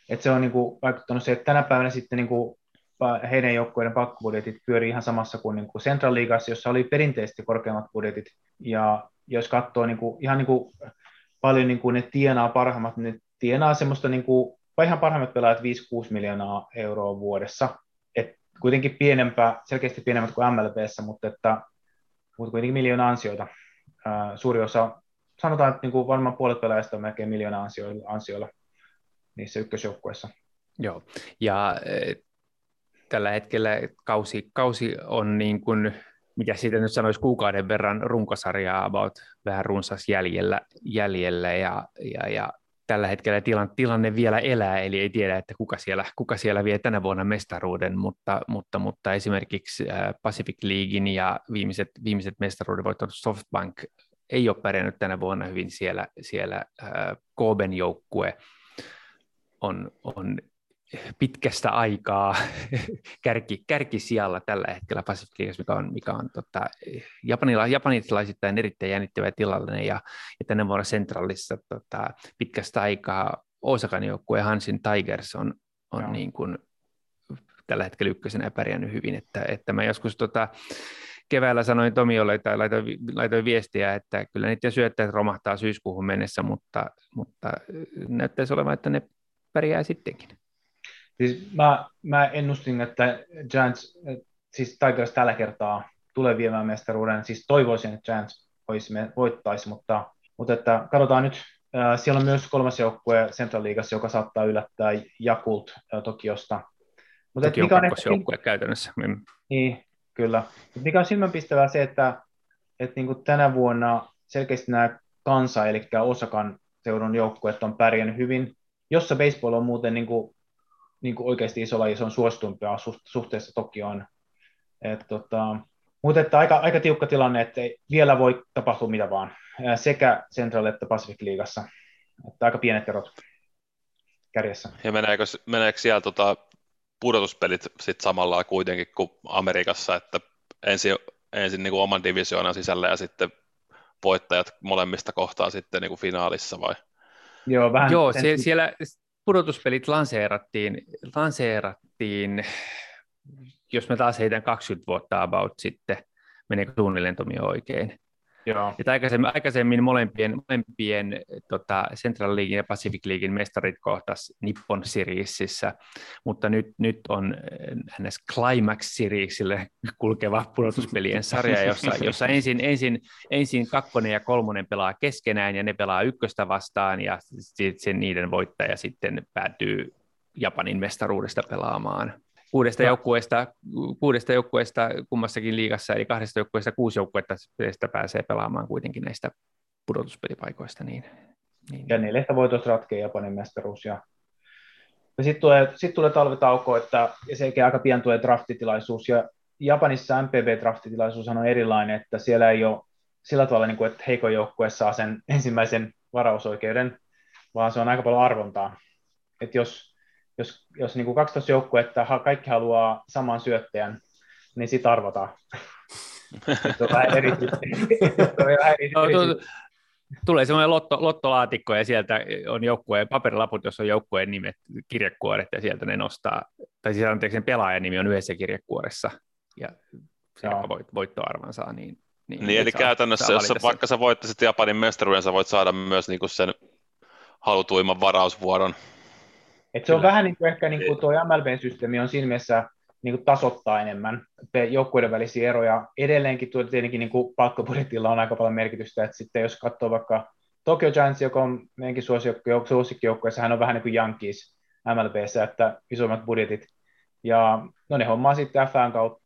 [0.09, 2.61] että se on niin kuin, vaikuttanut se, että tänä päivänä sitten niin kuin,
[3.31, 7.85] heidän joukkueiden pakkobudjetit pyörii ihan samassa kuin, niin kuin Central Leagueassa, jossa oli perinteisesti korkeammat
[7.93, 8.25] budjetit.
[8.59, 10.73] Ja jos katsoo niin kuin, ihan niin kuin,
[11.41, 15.61] paljon niin kuin ne tienaa parhaimmat, niin ne tienaa semmoista niin kuin, ihan parhaimmat pelaajat
[15.61, 15.63] 5-6
[16.11, 17.69] miljoonaa euroa vuodessa.
[18.61, 21.61] Kuitenkin pienempää, selkeästi pienemmät kuin MLBssä, mutta, että,
[22.39, 23.47] mutta kuitenkin miljoona ansioita.
[24.35, 25.03] Suuri osa,
[25.39, 28.49] sanotaan, että niin kuin varmaan puolet pelaajista on melkein miljoona ansioilla, ansioilla
[29.37, 30.29] niissä ykkösjoukkueissa.
[30.79, 31.03] Joo,
[31.41, 31.77] ja
[33.09, 33.71] tällä hetkellä
[34.05, 35.95] kausi, kausi on niin kuin,
[36.37, 39.13] mitä siitä nyt sanoisi, kuukauden verran runkosarjaa about
[39.45, 42.53] vähän runsas jäljellä, jäljellä ja, ja, ja
[42.91, 46.79] tällä hetkellä tilanne, tilanne vielä elää, eli ei tiedä, että kuka siellä, kuka siellä vie
[46.79, 49.85] tänä vuonna mestaruuden, mutta, mutta, mutta esimerkiksi
[50.23, 53.83] Pacific Leaguein ja viimeiset, viimeiset mestaruuden voittanut Softbank
[54.31, 56.91] ei ole pärjännyt tänä vuonna hyvin siellä, siellä äh,
[57.35, 58.37] Koben joukkue
[59.61, 60.39] on, on
[61.19, 62.37] pitkästä aikaa
[63.25, 66.61] kärki, kärkisijalla tällä hetkellä Pacific Leagueassa, mikä on, mikä on tota,
[67.23, 70.01] Japanila, japanilaisittain erittäin jännittävä tilanne, ja,
[70.41, 75.55] ja tänä vuonna Centralissa tota, pitkästä aikaa Osakan joukkue Hansin Tigers on,
[75.91, 76.59] on niin kuin,
[77.67, 80.49] tällä hetkellä ykkösenä pärjännyt hyvin, että, että mä joskus tota,
[81.29, 82.85] keväällä sanoin Tomiolle tai laitoin,
[83.15, 87.53] laitoin viestiä, että kyllä niiden syöttäjät romahtaa syyskuuhun mennessä, mutta, mutta
[88.09, 89.03] näyttäisi olevan, että ne
[89.53, 90.40] pärjää sittenkin.
[91.21, 93.19] Siis mä, mä ennustin, että
[93.51, 93.99] Giants,
[94.53, 97.25] siis Tigers tällä kertaa tulee viemään mestaruuden.
[97.25, 101.43] Siis toivoisin, että Giants voisi, voittaisi, mutta, mutta että katsotaan nyt.
[101.97, 106.61] Siellä on myös kolmas joukkue Central Leagueassa, joka saattaa yllättää Jakult Tokiosta.
[107.35, 108.93] Mutta Toki mikä on joukkue käytännössä.
[108.97, 109.25] Mm.
[109.51, 110.43] Niin, kyllä.
[110.65, 112.23] Mutta mikä on silmänpistävää se, että,
[112.81, 118.57] että niin kuin tänä vuonna selkeästi nämä kansa, eli Osakan seudun joukkueet on pärjännyt hyvin,
[118.91, 120.35] jossa baseball on muuten niin kuin
[121.01, 124.07] niin kuin oikeasti iso laji, se on suositumpia suhteessa Tokioon.
[124.83, 125.57] Et, tota,
[126.03, 129.37] mutta että aika, aika tiukka tilanne, että ei vielä voi tapahtua mitä vaan,
[129.75, 131.65] sekä Central että Pacific Liigassa.
[132.29, 133.11] Että aika pienet erot
[134.33, 134.69] kärjessä.
[134.85, 136.37] Ja meneekö, meneekö siellä tota,
[137.01, 140.21] pudotuspelit sit samalla kuitenkin kuin Amerikassa, että
[140.67, 140.97] ensin,
[141.33, 143.33] ensin niin kuin oman divisioonan sisällä ja sitten
[144.05, 146.75] voittajat molemmista kohtaa sitten niin kuin finaalissa vai?
[147.47, 148.39] Joo, vähän Joo sen...
[148.39, 148.73] siellä,
[149.25, 150.85] pudotuspelit lanseerattiin,
[151.17, 152.45] lanseerattiin,
[153.73, 155.97] jos mä taas heitän 20 vuotta about sitten,
[156.49, 157.99] meneekö suunnilleen Tomi oikein,
[158.47, 158.75] Joo.
[158.79, 165.75] Et aikaisemmin, aikaisemmin molempien, molempien tota Central Leaguein ja Pacific Leaguein mestarit kohtas Nippon Seriesissä,
[166.25, 167.37] mutta nyt, nyt on
[168.03, 169.67] NS Climax Seriesille
[169.99, 173.01] kulkeva pudotuspelien sarja, jossa, jossa ensin, ensin,
[173.31, 178.77] ensin kakkonen ja kolmonen pelaa keskenään ja ne pelaa ykköstä vastaan ja sitten niiden voittaja
[178.77, 179.95] sitten päätyy
[180.35, 182.21] Japanin mestaruudesta pelaamaan
[182.51, 183.47] kuudesta, joukkueesta,
[184.01, 187.37] kuudesta joukkueesta kummassakin liigassa, eli kahdesta joukkueesta kuusi joukkuetta
[187.93, 189.31] pääsee pelaamaan kuitenkin näistä
[189.87, 190.85] pudotuspelipaikoista.
[190.85, 191.05] Niin,
[191.71, 191.89] niin.
[191.89, 193.85] Ja neljästä voitosta ratkee Japanin mestaruus.
[193.85, 194.03] Ja,
[195.19, 199.09] ja sitten tulee, sit tulee talvitauko, että ja sekin aika pian tulee draftitilaisuus.
[199.09, 199.29] Ja
[199.61, 202.81] Japanissa MPB-draftitilaisuus on erilainen, että siellä ei ole
[203.23, 206.99] sillä tavalla, niin kuin, että heikon joukkue saa sen ensimmäisen varausoikeuden,
[207.55, 208.77] vaan se on aika paljon arvontaa.
[209.41, 209.90] Että jos
[210.41, 214.01] jos, jos niin kuin 12 joukkuetta kaikki haluaa saman syöttäjän,
[214.57, 215.29] niin sitä arvotaan.
[220.27, 224.57] Tulee semmoinen lotto, lottolaatikko ja sieltä on joukkueen paperilaput, jos on joukkueen nimet,
[224.89, 226.43] kirjekuoret ja sieltä ne nostaa,
[226.83, 229.11] tai siis anteeksi sen pelaajan nimi on yhdessä kirjekuoressa.
[229.61, 229.69] Ja
[230.41, 231.73] siellä voit, voittoarvan saa.
[231.73, 235.33] Niin, niin, niin eli saa, käytännössä, saa jos sä, vaikka sä voittaisit Japanin mestaruuden, sä
[235.33, 236.55] voit saada myös niinku sen
[237.41, 238.75] halutuimman varausvuoron
[239.75, 242.69] et se on vähän niin kuin ehkä niin kuin tuo MLB-systeemi on siinä mielessä
[243.03, 244.27] niin kuin tasoittaa enemmän
[244.71, 245.87] joukkueiden välisiä eroja.
[245.99, 250.33] Edelleenkin tietenkin niin kuin palkkabudjetilla on aika paljon merkitystä, että sitten jos katsoo vaikka
[250.65, 252.03] Tokyo Giants, joka on meidänkin
[252.65, 254.57] suosikkijoukkueessa, hän on vähän niin kuin Yankees
[254.95, 256.67] MLBssä, että isommat budjetit.
[257.25, 259.21] Ja no ne hommaa sitten FAn kautta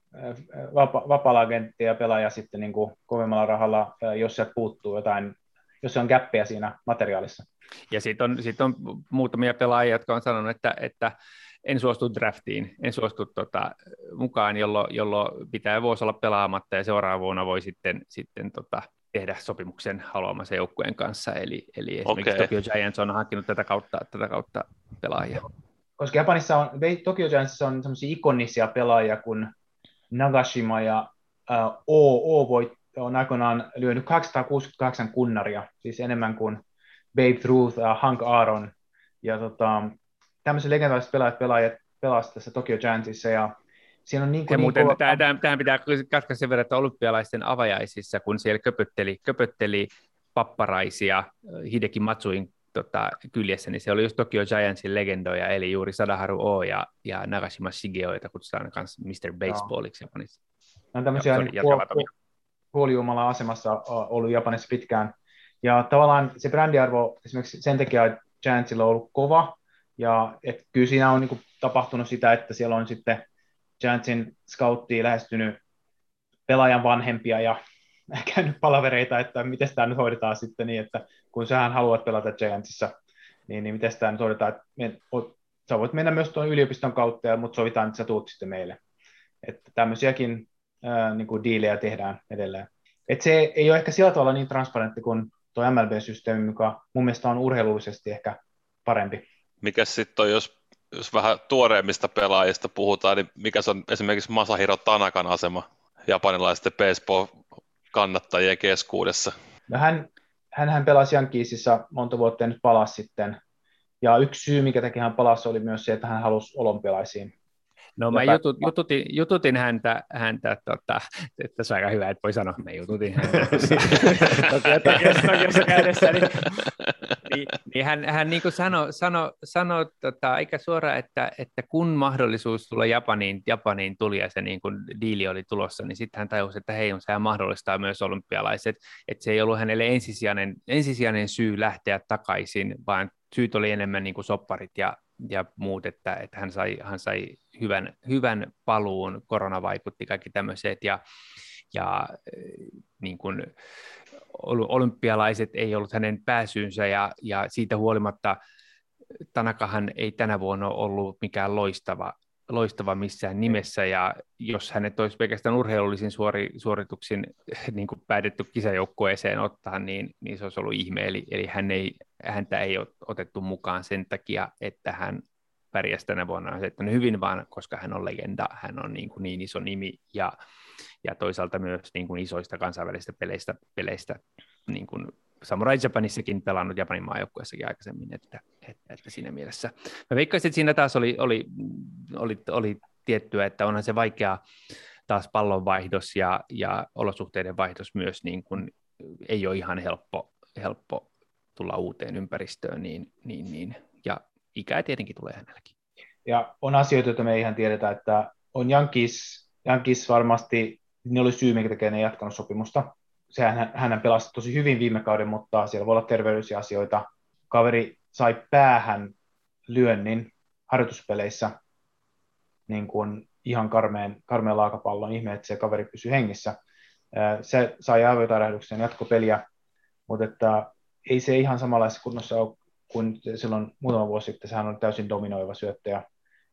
[0.74, 5.34] vapa- vapaalla agenttia ja pelaaja sitten niin kuin kovemmalla rahalla, jos sieltä puuttuu jotain,
[5.84, 7.44] jos se on käppiä siinä materiaalissa.
[7.90, 8.74] Ja sitten on, sit on
[9.10, 11.12] muutamia pelaajia, jotka on sanonut, että, että
[11.64, 13.70] en suostu draftiin, en suostu tota,
[14.16, 18.82] mukaan, jolloin, jollo pitää vuosi olla pelaamatta ja seuraavana vuonna voi sitten, sitten tota,
[19.12, 21.32] tehdä sopimuksen haluamansa joukkueen kanssa.
[21.32, 22.46] Eli, eli esimerkiksi okay.
[22.46, 24.64] Tokyo Giants on hankkinut tätä kautta, tätä kautta
[25.00, 25.40] pelaajia.
[25.96, 26.70] Koska Japanissa on,
[27.04, 29.48] Tokyo Giantsissa on sellaisia ikonisia pelaajia kuin
[30.10, 31.08] Nagashima ja
[31.50, 36.58] uh, O, o voi, on aikoinaan lyönyt 268 kunnaria, siis enemmän kuin
[37.16, 38.72] Babe Ruth, uh, Hank Aaron
[39.22, 39.82] ja tota,
[40.44, 43.50] tämmöiset legendaariset pelaajat, pelaajat pelasivat tässä Tokyo Giantsissa ja
[44.04, 44.56] siinä on niin kuin...
[44.56, 44.96] Niin muuten, kova...
[44.96, 45.78] tähän, tähän pitää
[46.10, 49.88] katkaista sen verran, että olympialaisten avajaisissa, kun siellä köpötteli, köpötteli
[50.34, 51.24] papparaisia
[51.72, 56.62] Hideki Matsuin tota, kyljessä, niin se oli just Tokyo Giantsin legendoja, eli juuri Sadaharu O
[56.62, 59.32] ja, ja Nagashima Shigeo, joita kutsutaan myös Mr.
[59.32, 60.42] Baseballiksi Japanissa.
[60.94, 62.23] Ne on tämmöisiä niin puol-
[62.74, 65.14] puolijumala asemassa ollut Japanissa pitkään.
[65.62, 69.56] Ja tavallaan se brändiarvo esimerkiksi sen takia Giantsilla on ollut kova,
[69.98, 73.24] ja et kyllä siinä on niin tapahtunut sitä, että siellä on sitten
[73.80, 75.58] Giantsin scouttiin lähestynyt
[76.46, 77.56] pelaajan vanhempia ja
[78.34, 82.90] käynyt palavereita, että miten tämä nyt hoidetaan sitten niin, että kun sähän haluat pelata Giantsissa,
[83.48, 84.98] niin, niin miten tämä nyt hoidetaan, että me,
[85.68, 88.78] sä voit mennä myös tuon yliopiston kautta, mutta sovitaan, että sä tuut sitten meille.
[89.48, 90.48] Että tämmöisiäkin
[90.84, 92.68] ää, niin kuin diilejä tehdään edelleen.
[93.08, 97.28] Et se ei ole ehkä sillä tavalla niin transparentti kuin tuo MLB-systeemi, joka mun mielestä
[97.28, 98.36] on urheilullisesti ehkä
[98.84, 99.28] parempi.
[99.60, 100.62] Mikä sitten on, jos,
[100.96, 105.70] jos vähän tuoreemmista pelaajista puhutaan, niin mikä se on esimerkiksi Masahiro Tanakan asema
[106.06, 109.32] japanilaisten baseball-kannattajien keskuudessa?
[109.70, 110.08] No hän,
[110.52, 113.40] hän pelasi Yankeesissa monta vuotta ja nyt palasi sitten.
[114.02, 117.34] Ja yksi syy, mikä teki hän palasi, oli myös se, että hän halusi olympialaisiin.
[117.96, 121.00] No mä jutut, jututin, jututin häntä, häntä tota,
[121.44, 123.38] että se on aika hyvä, että voi sanoa, mä jututin häntä
[125.66, 126.28] käydessä, niin,
[127.34, 132.68] niin, niin hän, hän niin sanoi sano, sano, tota, aika suoraan, että, että kun mahdollisuus
[132.68, 136.58] tulla Japaniin, Japaniin tuli ja se niin kuin diili oli tulossa, niin sitten hän tajusi,
[136.58, 138.76] että hei, sehän mahdollistaa myös olympialaiset,
[139.08, 144.14] että se ei ollut hänelle ensisijainen, ensisijainen syy lähteä takaisin, vaan syyt oli enemmän niin
[144.14, 144.96] kuin sopparit ja,
[145.28, 147.28] ja muut, että, että hän, sai, hän sai
[147.60, 150.98] hyvän, hyvän paluun, korona vaikutti kaikki tämmöiset, ja,
[151.74, 152.08] ja
[153.02, 153.46] niin kuin,
[154.42, 158.36] olympialaiset ei ollut hänen pääsyynsä, ja, ja siitä huolimatta
[159.32, 162.12] Tanakahan ei tänä vuonna ollut mikään loistava,
[162.48, 167.26] loistava missään nimessä, ja jos hänet olisi pelkästään urheilullisin suori, suorituksin
[167.72, 171.94] niin kuin päätetty kisajoukkueeseen ottaa, niin, niin se olisi ollut ihme, eli, eli hän ei,
[172.24, 175.22] häntä ei ole otettu mukaan sen takia, että hän
[175.70, 176.58] pärjäsi tänä vuonna.
[176.80, 180.32] On hyvin, vaan koska hän on legenda, hän on niin, kuin niin iso nimi, ja,
[181.04, 184.18] ja toisaalta myös niin kuin isoista kansainvälisistä peleistä, peleistä
[184.66, 185.06] niin kuin
[185.42, 189.70] Samurai Japanissakin pelannut Japanin maajoukkueessakin aikaisemmin, että, että, että siinä mielessä.
[190.10, 191.44] Mä veikkaisin, että siinä taas oli, oli,
[192.16, 194.38] oli, oli tiettyä, että onhan se vaikea
[195.06, 198.70] taas pallonvaihdos ja, ja olosuhteiden vaihdos myös niin kuin,
[199.28, 201.10] ei ole ihan helppo, helppo
[201.54, 203.76] tulla uuteen ympäristöön, niin, niin, niin.
[204.04, 204.20] ja
[204.54, 205.76] ikää tietenkin tulee hänelläkin.
[206.26, 211.32] Ja on asioita, joita me ei ihan tiedetä, että on Jankis, Jankis varmasti, ne oli
[211.32, 212.94] syy, minkä takia ne ei jatkanut sopimusta.
[213.30, 217.04] Sehän hän pelasi tosi hyvin viime kauden, mutta siellä voi olla terveydellisiä asioita.
[217.48, 219.10] Kaveri sai päähän
[219.68, 220.32] lyönnin
[220.66, 221.50] harjoituspeleissä
[222.68, 225.12] niin kuin ihan karmeen, karmeen laakapallon.
[225.12, 226.56] Ihme, että se kaveri pysyi hengissä.
[227.42, 229.46] Se sai aivotärähdyksen jatkopeliä,
[230.08, 230.72] mutta että
[231.10, 232.56] ei se ihan samanlaisessa kunnossa ole
[232.88, 234.48] kuin silloin muutama vuosi sitten.
[234.48, 236.02] Sehän on täysin dominoiva syöttäjä.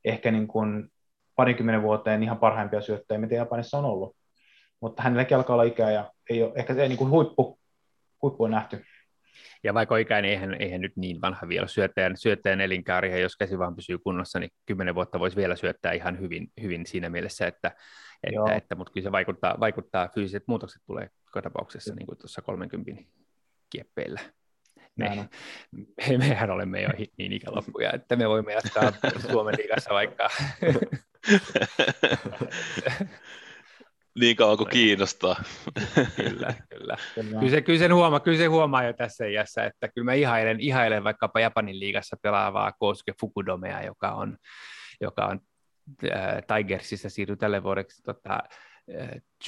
[0.06, 0.92] Ehkä niin kuin
[1.36, 4.16] parinkymmenen vuoteen ihan parhaimpia syöttäjiä, mitä Japanissa on ollut.
[4.82, 7.60] Mutta hänelläkin alkaa olla ikää ja ei ole, ehkä se niin kuin huippu,
[8.22, 8.86] huippu on nähty.
[9.64, 13.76] Ja vaikka ikäinen, eihän, eihän nyt niin vanha vielä syöttäjän, syöttäjän elinkaari, jos käsi vaan
[13.76, 17.72] pysyy kunnossa, niin kymmenen vuotta voisi vielä syöttää ihan hyvin, hyvin siinä mielessä, että,
[18.24, 21.10] että, että mutta kyllä se vaikuttaa, vaikuttaa, fyysiset muutokset tulee
[21.44, 23.04] tapauksessa niin kuin tuossa 30
[23.70, 24.20] kieppeillä.
[24.96, 25.30] Me,
[26.10, 28.92] me, mehän olemme jo niin ikäloppuja, että me voimme jatkaa
[29.32, 30.30] Suomen liigassa vaikka
[34.20, 35.36] niin kauan kuin kiinnostaa.
[36.16, 36.98] kyllä, kyllä.
[37.16, 40.60] Kyllä, se, kyllä, sen huomaa, kyllä se huomaa jo tässä iässä, että kyllä mä ihailen,
[40.60, 44.38] ihailen vaikkapa Japanin liigassa pelaavaa Kosuke Fukudomea, joka on,
[45.02, 45.40] joka on
[46.48, 48.40] Tigersista siirtyi tälle vuodeksi tota,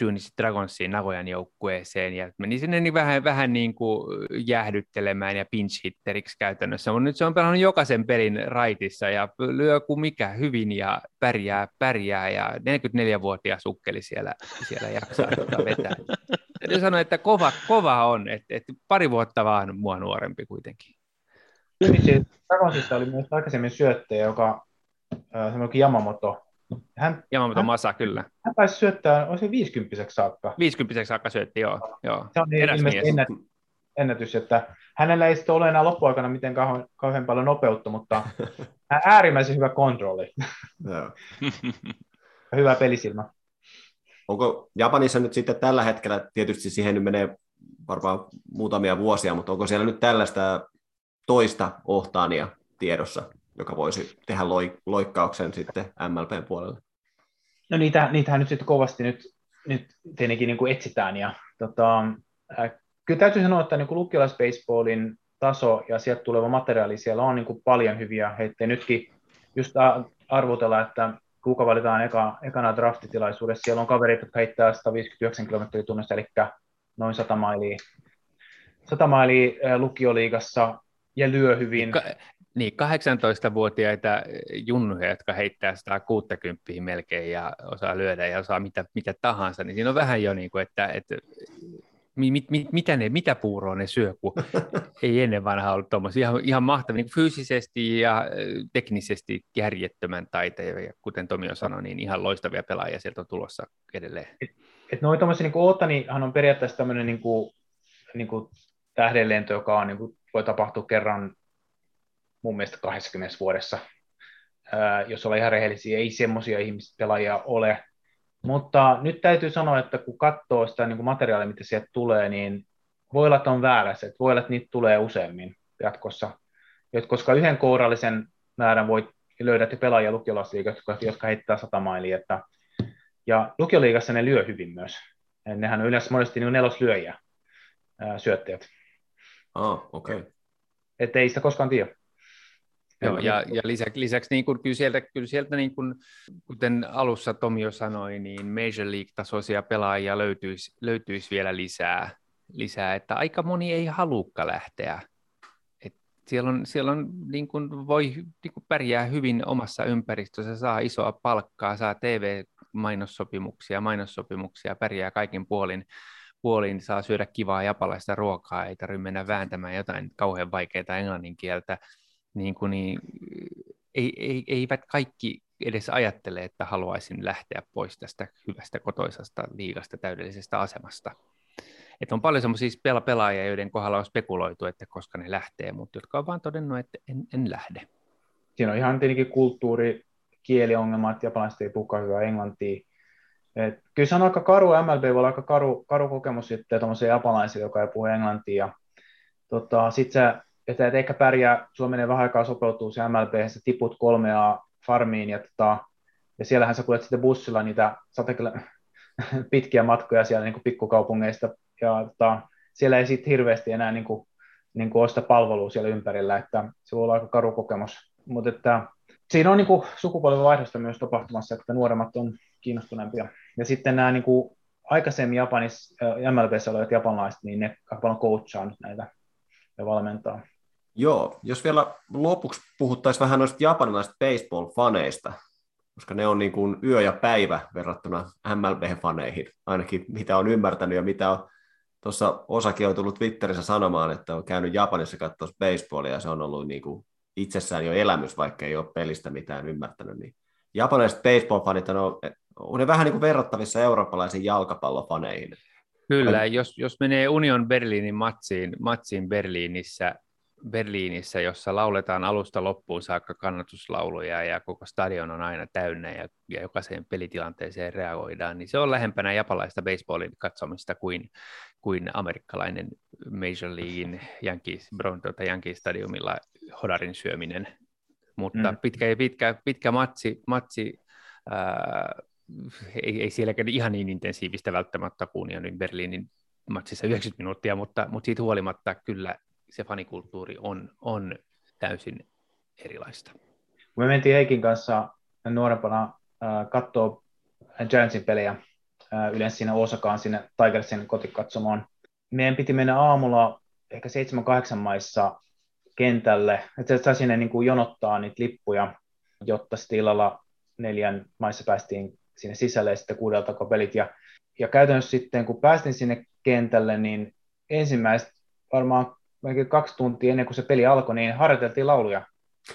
[0.02, 4.08] Junichi Dragonsiin Nagojan joukkueeseen ja meni sinne niin vähän, vähän niin kuin
[4.48, 9.80] jäähdyttelemään ja pinch hitteriksi käytännössä, mutta nyt se on pelannut jokaisen pelin raitissa ja lyö
[9.80, 14.34] kuin mikä hyvin ja pärjää, pärjää ja 44-vuotias ukkeli siellä,
[14.68, 15.96] siellä jaksaa tota vetää.
[16.60, 20.96] Täytyy sanoa, että kova, kova on, että, että pari vuotta vaan mua nuorempi kuitenkin.
[21.82, 24.66] Junichi Dragonsista oli myös aikaisemmin syöttäjä, joka
[25.32, 26.44] semmoinen Yamamoto
[26.98, 28.24] hän, Yamamoto hän, Masa, kyllä.
[28.46, 30.56] Hän pääsi syöttää, olisi 50 saakka.
[30.60, 32.00] 50 saakka syötti, joo.
[32.04, 32.28] joo.
[32.34, 33.38] Se on niin ilmeisesti ennätys,
[33.98, 38.24] ennätys, että hänellä ei sitten ole enää loppuaikana miten kauhean, kauhean paljon nopeutta, mutta
[39.06, 40.34] äärimmäisen hyvä kontrolli.
[42.56, 43.30] hyvä pelisilmä.
[44.28, 47.38] Onko Japanissa nyt sitten tällä hetkellä, tietysti siihen nyt menee
[47.88, 50.70] varmaan muutamia vuosia, mutta onko siellä nyt tällaista
[51.26, 52.48] toista ohtaania
[52.80, 53.30] tiedossa?
[53.58, 54.44] Joka voisi tehdä
[54.86, 56.82] loikkauksen sitten MLPn puolelle?
[57.70, 59.28] No niitä, niitähän nyt sitten kovasti nyt,
[59.68, 62.00] nyt tietenkin niin kuin etsitään ja tota,
[62.60, 62.72] äh,
[63.06, 67.62] kyllä täytyy sanoa, että niin lukiolaisbaseballin taso ja sieltä tuleva materiaali, siellä on niin kuin
[67.64, 68.68] paljon hyviä heittejä.
[68.68, 69.14] Nytkin
[69.56, 69.74] just
[70.30, 71.14] arvotella, että
[71.44, 76.26] kuka valitaan eka, ekana draftitilaisuudessa, siellä on kaverit, jotka heittää 159 km tunnissa, eli
[76.98, 77.78] noin 100 mailia,
[78.90, 80.80] 100 mailia lukioliigassa
[81.16, 81.92] ja lyö hyvin.
[82.56, 84.24] Niin, 18-vuotiaita
[84.54, 89.90] junnuja, jotka heittää 160 melkein ja osaa lyödä ja osaa mitä, mitä tahansa, niin siinä
[89.90, 91.18] on vähän jo niin kuin, että, että
[92.16, 94.34] mit, mit, mitä, ne, mitä puuroa ne syö, kun
[95.04, 98.26] ei ennen vanhaa ollut tuommoisia ihan, ihan mahtavia niin fyysisesti ja
[98.74, 103.68] teknisesti järjettömän taiteja, ja kuten Tomi on sanoi, niin ihan loistavia pelaajia sieltä on tulossa
[103.94, 104.28] edelleen.
[104.42, 104.50] Et,
[104.92, 107.52] et noin tuommoisia, niin Ootanihan on periaatteessa tämmöinen niin kuin,
[108.14, 108.50] niin kuin
[108.96, 111.36] tähdenlento, joka on, niin kuin, voi tapahtua kerran
[112.44, 113.80] mun mielestä 20 vuodessa.
[114.72, 117.84] Ää, jos ollaan ihan rehellisiä, ei semmoisia ihmispelaajia ole.
[118.42, 122.66] Mutta nyt täytyy sanoa, että kun katsoo sitä niin kuin materiaalia, mitä sieltä tulee, niin
[123.14, 124.08] voi olla, että on väärässä.
[124.08, 126.32] Että voi olla, että niitä tulee useammin jatkossa.
[127.08, 129.10] Koska yhden kourallisen määrän voi
[129.40, 132.18] löydät jo pelaajia lukiolaisliigassa, jotka, jotka heittää sata mailia.
[132.18, 132.42] Että,
[133.28, 134.98] ja lukioliigassa ne lyö hyvin myös.
[135.46, 137.20] Nehän on yleensä monesti niin neloslyöjiä,
[138.00, 138.68] ää, syöttäjät.
[139.56, 140.16] Ah, okei.
[140.16, 140.32] Okay.
[141.00, 141.96] Että ei sitä koskaan tiedä.
[143.04, 145.96] Joo, ja, ja lisäksi, lisäksi niin kuin, kyllä sieltä, kyllä sieltä niin kuin,
[146.46, 152.10] kuten alussa Tomi jo sanoi, niin Major League-tasoisia pelaajia löytyisi, löytyisi vielä lisää,
[152.54, 155.02] lisää, että aika moni ei halukka lähteä.
[155.86, 155.94] Et
[156.28, 158.14] siellä on, siellä on niin kuin voi
[158.44, 165.86] niin kuin pärjää hyvin omassa ympäristössä, saa isoa palkkaa, saa TV-mainossopimuksia, mainossopimuksia, pärjää kaikin puolin,
[166.42, 171.78] puolin saa syödä kivaa japalaista ruokaa, ei tarvitse mennä vääntämään jotain kauhean vaikeaa englannin kieltä
[172.34, 173.00] niin kuin, niin,
[173.96, 180.60] ei, ei, eivät kaikki edes ajattele, että haluaisin lähteä pois tästä hyvästä kotoisasta liigasta täydellisestä
[180.60, 181.12] asemasta.
[182.02, 185.98] Et on paljon semmoisia pel- pelaajia, joiden kohdalla on spekuloitu, että koska ne lähtee, mutta
[185.98, 187.88] jotka on vaan todennut, että en, en lähde.
[188.56, 190.06] Siinä on ihan tietenkin kulttuuri,
[190.44, 192.82] kieliongelma, että japanilaiset ei puhukaan hyvää englantia.
[193.56, 197.10] Et kyllä se on aika karu, MLB voi olla aika karu, karu kokemus sitten tuommoisen
[197.10, 198.74] japanilaisille, joka ei puhu englantia.
[199.50, 203.60] tota, sitten sä että et ehkä pärjää, sulla menee vähän aikaa sopeutuu se MLB, sä
[203.64, 205.78] tiput kolmea farmiin ja, tota,
[206.40, 208.60] ja siellähän sä kuljet sitten bussilla niitä satakil-
[209.52, 211.50] pitkiä matkoja siellä niin kuin pikkukaupungeista
[211.82, 212.42] ja tota,
[212.74, 214.28] siellä ei sitten hirveästi enää niin kuin,
[214.74, 218.88] niin kuin osta palvelua siellä ympärillä, että se voi olla aika karu kokemus, mutta että
[219.32, 223.28] siinä on niin kuin sukupolvenvaihdosta myös tapahtumassa, että nuoremmat on kiinnostuneempia.
[223.58, 224.58] Ja sitten nämä niin kuin
[224.90, 229.08] aikaisemmin Japanissa, MLBssä olevat japanilaiset, niin ne aika paljon coachaa nyt näitä
[229.78, 230.42] ja valmentaa.
[230.96, 235.34] Joo, jos vielä lopuksi puhuttaisiin vähän noista japanilaisista baseball-faneista,
[235.96, 241.02] koska ne on niin kuin yö ja päivä verrattuna MLB-faneihin, ainakin mitä on ymmärtänyt ja
[241.02, 241.50] mitä on
[242.04, 246.42] tuossa osakin on tullut Twitterissä sanomaan, että on käynyt Japanissa katsoa baseballia ja se on
[246.42, 247.06] ollut niin kuin
[247.38, 250.18] itsessään jo elämys, vaikka ei ole pelistä mitään ymmärtänyt.
[250.18, 250.36] Niin
[250.74, 252.20] japanilaiset baseball-fanit on,
[252.60, 255.54] on ne vähän niin kuin verrattavissa eurooppalaisiin jalkapallofaneihin.
[256.08, 260.16] Kyllä, jos, jos menee Union Berliinin matsiin, matsiin Berliinissä,
[260.70, 266.62] Berliinissä, jossa lauletaan alusta loppuun saakka kannatuslauluja ja koko stadion on aina täynnä ja, ja
[266.62, 271.30] jokaiseen pelitilanteeseen reagoidaan, niin se on lähempänä japalaista baseballin katsomista kuin,
[271.82, 272.88] kuin amerikkalainen
[273.32, 276.38] Major Leaguein Yankees, Bronto Yankees stadiumilla
[276.84, 277.68] hodarin syöminen.
[278.36, 278.78] Mutta mm.
[278.78, 281.00] pitkä, pitkä, pitkä matsi, matsi
[281.50, 282.16] ää,
[283.04, 286.30] ei, ei sielläkään ihan niin intensiivistä välttämättä kuin Berliinin
[286.70, 289.36] matsissa 90 minuuttia, mutta, mutta siitä huolimatta kyllä
[289.76, 291.36] se fanikulttuuri on, on
[291.80, 292.28] täysin
[292.86, 293.32] erilaista.
[293.96, 295.10] Me mentiin Heikin kanssa
[295.50, 296.14] nuorempana
[296.70, 297.24] katsoa
[297.90, 298.56] Giantsin pelejä
[299.34, 301.86] yleensä siinä Osakaan sinne Tigersin kotikatsomoon.
[302.32, 304.10] Meidän piti mennä aamulla ehkä
[304.74, 305.40] 7-8 maissa
[305.98, 308.96] kentälle, että sai sinne niin kuin jonottaa niitä lippuja,
[309.46, 310.44] jotta sitten illalla
[310.78, 313.96] neljän maissa päästiin sinne sisälle ja sitten kuudelta pelit.
[313.96, 314.10] Ja,
[314.60, 317.36] ja käytännössä sitten, kun päästin sinne kentälle, niin
[317.70, 318.32] ensimmäistä
[318.74, 322.22] varmaan melkein kaksi tuntia ennen kuin se peli alkoi, niin harjoiteltiin lauluja.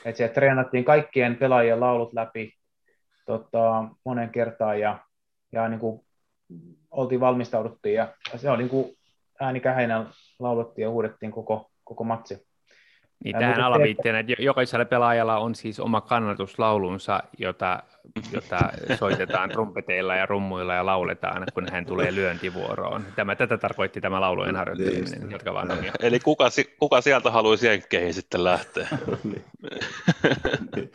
[0.04, 2.52] Että siellä treenattiin kaikkien pelaajien laulut läpi
[3.26, 4.98] tota, monen kertaan ja,
[5.52, 6.00] ja niin kuin
[6.90, 8.96] oltiin valmistauduttiin ja, ja se oli niin kuin
[9.40, 10.06] ääni käheinä
[10.38, 12.47] laulettiin ja huudettiin koko, koko matsi.
[13.24, 17.82] Niin tähän alaviitteenä, että jokaisella pelaajalla on siis oma kannatuslaulunsa, jota,
[18.32, 18.58] jota
[18.98, 23.04] soitetaan trumpeteilla ja rummuilla ja lauletaan, kun hän tulee lyöntivuoroon.
[23.16, 25.30] Tämä, tätä tarkoitti tämä laulujen harjoitteleminen, niin.
[25.30, 25.68] jotka vaan
[26.00, 28.88] Eli kuka, kuka sieltä haluaisi jenkkeihin sitten lähteä?
[30.76, 30.90] Niin.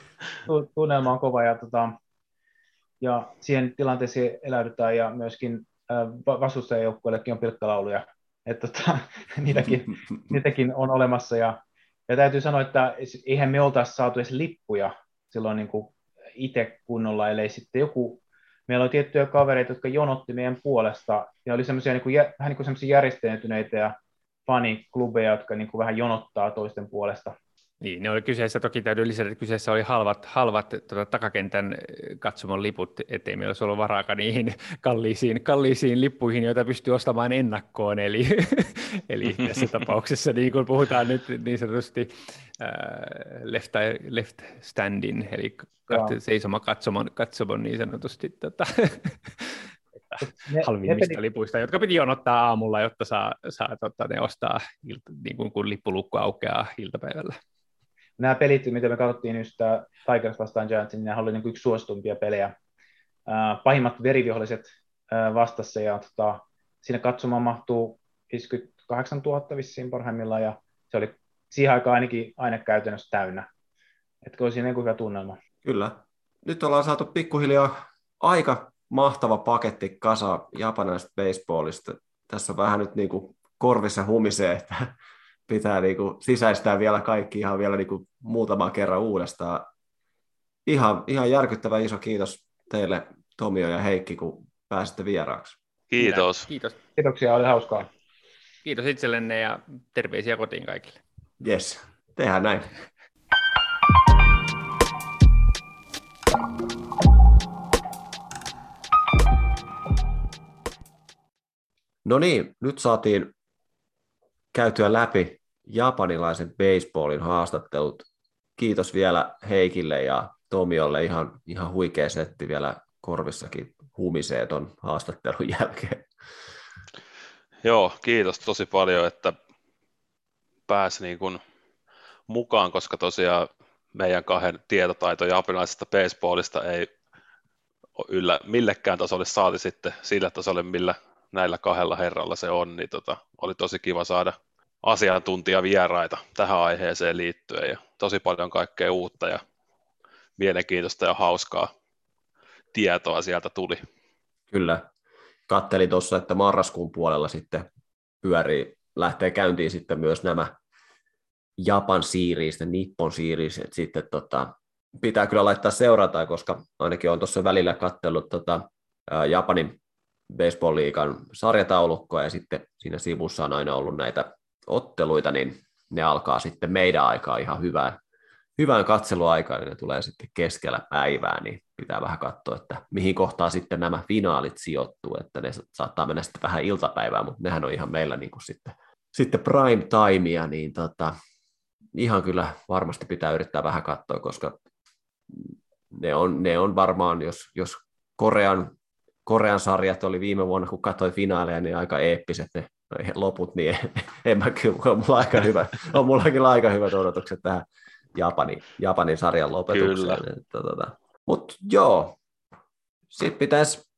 [0.76, 1.90] Tunnelma on kova ja, tota,
[3.02, 5.68] ja siihen tilanteeseen eläydytään ja myöskin
[6.26, 8.08] vastustajajoukkueellekin on pilkkalauluja.
[8.45, 8.98] Että tota,
[9.44, 9.86] niitäkin,
[10.32, 11.62] niitäkin on olemassa ja
[12.10, 14.96] ja täytyy sanoa, että eihän me oltaisi saatu edes lippuja
[15.30, 15.96] silloin niin kuin
[16.34, 18.22] itse kunnolla, ellei sitten joku,
[18.68, 22.90] meillä oli tiettyjä kavereita, jotka jonotti meidän puolesta, ja oli semmoisia niin vähän niin kuin
[22.90, 23.94] järjestäytyneitä ja
[24.48, 27.36] faniklubeja, jotka niin kuin vähän jonottaa toisten puolesta.
[27.84, 31.76] Niin, ne oli kyseessä, toki täytyy lisätä, että kyseessä oli halvat, halvat tuota, takakentän
[32.20, 38.00] katsomon liput, ettei meillä olisi ollut varaakaan niihin kalliisiin, kalliisiin lippuihin, joita pystyy ostamaan ennakkoon.
[38.00, 38.28] Eli,
[39.10, 42.08] eli tässä tapauksessa, niin kun puhutaan nyt niin sanotusti
[42.62, 42.70] äh,
[43.44, 43.74] left,
[44.10, 48.66] left standin, eli kat, seisoma katsomon, katsomon niin sanotusti tota,
[50.68, 54.60] halvimmista lipuista, jotka piti jonottaa aamulla, jotta saa, saa tota, ne ostaa,
[55.24, 57.34] niin kun, kun lippulukko aukeaa iltapäivällä
[58.18, 59.56] nämä pelit, mitä me katsottiin just
[60.06, 62.56] Tigers vastaan Giants, niin nämä oli niin yksi suositumpia pelejä.
[63.64, 64.61] pahimmat veriviholliset
[65.34, 66.40] vastassa ja tota,
[66.81, 67.99] sinne katsomaan mahtuu
[68.31, 71.15] 58 000 vissiin parhaimmillaan ja se oli
[71.49, 73.52] siihen aikaan ainakin aina käytännössä täynnä.
[74.26, 75.38] Että olisi niin kuin hyvä tunnelma.
[75.65, 75.91] Kyllä.
[76.45, 77.85] Nyt ollaan saatu pikkuhiljaa
[78.19, 81.94] aika mahtava paketti kasa japanilaisesta baseballista.
[82.27, 84.76] Tässä vähän nyt niin kuin korvissa humisee, että
[85.48, 89.65] pitää niin kuin sisäistää vielä kaikki ihan vielä niin kuin muutaman kerran uudestaan.
[90.68, 93.07] Ihan, ihan järkyttävä iso kiitos teille
[93.38, 95.57] Tomio ja Heikki, kun pääsitte vieraaksi.
[95.88, 96.45] Kiitos.
[96.45, 96.76] Kiitos.
[96.95, 97.86] Kiitoksia, oli hauskaa.
[98.64, 99.60] Kiitos itsellenne ja
[99.94, 100.99] terveisiä kotiin kaikille.
[101.48, 102.61] Yes, tehdään näin.
[112.06, 113.34] No niin, nyt saatiin
[114.54, 118.04] käytyä läpi japanilaisen baseballin haastattelut.
[118.56, 121.04] Kiitos vielä Heikille ja Tomiolle.
[121.04, 126.06] Ihan, ihan huikea setti vielä korvissakin humisee ton haastattelun jälkeen.
[127.64, 129.34] Joo, kiitos tosi paljon, että
[130.68, 131.40] pääsi niin kuin
[132.28, 133.48] mukaan, koska tosiaan
[133.94, 136.88] meidän kahden tietotaito japanilaisesta baseballista ei
[138.08, 140.96] yllä millekään tasolle saati sitten sillä tasolle, millä
[141.34, 144.34] näillä kahdella herralla se on, niin tota, oli tosi kiva saada
[144.84, 149.40] asiantuntijavieraita tähän aiheeseen liittyen ja tosi paljon kaikkea uutta ja
[150.38, 151.68] mielenkiintoista ja hauskaa
[152.74, 153.76] tietoa sieltä tuli.
[154.52, 154.90] Kyllä.
[155.48, 157.72] Kattelin tuossa, että marraskuun puolella sitten
[158.22, 160.56] pyörii, lähtee käyntiin sitten myös nämä
[161.66, 164.54] Japan series Nippon series, että sitten tota,
[165.02, 168.70] pitää kyllä laittaa seurataan, koska ainakin on tuossa välillä kattellut tota,
[169.30, 169.83] Japanin
[170.38, 174.34] baseball-liigan sarjataulukkoa ja sitten siinä sivussa on aina ollut näitä
[174.68, 175.60] otteluita, niin
[175.90, 178.00] ne alkaa sitten meidän aikaa ihan hyvään,
[178.58, 183.52] hyvään katseluaikaan, niin ne tulee sitten keskellä päivää, niin pitää vähän katsoa, että mihin kohtaan
[183.52, 187.91] sitten nämä finaalit sijoittuu, että ne saattaa mennä sitten vähän iltapäivää, mutta nehän on ihan
[187.91, 188.74] meillä niin kuin sitten,
[189.14, 191.16] sitten prime timea, niin tota,
[191.98, 194.60] ihan kyllä varmasti pitää yrittää vähän katsoa, koska
[196.02, 197.76] ne on, ne on varmaan, jos, jos
[198.16, 198.72] Korean,
[199.24, 202.68] Korean sarjat oli viime vuonna, kun katsoin finaaleja, niin aika eeppiset ne
[203.16, 203.78] loput, niin
[204.26, 207.66] en mä kyllä, on mulla aika hyvä, on mullakin aika hyvät odotukset tähän
[208.18, 210.45] Japanin, Japanin sarjan lopetukseen.
[210.52, 210.91] Tota,
[211.26, 212.18] Mutta joo,
[213.10, 213.90] sitten pitäisi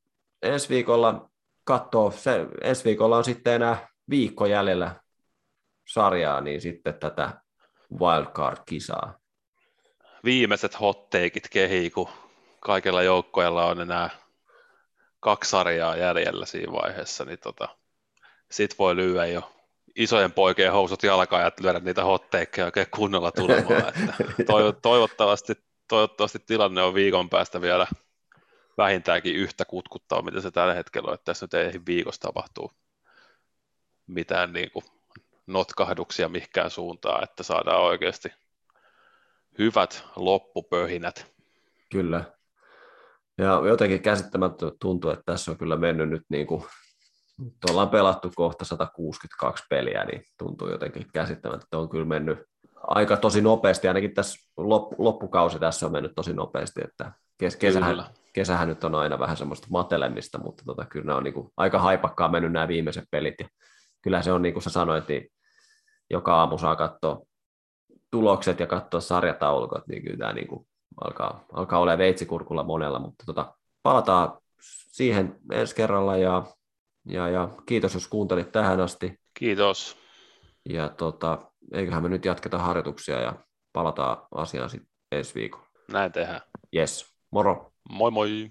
[0.42, 1.30] ensi viikolla
[1.64, 5.00] katsoa, se, ensi viikolla on sitten enää viikko jäljellä
[5.88, 7.40] sarjaa, niin sitten tätä
[7.92, 9.18] wildcard-kisaa.
[10.24, 12.08] Viimeiset hotteikit kehii, kun
[12.60, 14.10] kaikilla joukkoilla on enää
[15.20, 17.68] kaksi sarjaa jäljellä siinä vaiheessa, niin tota,
[18.50, 19.52] sit voi lyödä jo
[19.96, 23.88] isojen poikien housut jalkaan ja lyödä niitä hotteikkeja oikein kunnolla tulemaan.
[23.88, 24.52] Että
[24.82, 25.54] toivottavasti,
[25.88, 27.86] toivottavasti tilanne on viikon päästä vielä
[28.78, 32.72] vähintäänkin yhtä kutkuttava, mitä se tällä hetkellä on, että tässä nyt ei viikossa tapahtuu
[34.06, 34.84] mitään niin kuin
[35.46, 38.28] notkahduksia mihinkään suuntaan, että saadaan oikeasti
[39.58, 41.32] hyvät loppupöhinät.
[41.92, 42.35] Kyllä.
[43.38, 46.64] Ja jotenkin käsittämättä tuntuu, että tässä on kyllä mennyt nyt niin kuin,
[47.66, 52.38] tuolla on pelattu kohta 162 peliä, niin tuntuu jotenkin käsittämättä, että on kyllä mennyt
[52.86, 54.38] aika tosi nopeasti, ainakin tässä
[54.98, 59.66] loppukausi tässä on mennyt tosi nopeasti, että kes- kesähän, kesähän nyt on aina vähän semmoista
[59.70, 63.48] matelemista, mutta tota, kyllä nämä on niin kuin, aika haipakkaa mennyt nämä viimeiset pelit, ja
[64.02, 65.28] kyllä se on niin kuin sä sanoit, niin
[66.10, 67.22] joka aamu saa katsoa
[68.10, 70.66] tulokset ja katsoa sarjataulukot, niin kyllä tämä niin kuin
[71.04, 74.38] alkaa, alkaa olla veitsikurkulla monella, mutta tota, palataan
[74.92, 76.46] siihen ensi kerralla ja,
[77.06, 79.20] ja, ja kiitos, jos kuuntelit tähän asti.
[79.34, 79.96] Kiitos.
[80.68, 83.34] Ja tota, eiköhän me nyt jatketa harjoituksia ja
[83.72, 85.66] palataan asiaan sitten ensi viikolla.
[85.92, 86.40] Näin tehdään.
[86.76, 87.72] Yes, moro.
[87.90, 88.48] Moi moi.